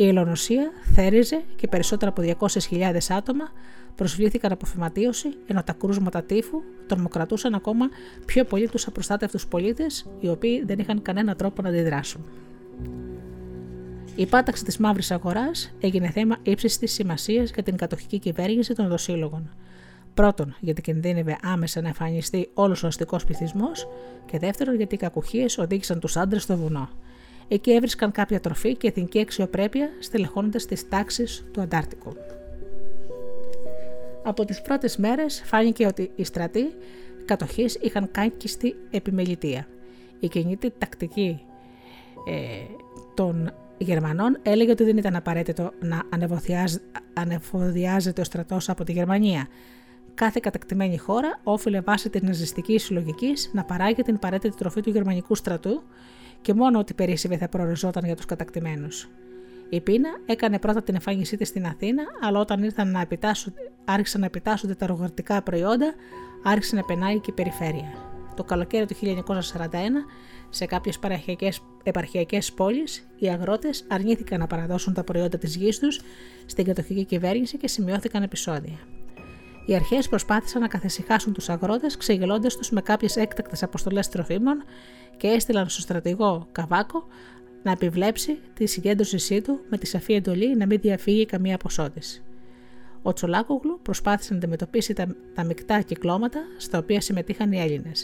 Η 0.00 0.08
ελονοσία 0.08 0.70
θέριζε 0.94 1.42
και 1.56 1.68
περισσότερα 1.68 2.10
από 2.10 2.46
200.000 2.70 2.96
άτομα 3.08 3.50
προσβλήθηκαν 3.94 4.52
από 4.52 4.66
φυματίωση, 4.66 5.28
ενώ 5.46 5.62
τα 5.62 5.72
κρούσματα 5.72 6.22
τύφου 6.22 6.62
τρομοκρατούσαν 6.86 7.54
ακόμα 7.54 7.88
πιο 8.26 8.44
πολύ 8.44 8.68
τους 8.68 8.86
απροστάτευτους 8.86 9.46
πολίτες, 9.46 10.06
οι 10.20 10.28
οποίοι 10.28 10.64
δεν 10.64 10.78
είχαν 10.78 11.02
κανένα 11.02 11.34
τρόπο 11.34 11.62
να 11.62 11.68
αντιδράσουν. 11.68 12.24
Η 14.16 14.26
πάταξη 14.26 14.64
της 14.64 14.78
μαύρης 14.78 15.10
αγοράς 15.10 15.74
έγινε 15.80 16.10
θέμα 16.10 16.36
ύψης 16.42 16.78
της 16.78 16.92
σημασίας 16.92 17.50
για 17.50 17.62
την 17.62 17.76
κατοχική 17.76 18.18
κυβέρνηση 18.18 18.74
των 18.74 18.88
δοσύλλογων. 18.88 19.50
Πρώτον, 20.14 20.56
γιατί 20.60 20.80
κινδύνευε 20.80 21.36
άμεσα 21.42 21.80
να 21.80 21.88
εμφανιστεί 21.88 22.50
όλος 22.54 22.82
ο 22.82 22.86
αστικός 22.86 23.24
πληθυσμός, 23.24 23.88
και 24.26 24.38
δεύτερον, 24.38 24.76
γιατί 24.76 24.94
οι 24.94 24.98
κακουχίες 24.98 25.58
οδήγησαν 25.58 26.00
τους 26.00 26.16
άντρες 26.16 26.42
στο 26.42 26.56
βουνό. 26.56 26.88
Εκεί 27.52 27.70
έβρισκαν 27.70 28.10
κάποια 28.10 28.40
τροφή 28.40 28.76
και 28.76 28.88
εθνική 28.88 29.20
αξιοπρέπεια, 29.20 29.90
στελεχώνοντας 30.00 30.66
τις 30.66 30.88
τάξεις 30.88 31.44
του 31.52 31.60
Αντάρτικου. 31.60 32.12
Από 34.22 34.44
τις 34.44 34.62
πρώτες 34.62 34.96
μέρες 34.96 35.42
φάνηκε 35.44 35.86
ότι 35.86 36.10
οι 36.14 36.24
στρατοί 36.24 36.74
κατοχής 37.24 37.74
είχαν 37.74 38.10
κάκιστη 38.10 38.76
επιμελητία. 38.90 39.66
Η 40.20 40.28
κινητή 40.28 40.72
τακτική 40.78 41.40
ε, 42.28 42.34
των 43.14 43.52
Γερμανών 43.78 44.38
έλεγε 44.42 44.70
ότι 44.70 44.84
δεν 44.84 44.96
ήταν 44.96 45.16
απαραίτητο 45.16 45.72
να 45.80 46.02
ανεφοδιάζεται 47.14 48.20
ο 48.20 48.24
στρατός 48.24 48.68
από 48.68 48.84
τη 48.84 48.92
Γερμανία. 48.92 49.48
Κάθε 50.14 50.40
κατακτημένη 50.42 50.98
χώρα 50.98 51.40
όφιλε 51.42 51.80
βάσει 51.80 52.10
της 52.10 52.22
ναζιστικής 52.22 52.84
συλλογικής 52.84 53.50
να 53.52 53.64
παράγει 53.64 54.02
την 54.02 54.14
απαραίτητη 54.14 54.56
τροφή 54.56 54.80
του 54.80 54.90
γερμανικού 54.90 55.34
στρατού 55.34 55.82
και 56.42 56.54
μόνο 56.54 56.78
ότι 56.78 56.94
περίσσευε 56.94 57.36
θα 57.36 57.48
προοριζόταν 57.48 58.04
για 58.04 58.16
τους 58.16 58.24
κατακτημένους. 58.24 59.08
Η 59.68 59.80
πείνα 59.80 60.08
έκανε 60.26 60.58
πρώτα 60.58 60.82
την 60.82 60.94
εμφάνισή 60.94 61.36
της 61.36 61.48
στην 61.48 61.66
Αθήνα, 61.66 62.02
αλλά 62.20 62.38
όταν 62.38 62.62
ήρθαν 62.62 62.90
να 62.90 63.06
άρχισαν 63.84 64.20
να 64.20 64.26
επιτάσσονται 64.26 64.74
τα 64.74 64.86
ρογαρτικά 64.86 65.42
προϊόντα, 65.42 65.94
άρχισε 66.44 66.76
να 66.76 66.82
πενάει 66.82 67.18
και 67.18 67.30
η 67.30 67.34
περιφέρεια. 67.34 67.92
Το 68.36 68.44
καλοκαίρι 68.44 68.86
του 68.86 68.94
1941, 68.94 70.06
σε 70.48 70.66
κάποιες 70.66 70.98
επαρχιακές 71.82 72.52
πόλεις, 72.52 73.08
οι 73.18 73.28
αγρότες 73.28 73.84
αρνήθηκαν 73.88 74.38
να 74.38 74.46
παραδώσουν 74.46 74.94
τα 74.94 75.04
προϊόντα 75.04 75.38
της 75.38 75.56
γης 75.56 75.78
τους 75.78 76.00
στην 76.46 76.64
κατοχική 76.64 77.04
κυβέρνηση 77.04 77.56
και 77.56 77.68
σημειώθηκαν 77.68 78.22
επεισόδια. 78.22 78.78
Οι 79.66 79.74
αρχές 79.74 80.08
προσπάθησαν 80.08 80.60
να 80.60 80.68
καθησυχάσουν 80.68 81.32
τους 81.32 81.48
αγρότες, 81.48 81.96
ξεγελώντας 81.96 82.56
τους 82.56 82.70
με 82.70 82.80
κάποιες 82.80 83.16
έκτακτες 83.16 83.62
αποστολές 83.62 84.08
τροφίμων 84.08 84.64
και 85.20 85.28
έστειλαν 85.28 85.68
στο 85.68 85.80
στρατηγό 85.80 86.46
Καβάκο 86.52 87.06
να 87.62 87.70
επιβλέψει 87.70 88.38
τη 88.54 88.66
συγκέντρωσή 88.66 89.40
του 89.40 89.60
με 89.70 89.78
τη 89.78 89.86
σαφή 89.86 90.12
εντολή 90.12 90.56
να 90.56 90.66
μην 90.66 90.80
διαφύγει 90.80 91.26
καμία 91.26 91.56
ποσότητα. 91.56 92.06
Ο 93.02 93.12
Τσολάκογλου 93.12 93.78
προσπάθησε 93.82 94.32
να 94.32 94.38
αντιμετωπίσει 94.38 94.92
τα, 94.92 95.16
τα 95.34 95.44
μεικτά 95.44 95.80
κυκλώματα 95.80 96.40
στα 96.58 96.78
οποία 96.78 97.00
συμμετείχαν 97.00 97.52
οι 97.52 97.60
Έλληνες, 97.60 98.02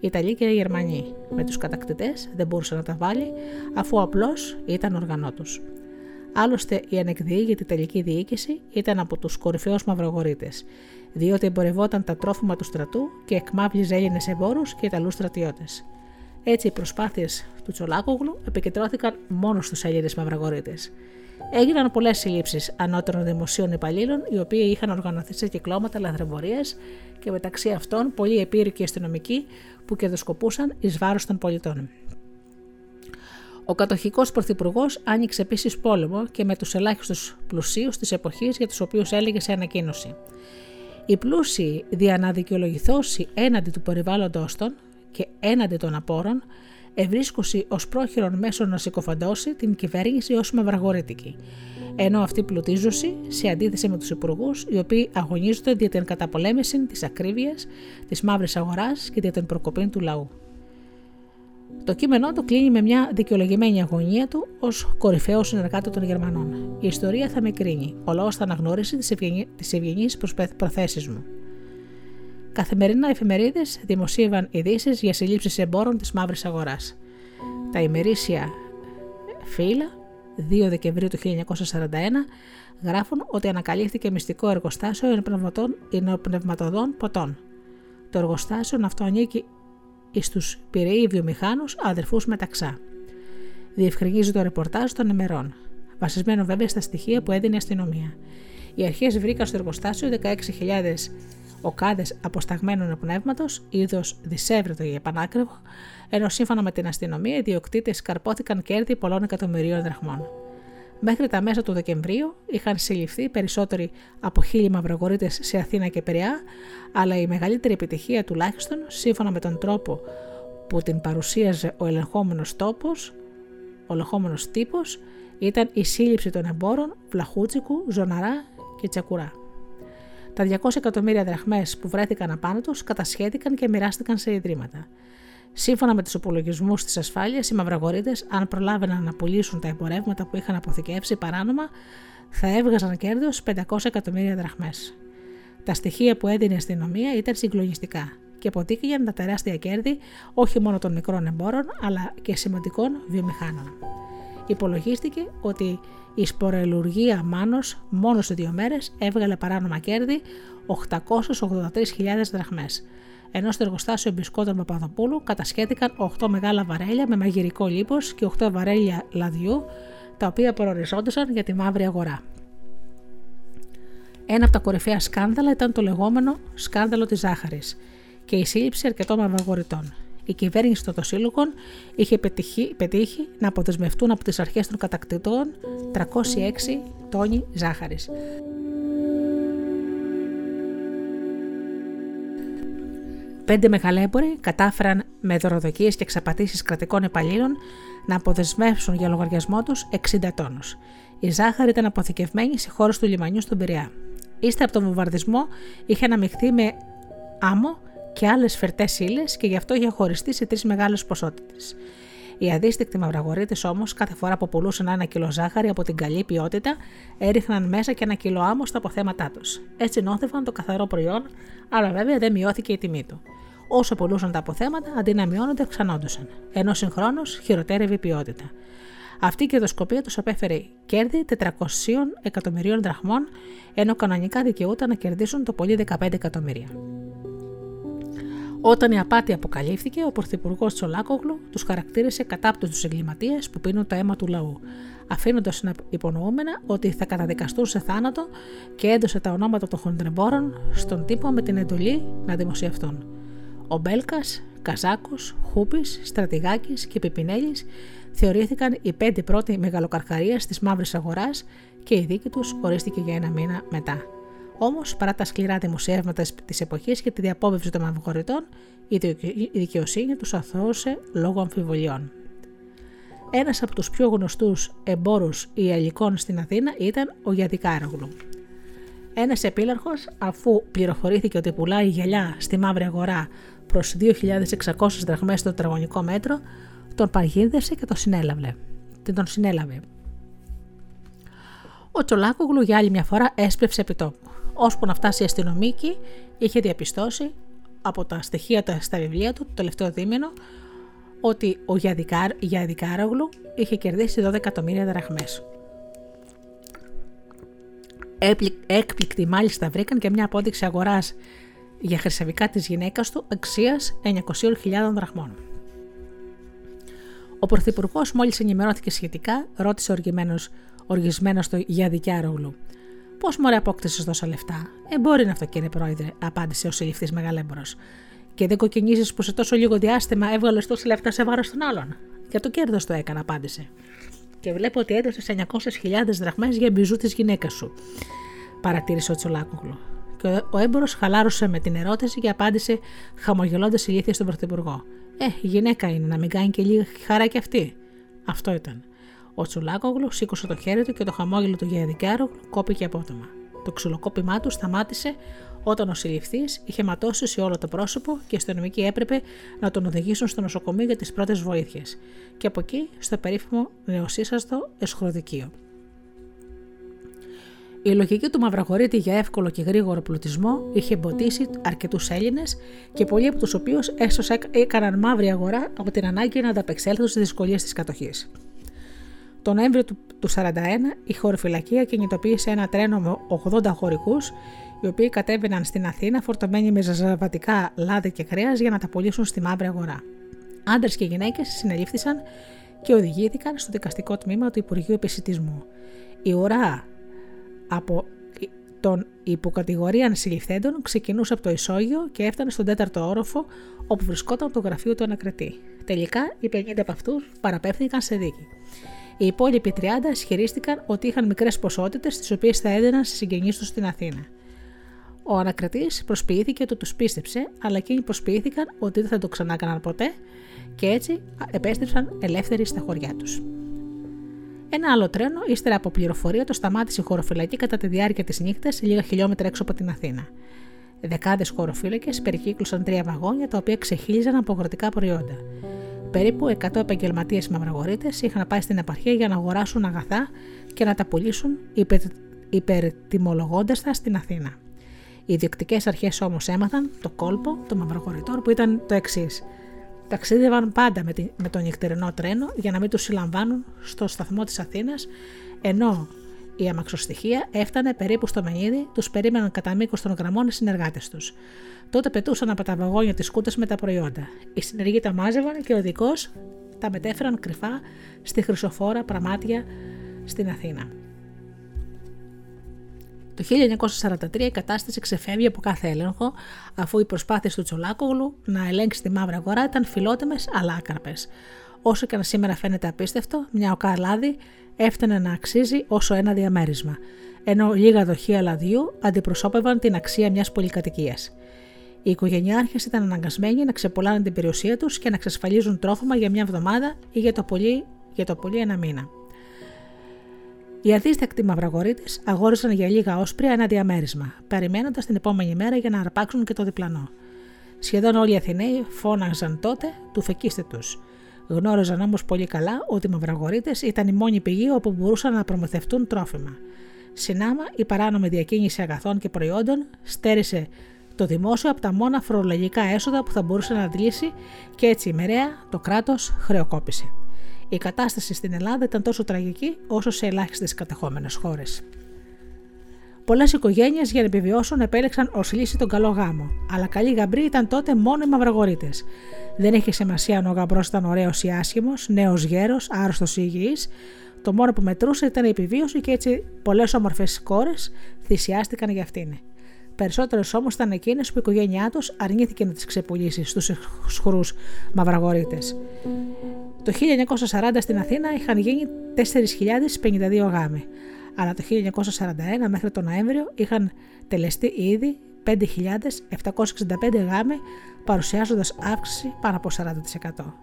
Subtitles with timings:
[0.00, 1.14] οι Ιταλοί και οι Γερμανοί.
[1.30, 3.32] Με τους κατακτητές δεν μπορούσε να τα βάλει,
[3.74, 5.60] αφού απλώς ήταν οργανό τους.
[6.32, 10.48] Άλλωστε, η ανεκδιήγητη τελική διοίκηση ήταν από τους κορυφαίους μαυρογορείτε,
[11.12, 15.84] διότι εμπορευόταν τα τρόφιμα του στρατού και εκμάβλιζε Έλληνες εμπόρους και Ιταλούς στρατιώτες.
[16.44, 20.74] Έτσι, οι προσπάθειες του Τσολάκογλου επικεντρώθηκαν μόνο στους Έλληνες μαυραγωρίτε.
[21.52, 26.60] Έγιναν πολλές συλλήψεις ανώτερων δημοσίων υπαλλήλων, οι οποίοι είχαν οργανωθεί σε κυκλώματα λαθρεμπορία
[27.18, 29.46] και μεταξύ αυτών πολλοί επίρρηκοι αστυνομικοί
[29.86, 31.88] που κερδοσκοπούσαν εις βάρος των πολιτών.
[33.64, 38.80] Ο κατοχικός πρωθυπουργός άνοιξε επίσης πόλεμο και με τους ελάχιστους πλουσίους της εποχής για τους
[38.80, 40.14] οποίους έλεγε σε ανακοίνωση.
[41.06, 44.74] Οι πλούσιοι δια να δικαιολογηθώσει έναντι του περιβάλλοντό των,
[45.10, 46.42] και έναντι των απόρων,
[46.94, 51.36] ευρίσκωση ως πρόχειρον μέσο να συκοφαντώσει την κυβέρνηση ως μαυραγορήτικη,
[51.96, 57.02] ενώ αυτή πλουτίζωση σε αντίθεση με τους υπουργούς, οι οποίοι αγωνίζονται για την καταπολέμηση της
[57.02, 57.66] ακρίβειας,
[58.08, 60.28] της μαύρης αγοράς και για την προκοπή του λαού.
[61.84, 66.76] Το κείμενό του κλείνει με μια δικαιολογημένη αγωνία του ως κορυφαίο συνεργάτη των Γερμανών.
[66.80, 67.94] Η ιστορία θα με κρίνει.
[68.04, 68.96] Ο λαός θα αναγνωρίσει
[69.56, 70.18] τις ευγενείς
[70.56, 71.24] προθέσεις μου.
[72.58, 76.98] Καθημερινά εφημερίδες δημοσίευαν ειδήσεις για συλλήψεις εμπόρων της μαύρης αγοράς.
[77.72, 78.48] Τα ημερήσια
[79.44, 79.86] φύλλα
[80.50, 81.44] 2 Δεκεμβρίου του 1941
[82.82, 85.08] γράφουν ότι ανακαλύφθηκε μυστικό εργοστάσιο
[85.90, 87.36] ενοπνευματοδών ποτών.
[88.10, 89.44] Το εργοστάσιο αυτό ανήκει
[90.20, 90.40] στου
[90.70, 92.78] πυραιοί βιομηχάνου αδερφούς μεταξά.
[93.74, 95.54] Διευκρινίζει το ρεπορτάζ των ημερών,
[95.98, 98.16] βασισμένο βέβαια στα στοιχεία που έδινε η αστυνομία.
[98.74, 100.94] Οι αρχές βρήκαν στο εργοστάσιο 16.000
[101.60, 105.60] οκάδες αποσταγμένων πνεύματος, είδος δισεύρετο ή επανάκριβο,
[106.08, 110.28] ενώ σύμφωνα με την αστυνομία οι διοκτήτε καρπόθηκαν κέρδη πολλών εκατομμυρίων δραχμών.
[111.00, 113.90] Μέχρι τα μέσα του Δεκεμβρίου είχαν συλληφθεί περισσότεροι
[114.20, 116.40] από χίλιοι μαυρογορείτε σε Αθήνα και Περιά,
[116.92, 120.00] αλλά η μεγαλύτερη επιτυχία τουλάχιστον, σύμφωνα με τον τρόπο
[120.68, 123.12] που την παρουσίαζε ο ελεγχόμενος τόπος,
[123.86, 124.98] ο ελεγχόμενος τύπος,
[125.38, 128.44] ήταν η σύλληψη των εμπόρων Βλαχούτσικου, Ζωναρά
[128.80, 129.32] και Τσακουρά.
[130.38, 134.86] Τα 200 εκατομμύρια δραχμές που βρέθηκαν απάνω του κατασχέθηκαν και μοιράστηκαν σε ιδρύματα.
[135.52, 140.36] Σύμφωνα με τους υπολογισμούς της ασφάλειας, οι μαυραγωρίτε, αν προλάβαιναν να πουλήσουν τα εμπορεύματα που
[140.36, 141.68] είχαν αποθηκεύσει παράνομα,
[142.28, 144.98] θα έβγαζαν κέρδος 500 εκατομμύρια δραχμές.
[145.64, 149.98] Τα στοιχεία που έδινε η αστυνομία ήταν συγκλονιστικά και αποδείκνυαν τα τεράστια κέρδη
[150.34, 153.72] όχι μόνο των μικρών εμπόρων αλλά και σημαντικών βιομηχάνων.
[154.46, 155.80] Υπολογίστηκε ότι
[156.14, 160.22] η σπορελουργία Μάνος μόνος σε δύο μέρες έβγαλε παράνομα κέρδη
[160.66, 162.84] 883.000 δραχμές,
[163.30, 169.02] ενώ στο εργοστάσιο μπισκότων Παπαδοπούλου κατασχέθηκαν 8 μεγάλα βαρέλια με μαγειρικό λίπος και 8 βαρέλια
[169.10, 169.64] λαδιού,
[170.16, 172.22] τα οποία προοριζόντουσαν για τη μαύρη αγορά.
[174.26, 177.76] Ένα από τα κορυφαία σκάνδαλα ήταν το λεγόμενο σκάνδαλο της ζάχαρης
[178.24, 179.94] και η σύλληψη αρκετών μαυραγορητών.
[180.28, 181.52] Η κυβέρνηση των Τοσύλλογων
[181.96, 185.48] είχε πετύχει, πετύχει να αποδεσμευτούν από τις αρχές των κατακτητών
[185.92, 186.00] 306
[187.08, 188.08] τόνοι ζάχαρης.
[193.44, 197.56] Πέντε μεγαλέμποροι κατάφεραν με δωροδοκίες και εξαπατήσεις κρατικών υπαλλήλων
[198.06, 200.78] να αποδεσμεύσουν για λογαριασμό τους 60 τόνους.
[201.20, 203.90] Η ζάχαρη ήταν αποθηκευμένη σε χώρους του λιμανιού στον Πειραιά.
[204.40, 205.46] Ύστερα από τον βομβαρδισμό
[205.86, 206.72] είχε αναμειχθεί με
[207.38, 207.78] άμμο
[208.12, 211.76] και άλλες φερτές ύλες και γι' αυτό είχε χωριστεί σε τρεις μεγάλες ποσότητες.
[212.38, 216.76] Οι αδίστικτοι μαυραγωρίτε όμως, κάθε φορά που πουλούσαν ένα κιλό ζάχαρη από την καλή ποιότητα,
[217.18, 219.60] έριχναν μέσα και ένα κιλό άμμος στα αποθέματά τους.
[219.76, 221.22] Έτσι νόθευαν το καθαρό προϊόν,
[221.68, 223.20] αλλά βέβαια δεν μειώθηκε η τιμή του.
[223.68, 228.50] Όσο πουλούσαν τα αποθέματα, αντί να μειώνονται, αυξανόντουσαν, ενώ συγχρόνως χειροτέρευε η ποιότητα.
[229.20, 231.44] Αυτή η κερδοσκοπία τους απέφερε κέρδη 400
[232.22, 233.28] εκατομμυρίων δραχμών,
[233.74, 236.66] ενώ κανονικά δικαιούταν να κερδίσουν το πολύ 15 εκατομμύρια.
[238.60, 244.16] Όταν η απάτη αποκαλύφθηκε, ο Πρωθυπουργός Τσολάκογλου τους χαρακτήρισε κατάπτωτους εγκληματίες που πίνουν το αίμα
[244.16, 244.60] του λαού,
[245.08, 248.28] αφήνοντας να υπονοούμενα ότι θα καταδικαστούν σε θάνατο
[248.76, 253.06] και έδωσε τα ονόματα των χοντρεμπόρων στον τύπο με την εντολή να δημοσιευτούν.
[253.68, 257.66] Ο Μπέλκας, Καζάκος, Χούπης, Στρατηγάκης και Πιπινέλης
[258.12, 261.44] θεωρήθηκαν οι πέντε πρώτοι μεγαλοκαρχαρίε της μαύρης αγοράς
[261.82, 264.02] και η δίκη τους ορίστηκε για ένα μήνα μετά.
[264.58, 268.44] Όμως, παρά τα σκληρά δημοσιεύματα της εποχής και τη διαπόβευση των αμφιβολητών,
[268.88, 268.98] η
[269.52, 272.12] δικαιοσύνη τους αθώωσε λόγω αμφιβολιών.
[273.30, 278.08] Ένας από τους πιο γνωστούς εμπόρους ιαλικών στην Αθήνα ήταν ο Γιαδικάρογλου.
[279.14, 283.28] Ένας επίλαρχος, αφού πληροφορήθηκε ότι πουλάει γυαλιά στη μαύρη αγορά
[283.66, 286.40] προς 2.600 δραχμές στο τετραγωνικό μέτρο,
[286.94, 288.56] τον παγίδευσε και τον συνέλαβε.
[289.14, 289.80] Τον συνέλαβε.
[291.92, 295.96] Ο Τσολάκογλου για άλλη μια φορά έσπευσε επιτόπου ώσπου να φτάσει η αστυνομική,
[296.38, 297.30] είχε διαπιστώσει
[297.82, 300.32] από τα στοιχεία στα βιβλία του το τελευταίο δίμηνο
[301.20, 301.76] ότι ο
[302.40, 305.42] Γιαδικάρογλου είχε κερδίσει 12 εκατομμύρια δραχμές.
[308.66, 311.14] Έκπληκτοι μάλιστα βρήκαν και μια απόδειξη αγοράς
[311.80, 315.36] για χρυσαβικά της γυναίκας του αξίας 900.000 δραχμών.
[317.38, 319.94] Ο Πρωθυπουργός, μόλις ενημερώθηκε σχετικά, ρώτησε
[320.86, 322.54] οργισμένος το Γιαδικάρογλου.
[323.18, 327.62] Πώς μωρέ απόκτησες τόσα λεφτά; Ε, μπορεί να αυτό, κύριε Πρόεδρε, απάντησε ο συλληφτή μεγαλέμπορο.
[328.34, 331.96] Και δεν κοκκινίζεις που σε τόσο λίγο διάστημα έβγαλες τόσα λεφτά σε βάρος των άλλων.
[332.30, 333.68] Για το κέρδος το έκανα, απάντησε.
[334.40, 337.72] Και βλέπω ότι έδωσες 900.000 δραχμές για μπιζού της γυναίκας σου,
[338.60, 339.78] παρατήρησε ο Τσολάκογλου.
[340.16, 342.78] Και ο έμπορος χαλάρωσε με την ερώτηση και απάντησε
[343.14, 344.82] χαμογελώντας ηλίθεια στον Πρωθυπουργό.
[345.18, 347.76] Ε, γυναίκα είναι, να μην κάνει και λίγη χαρά κι αυτή.
[348.24, 348.82] Αυτό ήταν.
[349.38, 353.28] Ο Τσουλάκογλου σήκωσε το χέρι του και το χαμόγελο του Γερικάρογλου κόπηκε απότομα.
[353.64, 355.14] Το ξυλοκόπημά του σταμάτησε
[355.62, 359.22] όταν ο συλληφθής είχε ματώσει σε όλο το πρόσωπο και οι αστυνομικοί έπρεπε
[359.60, 361.98] να τον οδηγήσουν στο νοσοκομείο για τις πρώτες βοήθειες.
[362.36, 365.50] Και από εκεί στο περίφημο νεοσύσαστο εσχροδικείο.
[367.82, 372.56] Η λογική του Μαυραγωρίτη για εύκολο και γρήγορο πλουτισμό είχε εμποτίσει αρκετούς Έλληνες
[372.94, 377.22] και πολλοί από τους οποίους έσω έκαναν μαύρη αγορά από την ανάγκη να ανταπεξέλθουν στις
[377.22, 378.30] δυσκολίες της κατοχής.
[379.42, 379.96] Τον Νοέμβριο του,
[380.34, 380.54] 1941
[381.04, 383.16] η χωροφυλακία κινητοποίησε ένα τρένο με
[383.50, 384.32] 80 χωρικούς,
[384.80, 389.24] οι οποίοι κατέβαιναν στην Αθήνα φορτωμένοι με ζαζαβατικά λάδι και κρέας για να τα πουλήσουν
[389.24, 390.00] στη μαύρη αγορά.
[390.64, 392.22] Άντρες και γυναίκες συνελήφθησαν
[392.82, 395.64] και οδηγήθηκαν στο δικαστικό τμήμα του Υπουργείου Επισητισμού.
[396.22, 396.84] Η ουρά
[397.68, 398.04] από
[398.80, 403.46] των υποκατηγορίαν συλληφθέντων ξεκινούσε από το ισόγειο και έφτανε στον τέταρτο όροφο
[403.86, 405.60] όπου βρισκόταν το γραφείο του ανακριτή.
[405.84, 408.46] Τελικά, οι 50 από αυτούς παραπέμφθηκαν σε δίκη.
[409.18, 409.82] Οι υπόλοιποι 30
[410.12, 414.26] ισχυρίστηκαν ότι είχαν μικρές ποσότητες, τις οποίες θα έδιναν στι συγγενείς τους στην Αθήνα.
[415.22, 420.12] Ο ανακριτή προσποιήθηκε ότι τους πίστεψε, αλλά εκείνοι προσποιήθηκαν ότι δεν θα το ξανά ποτέ
[420.74, 421.20] και έτσι
[421.50, 423.42] επέστρεψαν ελεύθεροι στα χωριά τους.
[424.68, 428.82] Ένα άλλο τρένο, ύστερα από πληροφορία, το σταμάτησε η χωροφυλακή κατά τη διάρκεια της νύχτας,
[428.82, 430.28] λίγα χιλιόμετρα έξω από την Αθήνα.
[431.00, 435.36] Δεκάδες χωροφύλακες περικύκλωσαν τρία βαγόνια τα οποία ξεχύλιζαν από αγροτικά προϊόντα.
[436.10, 440.28] Περίπου 100 επαγγελματίες μαυραγωρίτε είχαν πάει στην επαρχία για να αγοράσουν αγαθά
[440.74, 442.00] και να τα πουλήσουν υπερ,
[442.50, 444.52] υπερτιμολογώντας τα στην Αθήνα.
[445.26, 449.42] Οι ιδιοκτικέ αρχές όμως έμαθαν το κόλπο των μαυραγορητών που ήταν το εξής.
[450.08, 454.58] Ταξίδευαν πάντα με, με το νυχτερινό τρένο για να μην τους συλλαμβάνουν στο σταθμό της
[454.58, 455.08] Αθήνας,
[455.60, 456.08] ενώ
[456.58, 461.34] η αμαξοστοιχεία έφτανε περίπου στο Μενίδη, τους περίμεναν κατά μήκος των γραμμών οι συνεργάτες τους.
[461.90, 464.28] Τότε πετούσαν από τα βαγόνια τη κούτα με τα προϊόντα.
[464.54, 466.12] Οι συνεργοί τα μάζευαν και ο δικό
[466.78, 467.80] τα μετέφεραν κρυφά
[468.22, 469.64] στη Χρυσοφόρα Πραμάτια
[470.24, 470.90] στην Αθήνα.
[473.34, 473.44] Το
[474.30, 476.32] 1943 η κατάσταση ξεφεύγει από κάθε έλεγχο,
[476.74, 481.28] αφού οι προσπάθειες του Τσολάκογλου να ελέγξει τη μαύρη αγορά ήταν φιλότιμες αλλά άκαρπες.
[481.82, 484.36] Όσο και αν σήμερα φαίνεται απίστευτο, μια οκαλάδη
[484.78, 486.96] έφτανε να αξίζει όσο ένα διαμέρισμα,
[487.44, 491.32] ενώ λίγα δοχεία λαδιού αντιπροσώπευαν την αξία μιας πολυκατοικίας.
[492.02, 496.42] Οι οικογενειάρχες ήταν αναγκασμένοι να ξεπολάνε την περιουσία τους και να εξασφαλίζουν τρόφιμα για μια
[496.42, 497.84] εβδομάδα ή για το πολύ,
[498.14, 499.08] για το πολύ ένα μήνα.
[500.82, 506.00] Οι αδίστακτοι μαυραγωρίτε αγόρισαν για λίγα όσπρια ένα διαμέρισμα, περιμένοντας την επόμενη μέρα για να
[506.00, 507.08] αρπάξουν και το διπλανό.
[507.78, 511.00] Σχεδόν όλοι οι Αθηναίοι φώναζαν τότε του φεκίστε τους.
[511.48, 516.06] Γνώριζαν όμως πολύ καλά ότι οι μαυραγωρίτε ήταν η μόνη πηγή όπου μπορούσαν να προμηθευτούν
[516.06, 516.56] τρόφιμα.
[517.12, 520.66] Συνάμα, η παράνομη διακίνηση αγαθών και προϊόντων στέρισε
[521.14, 524.32] το δημόσιο από τα μόνα φορολογικά έσοδα που θα μπορούσε να αντλήσει
[524.74, 527.04] και έτσι η μερέα το κράτος χρεοκόπησε.
[527.68, 531.82] Η κατάσταση στην Ελλάδα ήταν τόσο τραγική όσο σε ελάχιστες κατεχόμενες χώρες.
[533.28, 537.68] Πολλές οικογένειες για να επιβιώσουν επέλεξαν ως λύση τον καλό γάμο, αλλά καλοί γαμπροί ήταν
[537.68, 538.88] τότε μόνο οι μαυραγωρίτε.
[539.56, 543.88] Δεν είχε σημασία αν ο γαμπρός ήταν ωραίος ή άσχημος, νέος γέρος, άρρωστος ή υγιής.
[544.42, 547.92] Το μόνο που μετρούσε ήταν η επιβίωση και έτσι πολλές όμορφες κόρες
[548.24, 549.38] θυσιάστηκαν για αυτήν.
[549.94, 553.70] Περισσότερες όμως ήταν εκείνες που η οικογένειά τους αρνήθηκε να τις ξεπουλήσει στους
[554.06, 554.40] σχρού
[554.92, 555.58] μαυραγωρίτε.
[556.82, 560.84] Το 1940 στην Αθήνα είχαν γίνει 4.052 γάμοι,
[561.38, 563.90] αλλά το 1941 μέχρι τον Νοέμβριο είχαν
[564.28, 565.54] τελεστεί ήδη 5.765
[567.14, 567.54] γάμοι,
[568.04, 570.54] παρουσιάζοντας αύξηση πάνω από 40%.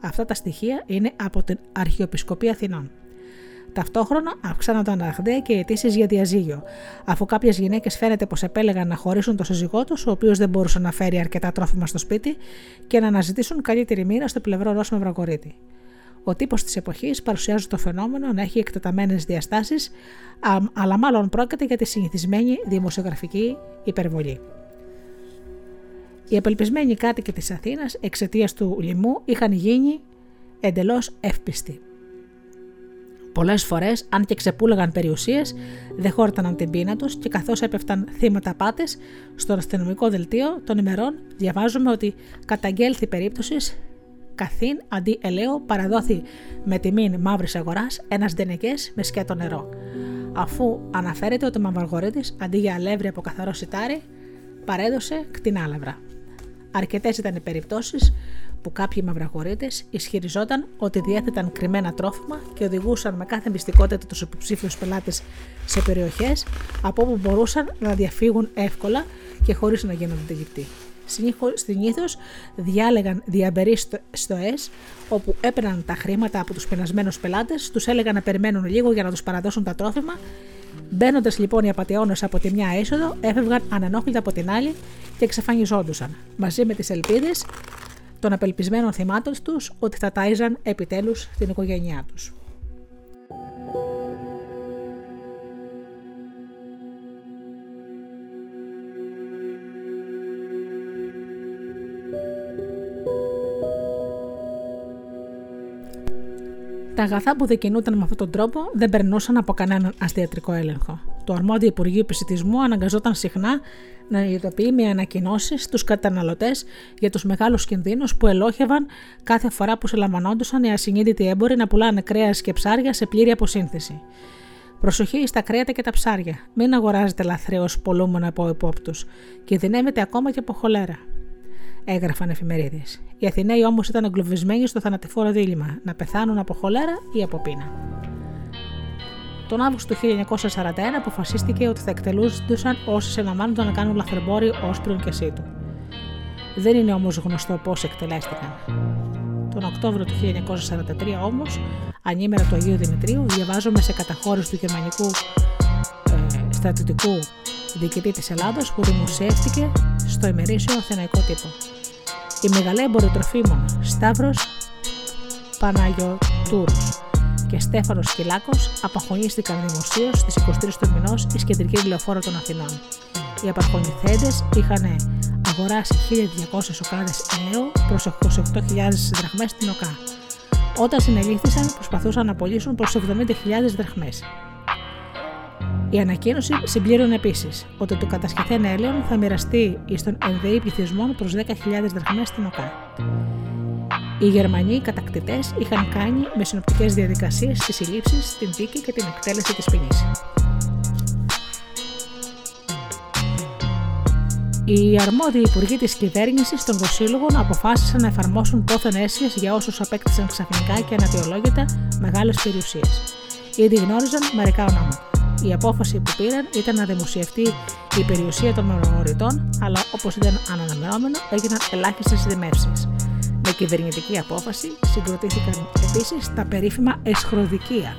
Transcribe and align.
Αυτά 0.00 0.24
τα 0.24 0.34
στοιχεία 0.34 0.82
είναι 0.86 1.12
από 1.22 1.42
την 1.42 1.58
Αρχιοπισκοπή 1.72 2.48
Αθηνών. 2.48 2.90
Ταυτόχρονα 3.72 4.34
αυξάνονταν 4.44 4.98
ραγδαία 4.98 5.40
και 5.40 5.52
οι 5.52 5.58
αιτήσεις 5.58 5.96
για 5.96 6.06
διαζύγιο, 6.06 6.62
αφού 7.04 7.24
κάποιες 7.24 7.58
γυναίκες 7.58 7.96
φαίνεται 7.96 8.26
πως 8.26 8.42
επέλεγαν 8.42 8.88
να 8.88 8.96
χωρίσουν 8.96 9.36
το 9.36 9.44
σύζυγό 9.44 9.84
τους, 9.84 10.06
ο 10.06 10.10
οποίος 10.10 10.38
δεν 10.38 10.48
μπορούσε 10.48 10.78
να 10.78 10.92
φέρει 10.92 11.18
αρκετά 11.18 11.52
τρόφιμα 11.52 11.86
στο 11.86 11.98
σπίτι, 11.98 12.36
και 12.86 13.00
να 13.00 13.06
αναζητήσουν 13.06 13.62
καλύτερη 13.62 14.04
μοίρα 14.04 14.28
στο 14.28 14.40
πλευρό 14.40 14.70
ενός 14.70 14.90
μαυροκορίτη. 14.90 15.54
Ο 16.24 16.34
τύπος 16.34 16.64
της 16.64 16.76
εποχής 16.76 17.22
παρουσιάζει 17.22 17.66
το 17.66 17.76
φαινόμενο 17.76 18.32
να 18.32 18.42
έχει 18.42 18.58
εκτεταμένες 18.58 19.24
διαστάσεις, 19.24 19.90
αλλά 20.72 20.98
μάλλον 20.98 21.28
πρόκειται 21.28 21.64
για 21.64 21.76
τη 21.76 21.84
συνηθισμένη 21.84 22.56
δημοσιογραφική 22.66 23.56
υπερβολή. 23.84 24.40
Οι 26.28 26.36
απελπισμένοι 26.36 26.94
κάτοικοι 26.94 27.32
της 27.32 27.50
Αθήνας 27.50 27.94
εξαιτίας 28.00 28.52
του 28.52 28.76
λοιμού 28.80 29.20
είχαν 29.24 29.52
γίνει 29.52 30.00
εντελώς 30.60 31.10
εύπιστοι. 31.20 31.80
Πολλές 33.32 33.64
φορές, 33.64 34.06
αν 34.08 34.24
και 34.24 34.34
ξεπούλαγαν 34.34 34.92
περιουσίες, 34.92 35.54
δεν 35.96 36.12
χόρταναν 36.12 36.56
την 36.56 36.70
πείνα 36.70 36.96
τους 36.96 37.16
και 37.16 37.28
καθώς 37.28 37.62
έπεφταν 37.62 38.08
θύματα 38.18 38.54
πάτες, 38.54 38.98
στο 39.34 39.52
αστυνομικό 39.52 40.08
δελτίο 40.08 40.60
των 40.64 40.78
ημερών 40.78 41.14
διαβάζουμε 41.36 41.90
ότι 41.90 42.14
καταγγέλθη 42.44 43.06
περίπτωσης 43.06 43.78
καθήν 44.34 44.82
αντί 44.88 45.18
ελαίου 45.22 45.62
παραδόθη 45.66 46.22
με 46.64 46.78
τιμήν 46.78 47.20
μαύρης 47.20 47.54
αγοράς 47.54 48.00
ένας 48.08 48.34
ντενεκέ 48.34 48.72
με 48.94 49.02
σκέτο 49.02 49.34
νερό. 49.34 49.68
Αφού 50.32 50.80
αναφέρεται 50.90 51.46
ότι 51.46 51.58
ο 51.58 51.60
Μαυαργορίτη 51.60 52.20
αντί 52.38 52.58
για 52.58 52.74
αλεύρι 52.74 53.08
από 53.08 53.20
καθαρό 53.20 53.52
σιτάρι, 53.52 54.02
παρέδωσε 54.64 55.26
κτηνάλευρα. 55.30 55.98
Αρκετές 56.70 57.18
ήταν 57.18 57.34
οι 57.34 57.40
περιπτώσεις 57.40 58.12
που 58.62 58.72
κάποιοι 58.72 59.02
μαυραγωρίτε 59.06 59.66
ισχυριζόταν 59.90 60.66
ότι 60.76 61.00
διέθεταν 61.00 61.52
κρυμμένα 61.52 61.94
τρόφιμα 61.94 62.40
και 62.54 62.64
οδηγούσαν 62.64 63.14
με 63.14 63.24
κάθε 63.24 63.50
μυστικότητα 63.50 64.06
τους 64.06 64.20
υποψήφιους 64.20 64.76
πελάτες 64.76 65.22
σε 65.66 65.80
περιοχές 65.80 66.46
από 66.82 67.02
όπου 67.02 67.18
μπορούσαν 67.22 67.74
να 67.78 67.94
διαφύγουν 67.94 68.48
εύκολα 68.54 69.04
και 69.44 69.54
χωρίς 69.54 69.84
να 69.84 69.92
γίνονται 69.92 70.20
αντιληπτοί. 70.20 70.66
Συνήθως 71.54 72.16
διάλεγαν 72.56 73.22
διαμπερείς 73.24 73.88
στοές, 74.10 74.70
όπου 75.08 75.34
έπαιρναν 75.40 75.82
τα 75.86 75.94
χρήματα 75.94 76.40
από 76.40 76.54
τους 76.54 76.66
πενασμένους 76.66 77.18
πελάτες, 77.18 77.70
τους 77.70 77.86
έλεγαν 77.86 78.14
να 78.14 78.20
περιμένουν 78.20 78.64
λίγο 78.64 78.92
για 78.92 79.02
να 79.02 79.10
τους 79.10 79.22
παραδώσουν 79.22 79.64
τα 79.64 79.74
τρόφιμα. 79.74 80.12
Μπαίνοντας 80.90 81.38
λοιπόν 81.38 81.64
οι 81.64 81.68
απαταιώνες 81.68 82.22
από 82.22 82.38
τη 82.38 82.52
μια 82.52 82.78
είσοδο, 82.78 83.16
έφευγαν 83.20 83.62
ανενόχλητα 83.68 84.18
από 84.18 84.32
την 84.32 84.50
άλλη 84.50 84.74
και 85.18 85.24
εξαφανιζόντουσαν, 85.24 86.16
μαζί 86.36 86.64
με 86.64 86.74
τις 86.74 86.90
ελπίδες 86.90 87.44
των 88.20 88.32
απελπισμένων 88.32 88.92
θυμάτων 88.92 89.34
τους 89.42 89.72
ότι 89.78 89.96
θα 89.96 90.12
τάιζαν 90.12 90.58
επιτέλους 90.62 91.28
την 91.38 91.48
οικογένειά 91.48 92.04
τους. 92.12 92.32
Τα 106.94 107.02
αγαθά 107.02 107.36
που 107.36 107.46
δικαινούταν 107.46 107.94
με 107.96 108.02
αυτόν 108.02 108.16
τον 108.16 108.30
τρόπο 108.30 108.60
δεν 108.72 108.90
περνούσαν 108.90 109.36
από 109.36 109.52
κανέναν 109.52 109.94
αστιατρικό 110.00 110.52
έλεγχο. 110.52 111.00
Το 111.24 111.32
αρμόδιο 111.32 111.68
Υπουργείο 111.68 112.00
Επισητισμού 112.00 112.62
αναγκαζόταν 112.62 113.14
συχνά 113.14 113.60
να 114.08 114.24
ειδοποιεί 114.24 114.72
με 114.74 114.88
ανακοινώσεις 114.88 115.68
τους 115.68 115.84
καταναλωτές 115.84 116.64
για 116.98 117.10
τους 117.10 117.24
μεγάλους 117.24 117.66
κινδύνους 117.66 118.16
που 118.16 118.26
ελόχευαν 118.26 118.86
κάθε 119.22 119.50
φορά 119.50 119.78
που 119.78 119.86
συλλαμβανόντουσαν 119.86 120.62
οι 120.62 120.72
ασυνείδητοι 120.72 121.28
έμποροι 121.28 121.56
να 121.56 121.66
πουλάνε 121.66 122.00
κρέας 122.00 122.40
και 122.40 122.52
ψάρια 122.52 122.92
σε 122.92 123.06
πλήρη 123.06 123.30
αποσύνθεση. 123.30 124.00
Προσοχή 124.80 125.26
στα 125.26 125.42
κρέατα 125.42 125.72
και 125.72 125.82
τα 125.82 125.90
ψάρια. 125.90 126.38
Μην 126.54 126.74
αγοράζετε 126.74 127.22
λαθρέως 127.22 127.80
πολλούμενα 127.80 128.26
από 128.26 128.48
υπόπτους. 128.48 129.04
Κινδυνεύετε 129.44 130.00
ακόμα 130.00 130.30
και 130.30 130.38
από 130.38 130.52
χολέρα. 130.52 130.98
Έγραφαν 131.84 132.30
εφημερίδες. 132.30 133.00
Οι 133.18 133.26
Αθηναίοι 133.26 133.64
όμως 133.64 133.88
ήταν 133.88 134.04
εγκλωβισμένοι 134.04 134.66
στο 134.66 134.80
θανατηφόρο 134.80 135.30
δίλημα 135.30 135.78
να 135.84 135.94
πεθάνουν 135.94 136.38
από 136.38 136.54
χολέρα 136.54 136.92
ή 137.12 137.22
από 137.22 137.40
πείνα. 137.40 137.70
Τον 139.48 139.60
Αύγουστο 139.60 139.94
του 139.94 140.00
1941 140.00 140.60
αποφασίστηκε 140.96 141.68
ότι 141.68 141.80
θα 141.80 141.90
εκτελούσαν 141.90 142.76
όσοι 142.86 143.10
συναμβάνονταν 143.10 143.66
να 143.66 143.72
κάνουν 143.72 143.96
λαθρεμπόροι 143.96 144.52
όσπριων 144.68 145.00
και 145.00 145.12
σύτου. 145.12 145.42
Δεν 146.56 146.76
είναι 146.76 146.92
όμως 146.92 147.16
γνωστό 147.16 147.60
πώς 147.64 147.84
εκτελέστηκαν. 147.84 148.54
Τον 149.54 149.64
Οκτώβριο 149.64 150.04
του 150.04 150.12
1943 151.22 151.24
όμως, 151.24 151.60
ανήμερα 152.02 152.44
του 152.44 152.54
Αγίου 152.54 152.76
Δημητρίου, 152.76 153.24
διαβάζουμε 153.28 153.80
σε 153.80 153.92
καταχώρηση 153.92 154.50
του 154.50 154.56
γερμανικού 154.60 155.10
ε, 156.10 156.52
στρατιωτικού 156.52 157.18
διοικητή 157.78 158.10
της 158.10 158.30
Ελλάδος 158.30 158.72
που 158.72 158.82
δημοσιεύτηκε 158.84 159.72
στο 160.06 160.26
ημερήσιο 160.26 160.74
Αθηναϊκό 160.74 161.18
τύπο. 161.18 161.48
Η 162.42 162.48
μεγαλέμποροι 162.48 163.10
τροφίμων 163.12 163.64
Σταύρος 163.82 164.46
Παναγιοτούρου 165.58 166.74
και 167.50 167.60
Στέφανος 167.60 168.06
Σκυλάκο 168.10 168.50
απαχωνίστηκαν 168.82 169.56
δημοσίως 169.66 170.18
στις 170.18 170.36
23 170.36 170.68
του 170.80 170.90
μηνός 170.94 171.26
εις 171.34 171.44
κεντρική 171.44 171.86
λεωφόρο 171.86 172.20
των 172.20 172.36
Αθηνών. 172.36 172.80
Οι 173.44 173.48
απαχωνηθέντε 173.48 174.28
είχαν 174.56 174.96
αγοράσει 175.48 175.94
1.200 176.10 176.60
οκάδε 176.84 177.12
ελαίου 177.38 177.72
προς 177.88 178.06
28.000 178.06 179.12
δραχμές 179.14 179.50
στην 179.50 179.68
ΟΚΑ. 179.68 179.98
Όταν 180.78 181.00
συνελήφθησαν, 181.00 181.74
προσπαθούσαν 181.74 182.26
να 182.26 182.34
πωλήσουν 182.34 182.74
προς 182.74 182.96
70.000 182.96 183.74
δραχμές. 183.76 184.22
Η 185.90 185.98
ανακοίνωση 185.98 186.54
συμπλήρωνε 186.64 187.14
επίσης 187.14 187.66
ότι 187.78 187.96
το 187.96 188.06
κατασχεθέν 188.06 188.64
έλαιον 188.64 189.02
θα 189.08 189.16
μοιραστεί 189.16 189.78
στον 189.94 190.18
ενδεή 190.28 190.60
πληθυσμό 190.60 191.14
προς 191.16 191.32
10.000 191.34 191.40
δραχμές 191.94 192.28
στην 192.28 192.46
ΟΚΑ. 192.46 192.72
Οι 194.18 194.28
Γερμανοί 194.28 194.80
κατακτητές 194.80 195.54
είχαν 195.58 195.88
κάνει 195.88 196.20
με 196.36 196.44
συνοπτικές 196.44 196.94
διαδικασίες 196.94 197.58
τις 197.58 197.76
συλλήψεις, 197.76 198.38
την 198.38 198.50
δίκη 198.56 198.80
και 198.80 198.92
την 198.92 199.04
εκτέλεση 199.16 199.54
της 199.54 199.64
ποινής. 199.64 200.04
Οι 204.64 204.98
αρμόδιοι 205.00 205.42
υπουργοί 205.46 205.76
της 205.76 205.94
κυβέρνησης 205.94 206.64
των 206.64 206.78
Βασίλογων 206.78 207.36
αποφάσισαν 207.36 208.00
να 208.00 208.06
εφαρμόσουν 208.06 208.64
πόθεν 208.64 208.94
αίσθηση 208.94 209.38
για 209.38 209.54
όσους 209.54 209.80
απέκτησαν 209.80 210.26
ξαφνικά 210.26 210.80
και 210.88 210.94
ανατιολόγητα 210.94 211.64
μεγάλες 212.00 212.42
περιουσίες. 212.42 213.14
Ήδη 213.56 213.74
γνώριζαν 213.74 214.20
μερικά 214.36 214.64
ονόματα. 214.64 215.13
Η 215.42 215.52
απόφαση 215.52 216.00
που 216.00 216.12
πήραν 216.16 216.48
ήταν 216.56 216.74
να 216.74 216.84
δημοσιευτεί 216.84 217.42
η 217.98 218.04
περιουσία 218.06 218.54
των 218.54 218.64
μεμονωρητών, 218.64 219.50
αλλά 219.60 219.80
όπως 219.94 220.16
ήταν 220.16 220.38
αναμενόμενο, 220.52 221.18
έγιναν 221.30 221.58
ελάχιστες 221.72 222.24
δημεύσεις. 222.24 222.88
Με 223.46 223.52
κυβερνητική 223.56 224.18
απόφαση 224.18 224.68
συγκροτήθηκαν 224.86 225.66
επίσης 225.88 226.34
τα 226.34 226.44
περίφημα 226.44 226.96
εσχροδικεία, 227.02 227.96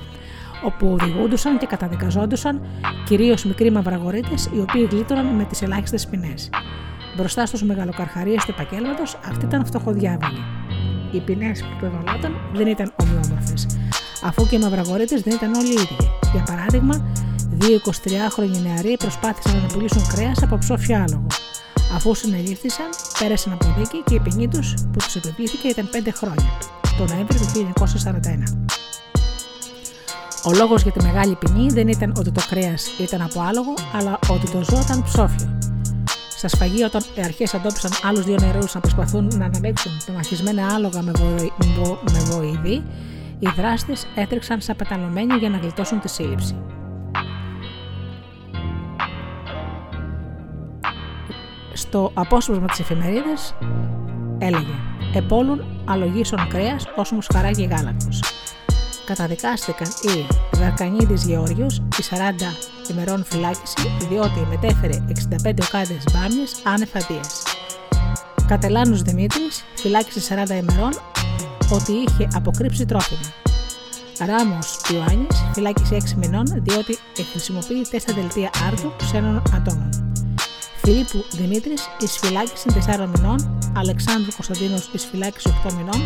όπου 0.65 0.97
οδηγούντουσαν 1.01 1.57
και 1.57 1.65
καταδικαζόντουσαν 1.65 2.61
κυρίως 3.05 3.45
μικροί 3.45 3.71
μαυραγωρίτε, 3.71 4.35
οι 4.55 4.59
οποίοι 4.59 4.87
γλίτωναν 4.91 5.25
με 5.25 5.43
τις 5.43 5.61
ελάχιστες 5.61 6.07
ποινές. 6.07 6.49
Μπροστά 7.17 7.45
στους 7.45 7.63
μεγαλοκαρχαρίες 7.63 8.45
του 8.45 8.51
επαγγέλματος, 8.57 9.17
αυτοί 9.29 9.45
ήταν 9.45 9.65
φτωχοδιάβολοι. 9.65 10.43
Οι 11.11 11.19
ποινές 11.19 11.61
που 11.61 11.85
επιβαλόταν 11.85 12.33
δεν 12.53 12.67
ήταν 12.67 12.93
ομοιόμορφες, 13.01 13.65
αφού 14.25 14.47
και 14.47 14.55
οι 14.55 14.59
μαυραγωρίτε 14.59 15.21
δεν 15.23 15.33
ήταν 15.33 15.53
όλοι 15.53 15.73
ίδιοι. 15.73 15.97
Για 16.33 16.43
παράδειγμα, 16.43 17.05
δύο 17.49 17.81
23χρονοι 17.85 18.61
νεαροί 18.63 18.97
προσπάθησαν 18.97 19.61
να 19.61 19.67
πουλήσουν 19.67 20.07
κρέας 20.07 20.43
από 20.43 20.57
ψόφια 20.57 21.03
άλογο. 21.07 21.27
Αφού 21.95 22.15
συνελήφθησαν, 22.15 22.85
πέρασαν 23.19 23.53
από 23.53 23.73
δίκη 23.77 24.03
και 24.05 24.15
η 24.15 24.19
ποινή 24.19 24.47
τους 24.47 24.73
που 24.73 24.97
τους 25.03 25.15
επιβλήθηκε 25.15 25.67
ήταν 25.67 25.89
5 25.91 26.09
χρόνια, 26.13 26.57
το 26.97 27.05
Νοέμβριο 27.13 27.39
του 27.39 27.47
1941. 27.53 28.65
Ο 30.45 30.53
λόγος 30.53 30.81
για 30.81 30.91
τη 30.91 31.03
μεγάλη 31.03 31.35
ποινή 31.35 31.69
δεν 31.69 31.87
ήταν 31.87 32.13
ότι 32.17 32.31
το 32.31 32.41
κρέας 32.49 32.87
ήταν 32.99 33.21
από 33.21 33.41
άλογο, 33.41 33.73
αλλά 33.93 34.19
ότι 34.29 34.51
το 34.51 34.63
ζώο 34.63 34.81
ήταν 34.81 35.03
ψόφιο. 35.03 35.57
Στα 36.37 36.47
σφαγεία, 36.47 36.85
όταν 36.85 37.01
οι 37.15 37.21
αρχές 37.21 37.53
αντόπισαν 37.53 37.91
άλλους 38.03 38.25
δύο 38.25 38.37
νερού 38.41 38.65
να 38.73 38.79
προσπαθούν 38.79 39.31
να 39.35 39.45
αναμέξουν 39.45 39.91
τα 40.05 40.11
μαχισμένα 40.11 40.73
άλογα 40.73 41.01
με, 41.01 41.11
βοη... 41.11 41.51
με 42.11 42.19
βοηδή, 42.19 42.83
οι 43.39 43.49
δράστες 43.55 44.07
έτρεξαν 44.15 44.61
σαν 44.61 44.75
πεταλωμένοι 44.75 45.35
για 45.35 45.49
να 45.49 45.57
γλιτώσουν 45.57 45.99
τη 45.99 46.09
σύλληψη. 46.09 46.55
Στο 51.73 52.11
απόσπασμα 52.13 52.65
της 52.65 52.79
εφημερίδας 52.79 53.55
έλεγε 54.37 54.73
«Επόλουν 55.13 55.63
αλογίσων 55.85 56.47
κρέας 56.47 56.85
όσο 56.95 57.15
μουσχαράκι 57.15 57.63
γάλακτος» 57.63 58.19
καταδικάστηκαν 59.05 59.87
οι 59.87 60.25
Δαρκανίδης 60.57 61.25
Γεώργιος 61.25 61.77
η 61.77 62.03
40 62.09 62.91
ημερών 62.91 63.23
φυλάκιση 63.25 63.89
διότι 64.09 64.39
μετέφερε 64.49 65.03
65 65.47 65.53
οκάδες 65.67 66.03
μπάμιες 66.13 66.61
άνευ 66.63 66.89
αδείας. 66.95 67.43
Κατελάνος 68.47 69.01
Δημήτρης 69.01 69.63
φυλάκισε 69.75 70.19
40 70.19 70.49
ημερών 70.49 70.91
ότι 71.71 71.91
είχε 71.91 72.27
αποκρύψει 72.33 72.85
τρόφιμα. 72.85 73.33
Ράμος 74.19 74.79
Ιωάννης 74.93 75.43
φυλάκισε 75.53 75.95
6 75.95 76.17
μηνών 76.17 76.45
διότι 76.45 76.97
χρησιμοποιεί 77.31 77.85
4 77.91 77.97
δελτία 78.15 78.49
άρτου 78.67 78.91
ξένων 78.97 79.41
ατόμων. 79.55 79.89
Φιλίππου 80.77 81.25
Δημήτρης 81.31 81.89
εις 81.99 82.17
φυλάκιση 82.17 82.69
4 82.69 83.07
μηνών, 83.15 83.59
Αλεξάνδρου 83.77 84.31
Κωνσταντίνος 84.31 84.89
εις 84.93 85.05
φυλάκιση 85.05 85.49
8 85.67 85.73
μηνών 85.73 86.01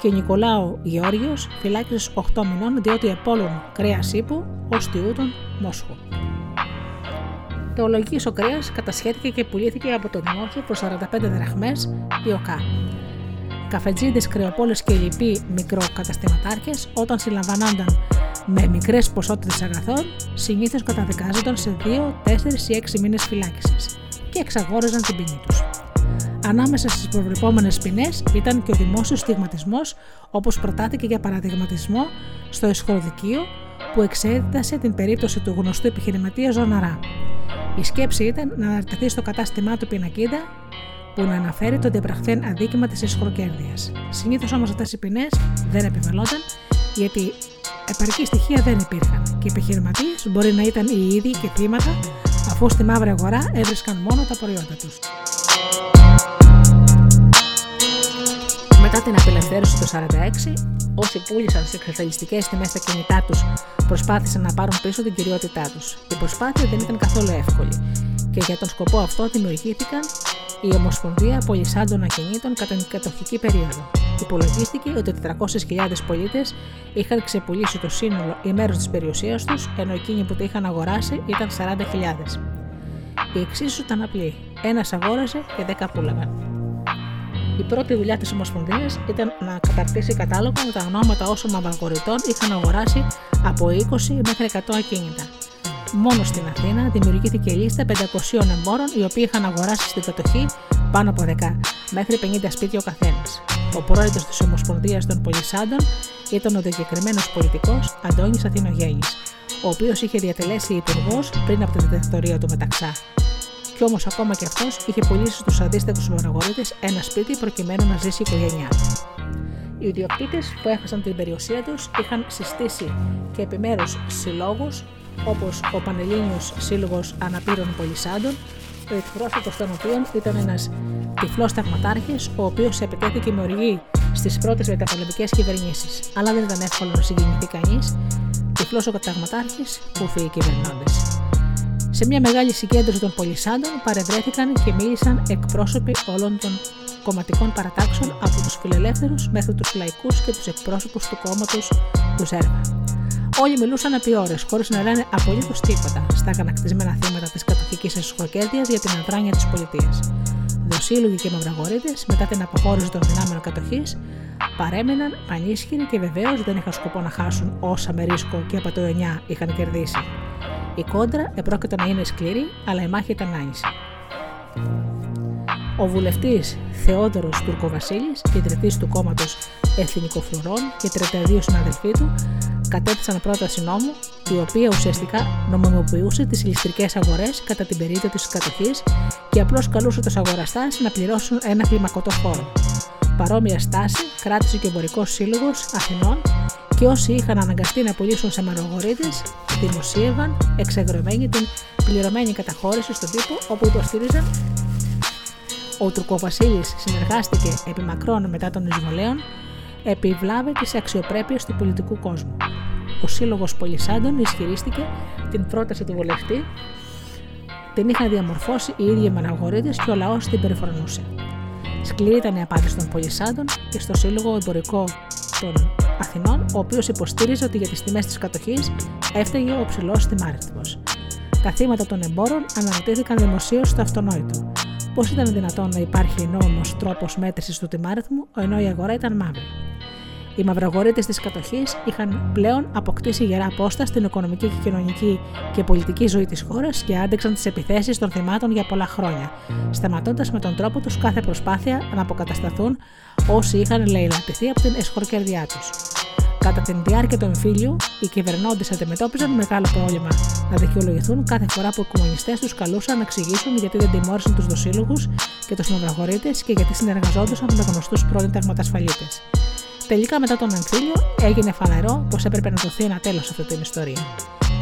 και 0.00 0.10
Νικολάου 0.10 0.78
Γεώργιος 0.82 1.48
φυλάκισε 1.60 2.10
8 2.14 2.22
μηνών 2.34 2.82
διότι 2.82 3.08
επόλων 3.08 3.62
κρέας 3.72 4.12
ύπου 4.12 4.44
ως 4.72 4.88
τιούτων 4.88 5.32
Μόσχου. 5.60 5.94
Το 7.76 7.82
ολογικό 7.82 8.32
κρέας 8.32 8.72
κατασχέθηκε 8.72 9.28
και 9.28 9.44
πουλήθηκε 9.44 9.92
από 9.92 10.08
τον 10.08 10.22
Δημόχη 10.22 10.60
προς 10.60 10.80
45 10.80 11.20
δραχμές 11.20 11.94
ΟΚΑ. 12.34 12.56
Καφετζίδες, 13.72 14.28
κρεοπόλες 14.28 14.82
και 14.82 14.94
λοιποί 14.94 15.40
μικροκαταστηματάρχες, 15.54 16.88
όταν 16.94 17.18
συλλαμβανόνταν 17.18 17.86
με 18.46 18.66
μικρές 18.66 19.10
ποσότητες 19.10 19.62
αγαθών, 19.62 20.04
συνήθως 20.34 20.82
καταδικάζονταν 20.82 21.56
σε 21.56 21.76
2, 21.84 22.14
4 22.24 22.68
ή 22.68 22.74
6 22.74 23.00
μήνες 23.00 23.24
φυλάκισης 23.24 23.98
και 24.30 24.40
εξαγόριζαν 24.40 25.02
την 25.02 25.16
ποινή 25.16 25.40
τους. 25.46 25.62
Ανάμεσα 26.46 26.88
στις 26.88 27.08
προβλεπόμενες 27.08 27.78
ποινές 27.78 28.22
ήταν 28.34 28.62
και 28.62 28.72
ο 28.72 28.74
δημόσιος 28.74 29.20
στιγματισμός, 29.20 29.94
όπως 30.30 30.60
προτάθηκε 30.60 31.06
για 31.06 31.20
παραδειγματισμό 31.20 32.04
στο 32.50 32.66
εσχοδικείο 32.66 33.40
που 33.94 34.02
εξέτασε 34.02 34.78
την 34.78 34.94
περίπτωση 34.94 35.40
του 35.40 35.54
γνωστού 35.58 35.86
επιχειρηματία 35.86 36.50
Ζωναρά. 36.50 36.98
Η 37.78 37.84
σκέψη 37.84 38.24
ήταν 38.24 38.52
να 38.56 38.66
αναρτηθεί 38.68 39.08
στο 39.08 39.22
κατάστημά 39.22 39.76
του 39.76 39.86
πινακίδα 39.86 40.38
που 41.14 41.22
να 41.22 41.34
αναφέρει 41.34 41.78
το 41.78 41.90
διαπραχθέν 41.90 42.44
αδίκημα 42.44 42.86
της 42.86 43.02
εσχροκέρδειας. 43.02 43.92
Συνήθως 44.10 44.52
όμως 44.52 44.70
αυτές 44.70 44.92
οι 44.92 44.98
ποινές 44.98 45.28
δεν 45.70 45.84
επιβαλόταν 45.84 46.38
γιατί 46.94 47.32
επαρκή 47.88 48.26
στοιχεία 48.26 48.62
δεν 48.62 48.78
υπήρχαν 48.78 49.22
και 49.22 49.48
οι 49.48 49.50
επιχειρηματίες 49.50 50.28
μπορεί 50.28 50.52
να 50.52 50.62
ήταν 50.62 50.86
οι 50.86 51.14
ίδιοι 51.14 51.30
και 51.30 51.48
θύματα 51.56 51.98
αφού 52.50 52.68
στη 52.68 52.84
μαύρη 52.84 53.08
αγορά 53.10 53.50
έβρισκαν 53.54 53.96
μόνο 53.96 54.22
τα 54.28 54.36
προϊόντα 54.36 54.76
τους. 54.80 54.98
Μετά 58.82 59.02
την 59.02 59.14
απελευθέρωση 59.18 59.78
το 59.80 59.86
1946, 59.86 60.52
όσοι 60.94 61.22
πούλησαν 61.28 61.64
σε 61.64 61.76
εξασφαλιστικές 61.76 62.48
τιμές 62.48 62.72
τα 62.72 62.78
κινητά 62.86 63.24
τους 63.26 63.44
προσπάθησαν 63.86 64.42
να 64.42 64.54
πάρουν 64.54 64.74
πίσω 64.82 65.02
την 65.02 65.14
κυριότητά 65.14 65.70
τους. 65.74 65.92
Η 65.92 66.14
προσπάθεια 66.18 66.68
δεν 66.70 66.78
ήταν 66.78 66.98
καθόλου 66.98 67.30
εύκολη 67.30 67.68
και 68.32 68.42
για 68.46 68.56
τον 68.56 68.68
σκοπό 68.68 68.98
αυτό 68.98 69.28
δημιουργήθηκαν 69.28 70.00
η 70.60 70.74
Ομοσπονδία 70.74 71.42
Πολυσάντων 71.46 72.02
Ακινήτων 72.02 72.54
κατά 72.54 72.74
την 72.74 72.86
κατοχική 72.88 73.38
περίοδο. 73.38 73.90
Υπολογίστηκε 74.20 74.90
ότι 74.96 75.14
400.000 75.22 75.28
πολίτες 76.06 76.54
είχαν 76.94 77.24
ξεπουλήσει 77.24 77.78
το 77.78 77.88
σύνολο 77.88 78.36
ή 78.42 78.52
μέρος 78.52 78.76
της 78.76 78.88
περιουσίας 78.88 79.44
τους, 79.44 79.68
ενώ 79.78 79.92
εκείνοι 79.92 80.24
που 80.24 80.34
τα 80.34 80.44
είχαν 80.44 80.64
αγοράσει 80.64 81.22
ήταν 81.26 81.48
40.000. 81.50 82.40
Η 83.34 83.40
εξίσου 83.40 83.82
ήταν 83.82 84.02
απλή. 84.02 84.34
Ένας 84.62 84.92
αγόρασε 84.92 85.42
και 85.56 85.64
10 85.64 85.88
πούλαγαν. 85.94 86.28
Η 87.58 87.62
πρώτη 87.62 87.94
δουλειά 87.94 88.16
της 88.16 88.32
Ομοσπονδίας 88.32 88.98
ήταν 89.08 89.32
να 89.40 89.58
καταρτήσει 89.58 90.14
κατάλογο 90.14 90.54
με 90.66 90.72
τα 90.72 90.84
ονόματα 90.86 91.28
όσων 91.28 91.50
μαυραγορητών 91.50 92.16
είχαν 92.28 92.52
αγοράσει 92.52 93.06
από 93.44 93.66
20 93.66 94.20
μέχρι 94.24 94.48
100 94.52 94.58
ακίνητα. 94.78 95.24
Μόνο 95.94 96.24
στην 96.24 96.42
Αθήνα 96.46 96.88
δημιουργήθηκε 96.88 97.52
λίστα 97.52 97.84
500 97.88 97.92
εμπόρων 98.32 98.86
οι 98.98 99.04
οποίοι 99.04 99.28
είχαν 99.28 99.44
αγοράσει 99.44 99.88
στην 99.88 100.02
κατοχή 100.02 100.46
πάνω 100.92 101.10
από 101.10 101.24
10 101.26 101.32
μέχρι 101.90 102.18
50 102.42 102.46
σπίτια 102.48 102.78
ο 102.78 102.82
καθένας. 102.82 103.42
Ο 103.76 103.82
πρόεδρος 103.82 104.26
της 104.26 104.40
Ομοσπονδίας 104.40 105.06
των 105.06 105.22
Πολυσάντων 105.22 105.78
ήταν 106.30 106.56
ο 106.56 106.60
διακεκριμένος 106.60 107.32
πολιτικός 107.32 107.98
Αντώνης 108.02 108.44
Αθηνογέννης, 108.44 109.16
ο 109.64 109.68
οποίος 109.68 110.02
είχε 110.02 110.18
διατελέσει 110.18 110.74
υπουργός 110.74 111.30
πριν 111.46 111.62
από 111.62 111.78
την 111.78 111.88
δικτατορία 111.88 112.38
του 112.38 112.46
Μεταξά. 112.50 112.92
Κι 113.76 113.84
όμως 113.84 114.06
ακόμα 114.06 114.34
και 114.34 114.44
αυτός 114.44 114.76
είχε 114.86 115.00
πουλήσει 115.08 115.38
στους 115.38 115.60
αντίστοιχου 115.60 116.14
παραγωγίτε 116.14 116.62
ένα 116.80 117.02
σπίτι 117.02 117.36
προκειμένου 117.36 117.86
να 117.86 117.96
ζήσει 117.96 118.22
η 118.22 118.26
οικογένειά 118.28 118.68
του. 118.68 118.86
Οι 119.78 119.86
ιδιοκτήτες 119.86 120.46
που 120.62 120.68
έχασαν 120.68 121.02
την 121.02 121.16
περιουσία 121.16 121.62
τους 121.62 121.90
είχαν 122.00 122.24
συστήσει 122.28 122.92
και 123.36 123.42
επιμέρους 123.42 123.98
συλλόγους 124.06 124.84
όπως 125.24 125.60
ο 125.72 125.78
Πανελλήνιος 125.78 126.52
Σύλλογος 126.58 127.14
Αναπήρων 127.18 127.74
Πολυσάντων, 127.76 128.34
ο 128.90 128.94
εκπρόσωπος 128.94 129.56
των 129.56 129.68
οποίων 129.74 130.06
ήταν 130.14 130.36
ένας 130.36 130.70
τυφλός 131.20 131.52
ταγματάρχη, 131.52 132.14
ο 132.36 132.44
οποίος 132.44 132.80
επιτέθηκε 132.80 133.32
με 133.32 133.42
οργή 133.42 133.80
στις 134.12 134.38
πρώτες 134.38 134.68
μεταπολεμικέ 134.68 135.24
κυβερνήσεις. 135.24 136.00
Αλλά 136.14 136.32
δεν 136.32 136.42
ήταν 136.42 136.60
εύκολο 136.60 136.90
να 136.94 137.02
συγκινηθεί 137.02 137.46
κανείς, 137.46 137.96
τυφλός 138.52 138.86
ο 138.86 138.90
ταγματάρχη 138.90 139.62
που 139.92 140.06
φύγει 140.06 140.28
κυβερνώντε. 140.28 140.84
Σε 141.90 142.06
μια 142.06 142.20
μεγάλη 142.20 142.52
συγκέντρωση 142.52 143.00
των 143.00 143.12
πολυσάντων 143.16 143.70
παρευρέθηκαν 143.84 144.52
και 144.64 144.72
μίλησαν 144.72 145.22
εκπρόσωποι 145.28 145.94
όλων 146.06 146.38
των 146.40 146.50
κομματικών 147.02 147.52
παρατάξεων 147.52 148.10
από 148.10 148.42
τους 148.42 148.58
φιλελεύθερους 148.62 149.28
μέχρι 149.28 149.54
τους 149.54 149.74
λαϊκούς 149.74 150.20
και 150.20 150.32
τους 150.32 150.46
εκπρόσωπους 150.46 151.06
του 151.06 151.18
κόμματος 151.24 151.68
του 152.16 152.26
Ζέρβα. 152.26 152.60
Όλοι 153.40 153.58
μιλούσαν 153.58 153.92
επί 153.92 154.16
ώρες, 154.16 154.46
χωρίς 154.50 154.70
να 154.70 154.82
λένε 154.82 155.06
απολύτως 155.10 155.60
τίποτα 155.60 156.06
στα 156.14 156.30
αγανακτισμένα 156.30 156.96
θύματα 157.02 157.28
της 157.28 157.44
κατοχικής 157.44 157.96
εσωκέρδεια 157.96 158.62
για 158.68 158.80
την 158.80 158.90
αδράνεια 158.90 159.30
της 159.30 159.46
πολιτείας. 159.46 160.12
Δοσύλλογοι 160.68 161.14
και 161.14 161.30
μαυραγωρίτε, 161.30 161.92
μετά 162.06 162.24
την 162.24 162.42
αποχώρηση 162.42 162.90
των 162.90 163.00
δυνάμεων 163.00 163.40
κατοχής, 163.40 163.98
παρέμειναν 164.56 165.12
πανίσχυροι 165.28 165.86
και 165.86 165.98
βεβαίως 165.98 166.42
δεν 166.42 166.56
είχαν 166.56 166.72
σκοπό 166.72 167.00
να 167.00 167.10
χάσουν 167.10 167.56
όσα 167.60 167.92
με 167.92 168.04
ρίσκο 168.04 168.42
και 168.48 168.56
από 168.56 168.72
το 168.72 168.80
9 168.80 169.22
είχαν 169.26 169.54
κερδίσει. 169.56 169.98
Η 170.74 170.84
κόντρα 170.92 171.32
επρόκειται 171.34 171.76
να 171.76 171.84
είναι 171.86 172.04
σκληρή, 172.04 172.44
αλλά 172.66 172.82
η 172.82 172.88
μάχη 172.88 173.12
ήταν 173.12 173.34
άνηση. 173.34 173.64
Ο 175.78 175.86
βουλευτής 175.86 176.58
Θεόδωρος 176.84 177.42
Τουρκοβασίλης, 177.42 178.22
ιδρυτή 178.36 178.78
του 178.78 178.88
κόμματος 178.88 179.36
Εθνικοφρουρών 179.78 180.58
και 180.78 180.88
32 180.88 181.38
συναδελφοί 181.40 181.90
του, 181.90 182.14
κατέθεσαν 182.72 183.20
πρόταση 183.20 183.60
νόμου, 183.60 183.92
η 184.30 184.38
οποία 184.38 184.68
ουσιαστικά 184.68 185.46
νομιμοποιούσε 185.50 186.24
τις 186.26 186.42
ηλεκτρικές 186.42 186.96
αγορές 186.96 187.42
κατά 187.44 187.64
την 187.64 187.78
περίοδο 187.78 188.08
της 188.08 188.28
κατοχής 188.28 188.82
και 189.30 189.40
απλώς 189.40 189.68
καλούσε 189.68 190.00
τους 190.00 190.16
αγοραστάς 190.16 190.80
να 190.80 190.90
πληρώσουν 190.90 191.38
ένα 191.42 191.66
κλιμακωτό 191.68 192.10
φόρο. 192.10 192.52
Παρόμοια 193.16 193.58
στάση 193.58 194.04
κράτησε 194.22 194.56
και 194.56 194.66
ο 194.66 194.68
Εμπορικός 194.68 195.12
Σύλλογος 195.12 195.66
Αθηνών 195.74 196.22
και 196.78 196.86
όσοι 196.86 197.12
είχαν 197.12 197.38
αναγκαστεί 197.38 197.82
να 197.82 197.94
πουλήσουν 197.94 198.30
σε 198.30 198.42
μαρογορίτε 198.42 199.08
δημοσίευαν 199.60 200.56
εξεγρωμένη 200.56 201.28
την 201.28 201.46
πληρωμένη 201.84 202.32
καταχώρηση 202.32 202.94
στον 202.94 203.10
τύπο 203.10 203.34
όπου 203.48 203.66
υποστήριζαν 203.66 204.24
ο 205.78 205.90
Τουρκοβασίλης 205.90 206.74
συνεργάστηκε 206.78 207.54
επί 207.66 207.80
μακρόν 207.80 208.28
μετά 208.28 208.50
των 208.50 208.66
εισβολέων 208.66 209.16
επί 209.84 210.16
βλάβη 210.20 210.52
της 210.52 210.74
αξιοπρέπειας 210.74 211.44
του 211.44 211.54
πολιτικού 211.58 211.98
κόσμου. 211.98 212.36
Ο 213.02 213.06
Σύλλογος 213.06 213.56
Πολυσάντων 213.56 214.18
ισχυρίστηκε 214.18 214.86
την 215.30 215.46
πρόταση 215.46 215.84
του 215.84 215.92
βουλευτή, 215.92 216.44
την 217.74 217.88
είχαν 217.88 218.08
διαμορφώσει 218.08 218.74
οι 218.76 218.84
ίδιοι 218.84 219.10
μαναγωρίτε 219.10 219.70
και 219.84 219.90
ο 219.90 219.94
λαός 219.94 220.26
την 220.26 220.40
περιφρονούσε. 220.40 221.00
Σκληρή 221.82 222.16
ήταν 222.16 222.36
η 222.36 222.42
απάντηση 222.42 222.76
των 222.76 222.88
Πολυσάντων 222.88 223.44
και 223.70 223.80
στο 223.80 223.94
Σύλλογο 223.94 224.36
Εμπορικό 224.42 224.84
των 225.40 225.74
Αθηνών, 226.00 226.44
ο 226.54 226.58
οποίος 226.58 226.88
υποστήριζε 226.88 227.44
ότι 227.44 227.58
για 227.58 227.68
τις 227.68 227.82
τιμές 227.82 228.06
της 228.06 228.18
κατοχής 228.18 228.72
έφταιγε 229.14 229.52
ο 229.52 229.64
ψηλός 229.64 230.06
τιμάριθμο. 230.06 230.60
Τα 231.42 231.50
θύματα 231.50 231.86
των 231.86 232.00
εμπόρων 232.02 232.44
αναρωτήθηκαν 232.58 233.16
δημοσίως 233.16 233.68
στο 233.68 233.82
αυτονόητο. 233.82 234.52
Πώς 234.94 235.10
ήταν 235.10 235.32
δυνατόν 235.32 235.68
να 235.68 235.78
υπάρχει 235.78 236.26
νόμος 236.26 236.76
τρόπος 236.76 237.16
μέτρησης 237.16 237.58
του 237.58 237.68
τιμάριθμου, 237.68 238.26
ενώ 238.36 238.60
η 238.60 238.66
αγορά 238.66 238.94
ήταν 238.94 239.16
μαύρη. 239.16 239.42
Οι 240.36 240.42
μαυρογορίτε 240.42 241.00
της 241.00 241.20
κατοχής 241.20 241.76
είχαν 241.84 242.30
πλέον 242.32 242.66
αποκτήσει 242.72 243.24
γερά 243.24 243.46
πόστα 243.56 243.86
στην 243.86 244.04
οικονομική 244.04 244.48
και 244.48 244.54
κοινωνική 244.62 245.20
και 245.52 245.64
πολιτική 245.64 246.06
ζωή 246.06 246.26
της 246.26 246.42
χώρας 246.42 246.82
και 246.82 246.98
άντεξαν 246.98 247.34
τις 247.34 247.46
επιθέσεις 247.46 247.98
των 247.98 248.10
θυμάτων 248.10 248.52
για 248.52 248.64
πολλά 248.64 248.86
χρόνια, 248.86 249.30
σταματώντας 249.70 250.30
με 250.30 250.38
τον 250.38 250.56
τρόπο 250.56 250.80
τους 250.80 250.98
κάθε 250.98 251.20
προσπάθεια 251.20 251.82
να 251.94 252.02
αποκατασταθούν 252.02 252.78
όσοι 253.28 253.58
είχαν 253.58 253.86
λαιλατηθεί 253.86 254.48
από 254.48 254.60
την 254.60 254.74
εσχορκερδιά 254.78 255.46
τους. 255.46 255.70
Κατά 256.38 256.60
την 256.60 256.82
διάρκεια 256.86 257.18
του 257.18 257.24
εμφύλιου, 257.24 257.76
οι 258.00 258.06
κυβερνώντες 258.06 258.72
αντιμετώπιζαν 258.72 259.30
μεγάλο 259.30 259.66
πρόβλημα 259.72 260.08
να 260.50 260.56
δικαιολογηθούν 260.56 261.24
κάθε 261.24 261.46
φορά 261.48 261.68
που 261.68 261.80
οι 261.80 261.86
κομμουνιστές 261.92 262.40
τους 262.40 262.54
καλούσαν 262.54 262.96
να 262.96 263.02
εξηγήσουν 263.02 263.56
γιατί 263.56 263.78
δεν 263.78 263.90
τιμώρησαν 263.90 264.34
τους 264.34 264.46
δοσύλλογους 264.46 265.08
και 265.46 265.54
τους 265.56 265.70
μαυραγωρίτε 265.70 266.30
και 266.46 266.52
γιατί 266.52 266.74
συνεργαζόντουσαν 266.74 267.48
με 267.56 267.62
γνωστούς 267.62 268.04
πρώην 268.04 268.32
τερματασφαλίτες. 268.32 269.22
Τελικά, 269.88 270.20
μετά 270.20 270.36
τον 270.36 270.54
εμφύλιο, 270.54 270.94
έγινε 271.22 271.52
φανερό 271.52 272.06
πως 272.10 272.24
έπρεπε 272.24 272.50
να 272.50 272.62
δοθεί 272.62 272.84
ένα 272.84 272.98
τέλος 272.98 273.24
σε 273.26 273.30
αυτή 273.30 273.54
την 273.54 273.60
ιστορία. 273.60 274.00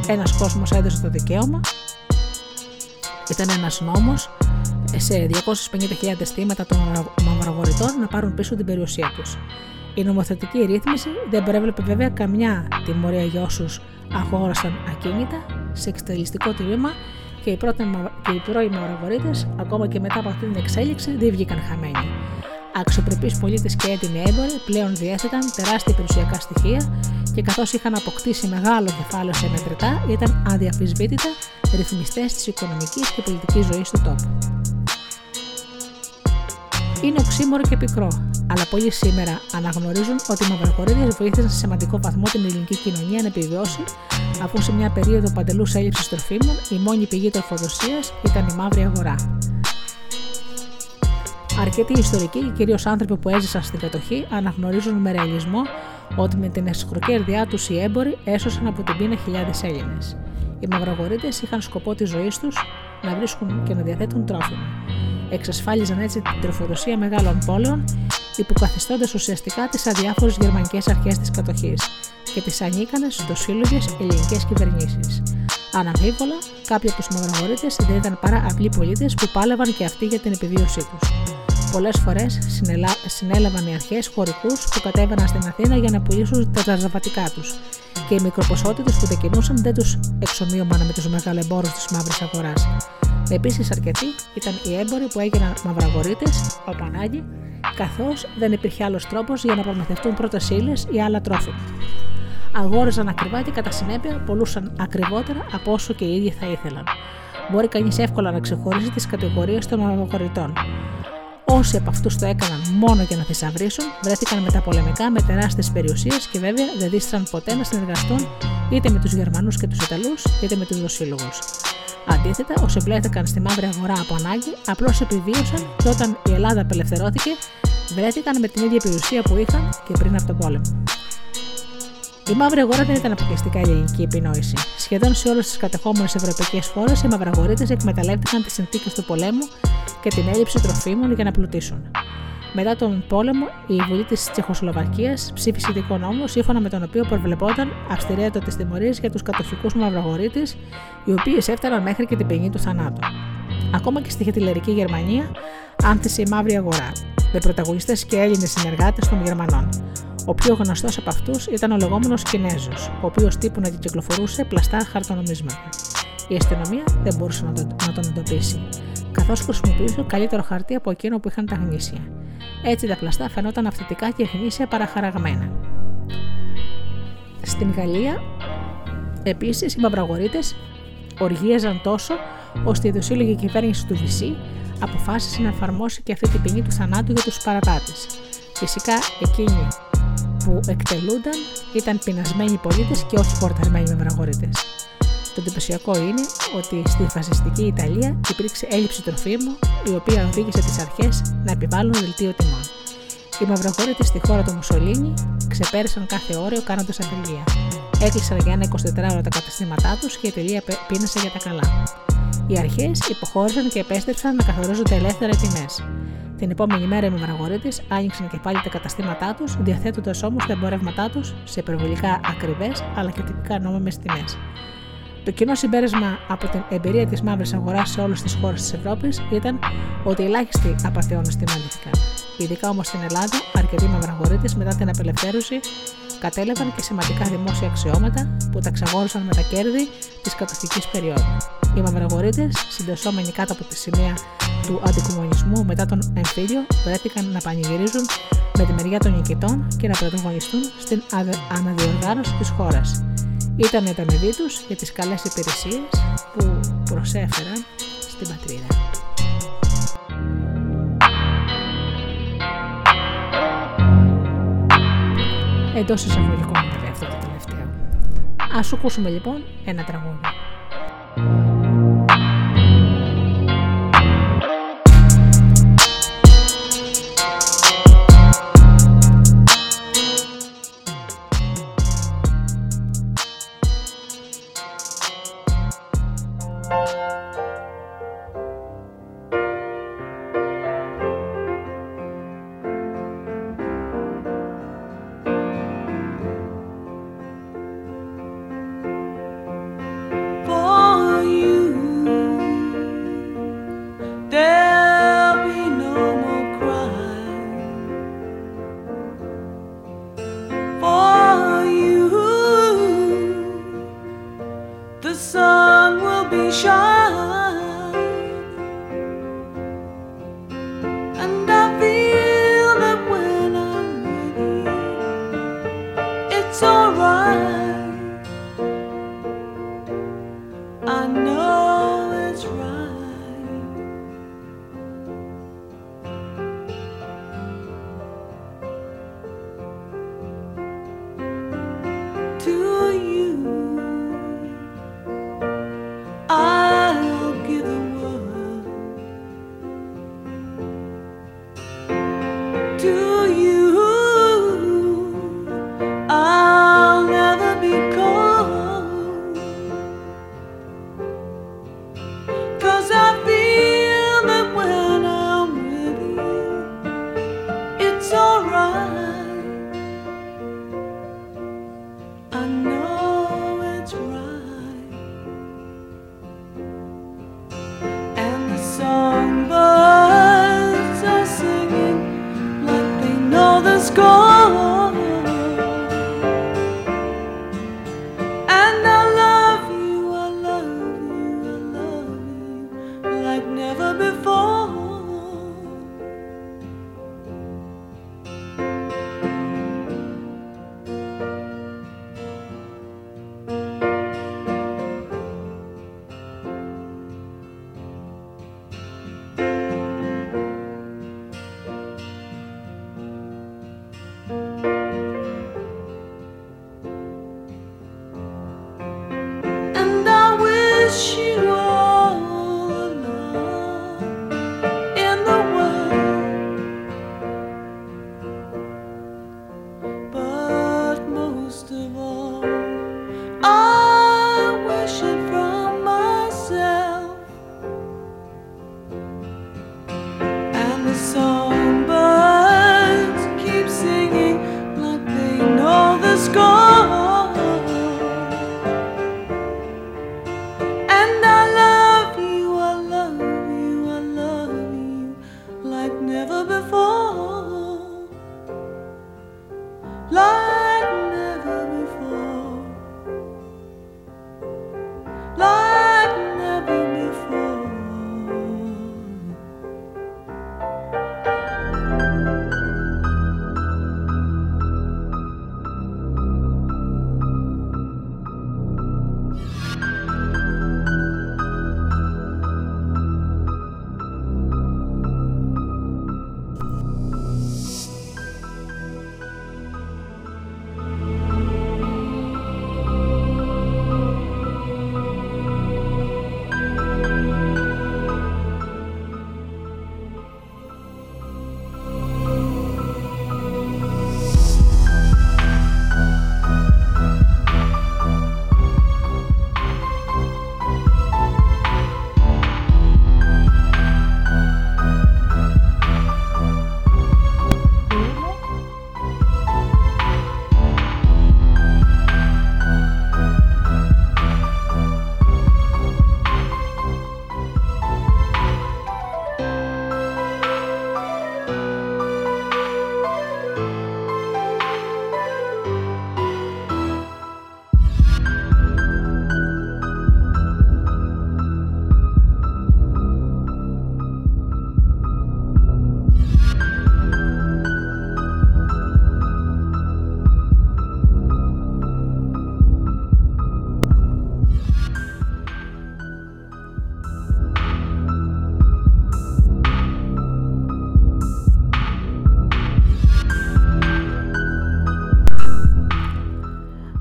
Ένας 0.06 0.32
κόσμος 0.32 0.70
έδωσε 0.70 1.00
το 1.02 1.08
δικαίωμα, 1.10 1.60
ήταν 3.30 3.48
ένας 3.50 3.80
νόμος 3.80 4.30
σε 4.96 5.26
250.000 5.32 6.24
θύματα 6.24 6.66
των 6.66 6.78
μαυραγορητών 7.24 8.00
να 8.00 8.06
πάρουν 8.06 8.34
πίσω 8.34 8.56
την 8.56 8.66
περιουσία 8.66 9.12
τους. 9.16 9.36
Η 9.94 10.04
νομοθετική 10.04 10.58
ρύθμιση 10.58 11.08
δεν 11.30 11.42
προέβλεπε 11.42 11.82
βέβαια 11.82 12.08
καμιά 12.08 12.68
τιμωρία 12.84 13.24
για 13.24 13.42
όσους 13.42 13.80
αγόρασαν 14.12 14.72
ακίνητα 14.88 15.46
σε 15.72 15.88
εξτελιστικό 15.88 16.52
τμήμα 16.52 16.90
και 17.44 17.50
οι, 17.50 17.56
και 18.22 18.32
οι 18.32 18.42
πρώοι 18.50 18.68
μαυραγωρίτε, 18.68 19.30
ακόμα 19.56 19.86
και 19.86 20.00
μετά 20.00 20.18
από 20.18 20.28
αυτή 20.28 20.46
την 20.46 20.56
εξέλιξη, 20.56 21.16
δεν 21.16 21.30
βγήκαν 21.30 21.58
χαμένοι. 21.68 22.08
Αξιοπρεπείς 22.74 23.38
πολίτες 23.38 23.76
και 23.76 23.90
έτοιμοι 23.90 24.18
έμποροι 24.18 24.56
πλέον 24.66 24.96
διέθεταν 24.96 25.40
τεράστια 25.56 25.94
περιουσιακά 25.94 26.40
στοιχεία 26.40 27.00
και 27.34 27.42
καθώς 27.42 27.72
είχαν 27.72 27.94
αποκτήσει 27.94 28.46
μεγάλο 28.46 28.86
κεφάλαιο 28.86 29.34
σε 29.34 29.48
μετρητά, 29.48 30.04
ήταν 30.10 30.46
αδιαφυσβήτητα 30.50 31.28
ρυθμιστές 31.76 32.32
της 32.34 32.46
οικονομικής 32.46 33.10
και 33.10 33.22
πολιτικής 33.22 33.66
ζωής 33.66 33.90
του 33.90 34.00
τόπου. 34.04 34.59
Είναι 37.02 37.16
οξύμορο 37.18 37.62
και 37.62 37.76
πικρό, 37.76 38.08
αλλά 38.46 38.66
πολλοί 38.70 38.90
σήμερα 38.90 39.40
αναγνωρίζουν 39.54 40.16
ότι 40.30 40.44
οι 40.44 40.48
μαυροκορίδε 40.48 41.06
βοήθησαν 41.18 41.50
σε 41.50 41.56
σημαντικό 41.56 41.98
βαθμό 42.02 42.22
την 42.22 42.44
ελληνική 42.44 42.76
κοινωνία 42.76 43.22
να 43.22 43.28
επιβιώσει, 43.28 43.84
αφού 44.42 44.62
σε 44.62 44.72
μια 44.72 44.90
περίοδο 44.90 45.32
παντελούς 45.32 45.74
έλλειψη 45.74 46.08
τροφίμων 46.08 46.54
η 46.70 46.78
μόνη 46.78 47.06
πηγή 47.06 47.30
τροφοδοσίας 47.30 48.12
ήταν 48.26 48.48
η 48.48 48.54
μαύρη 48.54 48.82
αγορά. 48.82 49.14
Αρκετοί 51.60 51.98
ιστορικοί 51.98 52.40
και 52.40 52.50
κυρίως 52.56 52.86
άνθρωποι 52.86 53.16
που 53.16 53.28
έζησαν 53.28 53.62
στην 53.62 53.78
κατοχή 53.78 54.26
αναγνωρίζουν 54.30 54.94
με 54.94 55.12
ρεαλισμό 55.12 55.60
ότι 56.16 56.36
με 56.36 56.48
την 56.48 56.66
εσχροκέρδειά 56.66 57.46
τους 57.46 57.68
οι 57.68 57.80
έμποροι 57.80 58.18
έσωσαν 58.24 58.66
από 58.66 58.82
την 58.82 58.96
πείνα 58.96 59.16
χιλιάδες 59.16 59.62
Έλληνες. 59.62 60.16
Οι 60.60 60.66
μαυρογορίτε 60.70 61.28
είχαν 61.42 61.60
σκοπό 61.60 61.94
της 61.94 62.08
ζωής 62.08 62.38
τους 62.38 62.56
να 63.02 63.16
βρίσκουν 63.16 63.62
και 63.62 63.74
να 63.74 63.82
διαθέτουν 63.82 64.26
τρόφιμα. 64.26 64.66
Εξασφάλιζαν 65.30 66.00
έτσι 66.00 66.20
την 66.20 66.40
τροφοδοσία 66.40 66.98
μεγάλων 66.98 67.38
πόλεων, 67.46 67.84
υποκαθιστώντας 68.36 69.14
ουσιαστικά 69.14 69.68
τις 69.68 69.86
αδιάφορες 69.86 70.36
γερμανικές 70.40 70.88
αρχές 70.88 71.18
της 71.18 71.30
κατοχής 71.30 71.88
και 72.34 72.40
τις 72.40 72.60
ανίκανες 72.60 73.26
σύλλογε 73.32 73.78
ελληνικές 74.00 74.44
κυβερνήσεις. 74.44 75.22
Αναμφίβολα, 75.72 76.34
κάποιοι 76.66 76.90
από 76.90 77.02
τους 77.02 77.16
μαυρογορίτε 77.16 77.66
δεν 77.78 77.96
ήταν 77.96 78.18
παρά 78.20 78.46
απλοί 78.50 78.68
πολίτες 78.76 79.14
που 79.14 79.28
πάλευαν 79.32 79.74
και 79.76 79.84
αυτοί 79.84 80.06
για 80.06 80.18
την 80.18 80.32
επιβίωσή 80.32 80.80
τους. 80.90 81.10
Πολλές 81.72 82.00
φορές 82.04 82.38
συνέλαβαν 83.06 83.66
οι 83.66 83.74
αρχές 83.74 84.06
χωρικούς 84.14 84.68
που 84.72 84.80
κατέβαιναν 84.82 85.28
στην 85.28 85.40
Αθήνα 85.48 85.76
για 85.76 85.90
να 85.90 86.00
πουλήσουν 86.00 86.52
τα 86.52 86.62
ζαζαβατικά 86.62 87.30
τους 87.34 87.54
και 88.08 88.14
οι 88.14 88.20
μικροποσότητες 88.22 88.96
που 88.96 89.06
τα 89.06 89.14
κινούσαν 89.14 89.62
δεν 89.62 89.74
τους 89.74 89.98
εξομοίωμαν 90.18 90.86
με 90.86 90.92
τους 90.92 91.08
μεγαλεμπόρους 91.08 91.72
της 91.72 91.86
μαύρης 91.92 92.22
αγοράς. 92.22 92.66
Επίσης, 93.30 93.70
αρκετοί 93.70 94.06
ήταν 94.34 94.52
οι 94.66 94.78
έμποροι 94.78 95.06
που 95.12 95.20
έγιναν 95.20 95.54
μαυραγωρίτε 95.64 96.24
από 96.66 96.84
ανάγκη, 96.84 97.24
καθώς 97.76 98.26
δεν 98.38 98.52
υπήρχε 98.52 98.84
άλλος 98.84 99.06
τρόπος 99.06 99.44
για 99.44 99.54
να 99.54 99.62
προμηθευτούν 99.62 100.14
πρώτες 100.14 100.50
ύλες 100.50 100.86
ή 100.90 101.02
άλλα 101.02 101.20
τρόφιμα. 101.20 101.58
Αγόραζαν 102.56 103.08
ακριβά 103.08 103.42
και 103.42 103.50
κατά 103.50 103.70
συνέπεια 103.70 104.22
πολλούσαν 104.26 104.76
ακριβότερα 104.80 105.46
από 105.52 105.72
όσο 105.72 105.94
και 105.94 106.04
οι 106.04 106.16
ίδιοι 106.16 106.30
θα 106.30 106.46
ήθελαν. 106.46 106.84
Μπορεί 107.52 107.68
κανείς 107.68 107.98
εύκολα 107.98 108.30
να 108.30 108.40
ξεχωρίσει 108.40 108.90
τις 108.90 109.06
κατηγορίες 109.06 109.66
των 109.66 109.80
μαυραγορητών. 109.80 110.52
Όσοι 111.52 111.76
από 111.76 111.90
αυτούς 111.90 112.16
το 112.16 112.26
έκαναν 112.26 112.60
μόνο 112.78 113.02
για 113.02 113.16
να 113.16 113.22
θησαυρίσουν, 113.22 113.84
βρέθηκαν 114.02 114.42
μεταπολεμικά 114.42 115.10
με 115.10 115.22
τεράστιες 115.22 115.70
περιουσίες 115.70 116.26
και 116.26 116.38
βέβαια 116.38 116.66
δεν 116.78 116.90
δίστραν 116.90 117.26
ποτέ 117.30 117.54
να 117.54 117.64
συνεργαστούν 117.64 118.28
είτε 118.70 118.90
με 118.90 118.98
τους 118.98 119.12
Γερμανούς 119.12 119.56
και 119.56 119.66
τους 119.66 119.84
Ιταλούς, 119.84 120.24
είτε 120.42 120.56
με 120.56 120.64
τους 120.66 120.80
δοσύλλογους. 120.80 121.38
Αντίθετα, 122.06 122.54
όσοι 122.62 122.78
βλέθηκαν 122.78 123.26
στη 123.26 123.40
μαύρη 123.40 123.66
αγορά 123.66 123.92
από 123.92 124.14
ανάγκη, 124.14 124.52
απλώς 124.66 125.00
επιβίωσαν 125.00 125.66
και 125.82 125.88
όταν 125.88 126.18
η 126.26 126.32
Ελλάδα 126.32 126.60
απελευθερώθηκε, 126.60 127.30
βρέθηκαν 127.94 128.40
με 128.40 128.48
την 128.48 128.64
ίδια 128.64 128.80
περιουσία 128.82 129.22
που 129.22 129.36
είχαν 129.36 129.68
και 129.86 129.92
πριν 129.98 130.14
από 130.14 130.26
τον 130.26 130.36
πόλεμο. 130.36 130.82
Η 132.30 132.34
μαύρη 132.34 132.60
αγορά 132.60 132.84
δεν 132.84 132.94
ήταν 132.94 133.12
αποκλειστικά 133.12 133.58
ελληνική 133.58 134.02
επινόηση. 134.02 134.54
Σχεδόν 134.78 135.14
σε 135.14 135.28
όλες 135.28 135.46
τις 135.46 135.56
κατεχόμενες 135.56 136.14
ευρωπαϊκές 136.14 136.66
χώρες, 136.66 137.02
οι 137.02 137.08
μαυραγορίτες 137.08 137.70
εκμεταλλεύτηκαν 137.70 138.42
τις 138.42 138.52
συνθήκες 138.52 138.94
του 138.94 139.04
πολέμου 139.04 139.48
και 140.02 140.08
την 140.08 140.28
έλλειψη 140.28 140.62
τροφίμων 140.62 141.12
για 141.12 141.24
να 141.24 141.30
πλουτίσουν. 141.30 141.90
Μετά 142.52 142.76
τον 142.76 143.04
πόλεμο, 143.08 143.46
η 143.66 143.76
Βουλή 143.88 144.04
της 144.04 144.30
Τσεχοσλοβακίας 144.30 145.30
ψήφισε 145.34 145.66
ειδικό 145.70 145.98
νόμο, 145.98 146.26
σύμφωνα 146.26 146.60
με 146.60 146.68
τον 146.68 146.82
οποίο 146.82 147.04
προβλεπόταν 147.08 147.68
αυστηρέτατε 147.90 148.50
τιμωρίε 148.56 148.90
για 149.00 149.10
τους 149.10 149.22
κατοχικούς 149.22 149.74
μαυραγωρίτε, 149.74 150.42
οι 151.04 151.12
οποίες 151.12 151.48
έφταναν 151.48 151.82
μέχρι 151.82 152.06
και 152.06 152.16
την 152.16 152.26
ποινή 152.26 152.50
του 152.50 152.58
θανάτου. 152.58 153.00
Ακόμα 153.74 154.00
και 154.00 154.10
στη 154.10 154.24
χετιλερική 154.24 154.70
Γερμανία 154.70 155.30
άνθησε 155.84 156.22
η 156.22 156.26
μαύρη 156.30 156.56
αγορά, 156.56 156.92
με 157.32 157.38
πρωταγωνιστές 157.38 158.04
και 158.04 158.16
Έλληνες 158.16 158.50
συνεργάτες 158.50 159.08
των 159.08 159.22
Γερμανών. 159.24 159.68
Ο 160.26 160.34
πιο 160.34 160.54
γνωστός 160.54 160.98
από 160.98 161.08
αυτούς 161.08 161.46
ήταν 161.46 161.70
ο 161.70 161.76
λεγόμενος 161.76 162.22
Κινέζος, 162.22 162.88
ο 162.88 163.06
οποίος 163.06 163.36
τύπου 163.36 163.60
να 163.60 163.68
κυκλοφορούσε 163.68 164.44
πλαστά 164.44 164.78
χαρτονομίσματα. 164.78 165.68
Η 166.28 166.36
αστυνομία 166.36 166.84
δεν 167.02 167.14
μπορούσε 167.18 167.44
να, 167.44 167.50
να 167.86 167.92
τον 167.92 168.04
εντοπίσει, 168.08 168.68
καθώς 169.12 169.40
χρησιμοποιούσε 169.40 170.04
καλύτερο 170.06 170.42
χαρτί 170.42 170.74
από 170.74 170.90
εκείνο 170.90 171.18
που 171.18 171.28
είχαν 171.28 171.46
τα 171.46 171.54
γνήσια. 171.54 171.98
Έτσι 172.64 172.86
τα 172.86 172.96
πλαστά 172.96 173.28
φαινόταν 173.28 173.66
αυθεντικά 173.66 174.10
και 174.10 174.28
γνήσια 174.34 174.66
παραχαραγμένα. 174.66 175.50
Στην 177.42 177.72
Γαλλία, 177.72 178.22
επίσης, 179.22 179.74
οι 179.74 179.80
μαυραγωρίτε 179.80 180.38
οργίαζαν 181.18 181.80
τόσο 181.82 182.14
ώστε 182.64 182.88
η 182.88 182.90
δοσύλλογη 182.90 183.34
κυβέρνηση 183.34 183.86
του 183.86 183.96
Βυσσή 183.96 184.36
αποφάσισε 184.80 185.42
να 185.42 185.48
εφαρμόσει 185.48 186.02
και 186.02 186.12
αυτή 186.12 186.28
την 186.28 186.42
ποινή 186.42 186.62
του 186.62 186.72
θανάτου 186.72 187.12
για 187.12 187.22
τους 187.22 187.38
παραπάτε. 187.42 187.92
Φυσικά 188.54 188.94
εκείνοι 189.20 189.68
που 190.44 190.60
εκτελούνταν 190.66 191.38
ήταν 191.74 191.98
πεινασμένοι 192.04 192.56
πολίτες 192.56 193.04
και 193.08 193.18
όχι 193.18 193.36
χορτασμένοι 193.36 193.90
μαυραγωρίτε. 193.90 194.48
Το 195.34 195.40
εντυπωσιακό 195.40 195.96
είναι 195.96 196.22
ότι 196.56 196.82
στη 196.88 197.02
φασιστική 197.08 197.66
Ιταλία 197.66 198.20
υπήρξε 198.30 198.66
έλλειψη 198.70 199.02
τροφίμου, 199.02 199.58
η 199.90 199.94
οποία 199.94 200.26
οδήγησε 200.26 200.58
τις 200.58 200.78
αρχές 200.78 201.22
να 201.44 201.52
επιβάλλουν 201.52 201.92
δελτίο 201.92 202.32
τιμών. 202.32 202.60
Οι 203.42 203.44
μαυρογόρητοι 203.44 204.04
στη 204.04 204.20
χώρα 204.26 204.42
του 204.42 204.52
Μουσολίνη 204.52 205.14
ξεπέρασαν 205.48 206.06
κάθε 206.06 206.36
όριο 206.36 206.62
κάνοντας 206.62 207.00
απεργία. 207.00 207.44
Έκλεισαν 208.02 208.38
για 208.38 208.52
ένα 208.52 208.68
24ωρο 208.68 209.22
τα 209.22 209.30
καταστήματά 209.30 209.98
τους 210.00 210.16
και 210.16 210.26
η 210.26 210.28
εταιρεία 210.28 210.62
πίνασε 210.88 211.18
για 211.20 211.30
τα 211.30 211.38
καλά. 211.48 211.82
Οι 212.50 212.58
αρχές 212.58 213.08
υποχώρησαν 213.08 213.68
και 213.68 213.78
επέστρεψαν 213.78 214.34
να 214.34 214.44
καθορίζονται 214.44 214.94
ελεύθερα 214.94 215.36
τιμές. 215.36 215.84
Την 216.36 216.50
επόμενη 216.50 216.86
μέρα 216.86 217.06
οι 217.06 217.10
μαυραγωρίτε 217.10 217.68
άνοιξαν 217.88 218.28
και 218.28 218.38
πάλι 218.42 218.60
τα 218.62 218.68
καταστήματά 218.68 219.34
τους, 219.34 219.56
διαθέτοντας 219.60 220.22
όμως 220.22 220.46
τα 220.46 220.52
εμπορεύματά 220.52 221.10
τους 221.10 221.34
σε 221.44 221.60
υπερβολικά 221.60 222.20
ακριβές 222.30 222.84
αλλά 222.96 223.10
και 223.10 223.22
τυπικά 223.22 223.58
νόμιμες 223.58 223.98
τιμές. 223.98 224.38
Το 225.24 225.30
κοινό 225.30 225.54
συμπέρασμα 225.54 226.18
από 226.28 226.48
την 226.48 226.62
εμπειρία 226.70 227.06
της 227.06 227.22
μαύρης 227.22 227.52
αγοράς 227.54 227.90
σε 227.90 228.00
όλες 228.00 228.22
τις 228.22 228.34
χώρες 228.40 228.60
της 228.60 228.72
Ευρώπης 228.72 229.22
ήταν 229.32 229.58
ότι 230.04 230.24
ελάχιστοι 230.24 230.74
απαταιώνες 230.84 231.36
τιμωρήθηκαν. 231.36 231.92
Ειδικά 232.38 232.68
όμως 232.68 232.86
στην 232.86 233.00
Ελλάδα, 233.00 233.36
αρκετοί 233.54 233.84
μαυραγωρίτε 233.84 234.48
μετά 234.56 234.74
την 234.74 234.88
απελευθέρωση 234.88 235.60
κατέλαβαν 236.20 236.74
και 236.74 236.82
σημαντικά 236.82 237.24
δημόσια 237.24 237.68
αξιώματα 237.68 238.36
που 238.52 238.58
τα 238.58 238.70
ξαγόρισαν 238.70 239.22
με 239.22 239.34
τα 239.34 239.42
κέρδη 239.50 239.88
της 240.22 240.34
κατοχική 240.34 240.80
περίοδου. 240.92 241.36
Οι 241.76 241.80
μαυραγωρίτε, 241.80 242.50
συντεσσόμενοι 242.68 243.30
κάτω 243.32 243.52
από 243.52 243.64
τη 243.64 243.76
σημαία 243.76 244.14
του 244.66 244.80
αντικομονισμού 244.86 245.64
μετά 245.64 245.86
τον 245.86 246.12
εμφύλιο, 246.16 246.60
βρέθηκαν 246.84 247.30
να 247.30 247.40
πανηγυρίζουν 247.40 248.04
με 248.58 248.64
τη 248.64 248.72
μεριά 248.72 248.98
των 248.98 249.14
νικητών 249.16 249.66
και 249.76 249.88
να 249.88 249.94
πρωταγωνιστούν 249.98 250.62
στην 250.80 251.02
αναδιοργάνωση 251.48 252.34
της 252.38 252.48
χώρας 252.48 253.02
ήταν 253.56 253.86
η 253.86 253.90
ανταμοιβή 253.90 254.36
τους 254.36 254.60
για 254.66 254.76
τις 254.76 254.92
καλές 254.92 255.24
υπηρεσίες 255.24 255.90
που 256.36 256.60
προσέφεραν 256.84 257.64
στην 258.00 258.28
πατρίδα. 258.28 258.79
Εντός 265.80 266.04
εισαγωγικών 266.04 266.62
βέβαια 266.72 266.90
αυτό 266.90 267.06
το 267.06 267.16
τελευταίο. 267.26 267.68
Ας 268.58 268.72
ακούσουμε 268.72 269.08
λοιπόν 269.08 269.44
ένα 269.64 269.84
τραγούδι. 269.84 270.18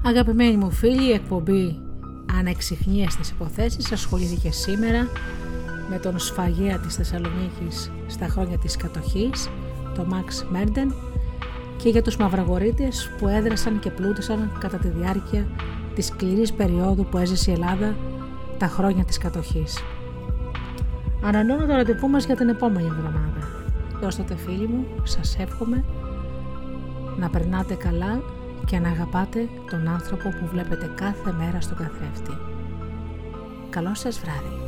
Αγαπημένοι 0.09 0.57
μου 0.57 0.71
φίλοι, 0.71 1.07
η 1.07 1.11
εκπομπή 1.11 1.79
Ανεξιχνίες 2.39 3.17
υποθέσεις 3.31 3.91
ασχολήθηκε 3.91 4.51
σήμερα 4.51 5.07
με 5.89 5.97
τον 5.97 6.19
σφαγέα 6.19 6.79
της 6.79 6.95
Θεσσαλονίκης 6.95 7.91
στα 8.07 8.27
χρόνια 8.27 8.57
της 8.57 8.75
κατοχής, 8.75 9.49
το 9.95 10.05
Μαξ 10.05 10.45
Μέρντεν 10.49 10.93
και 11.77 11.89
για 11.89 12.01
τους 12.01 12.17
μαυραγορείτες 12.17 13.11
που 13.17 13.27
έδρασαν 13.27 13.79
και 13.79 13.89
πλούτησαν 13.89 14.51
κατά 14.59 14.77
τη 14.77 14.87
διάρκεια 14.87 15.47
της 15.95 16.05
σκληρής 16.05 16.53
περίοδου 16.53 17.05
που 17.05 17.17
έζησε 17.17 17.51
η 17.51 17.53
Ελλάδα 17.53 17.95
τα 18.57 18.67
χρόνια 18.67 19.03
της 19.03 19.17
κατοχής. 19.17 19.77
Ανανώνω 21.23 21.65
το 21.65 21.73
ραντεβού 21.73 22.09
μας 22.09 22.25
για 22.25 22.35
την 22.35 22.49
επόμενη 22.49 22.87
εβδομάδα. 22.87 23.49
Έως 24.03 24.15
τότε 24.15 24.35
φίλοι 24.35 24.67
μου, 24.67 24.85
σας 25.03 25.37
εύχομαι 25.39 25.83
να 27.17 27.29
περνάτε 27.29 27.73
καλά 27.73 28.21
και 28.69 28.79
να 28.79 28.89
αγαπάτε 28.89 29.49
τον 29.69 29.87
άνθρωπο 29.87 30.29
που 30.29 30.47
βλέπετε 30.47 30.91
κάθε 30.95 31.31
μέρα 31.31 31.61
στον 31.61 31.77
καθρέφτη. 31.77 32.37
Καλό 33.69 33.95
σας 33.95 34.19
βράδυ. 34.19 34.58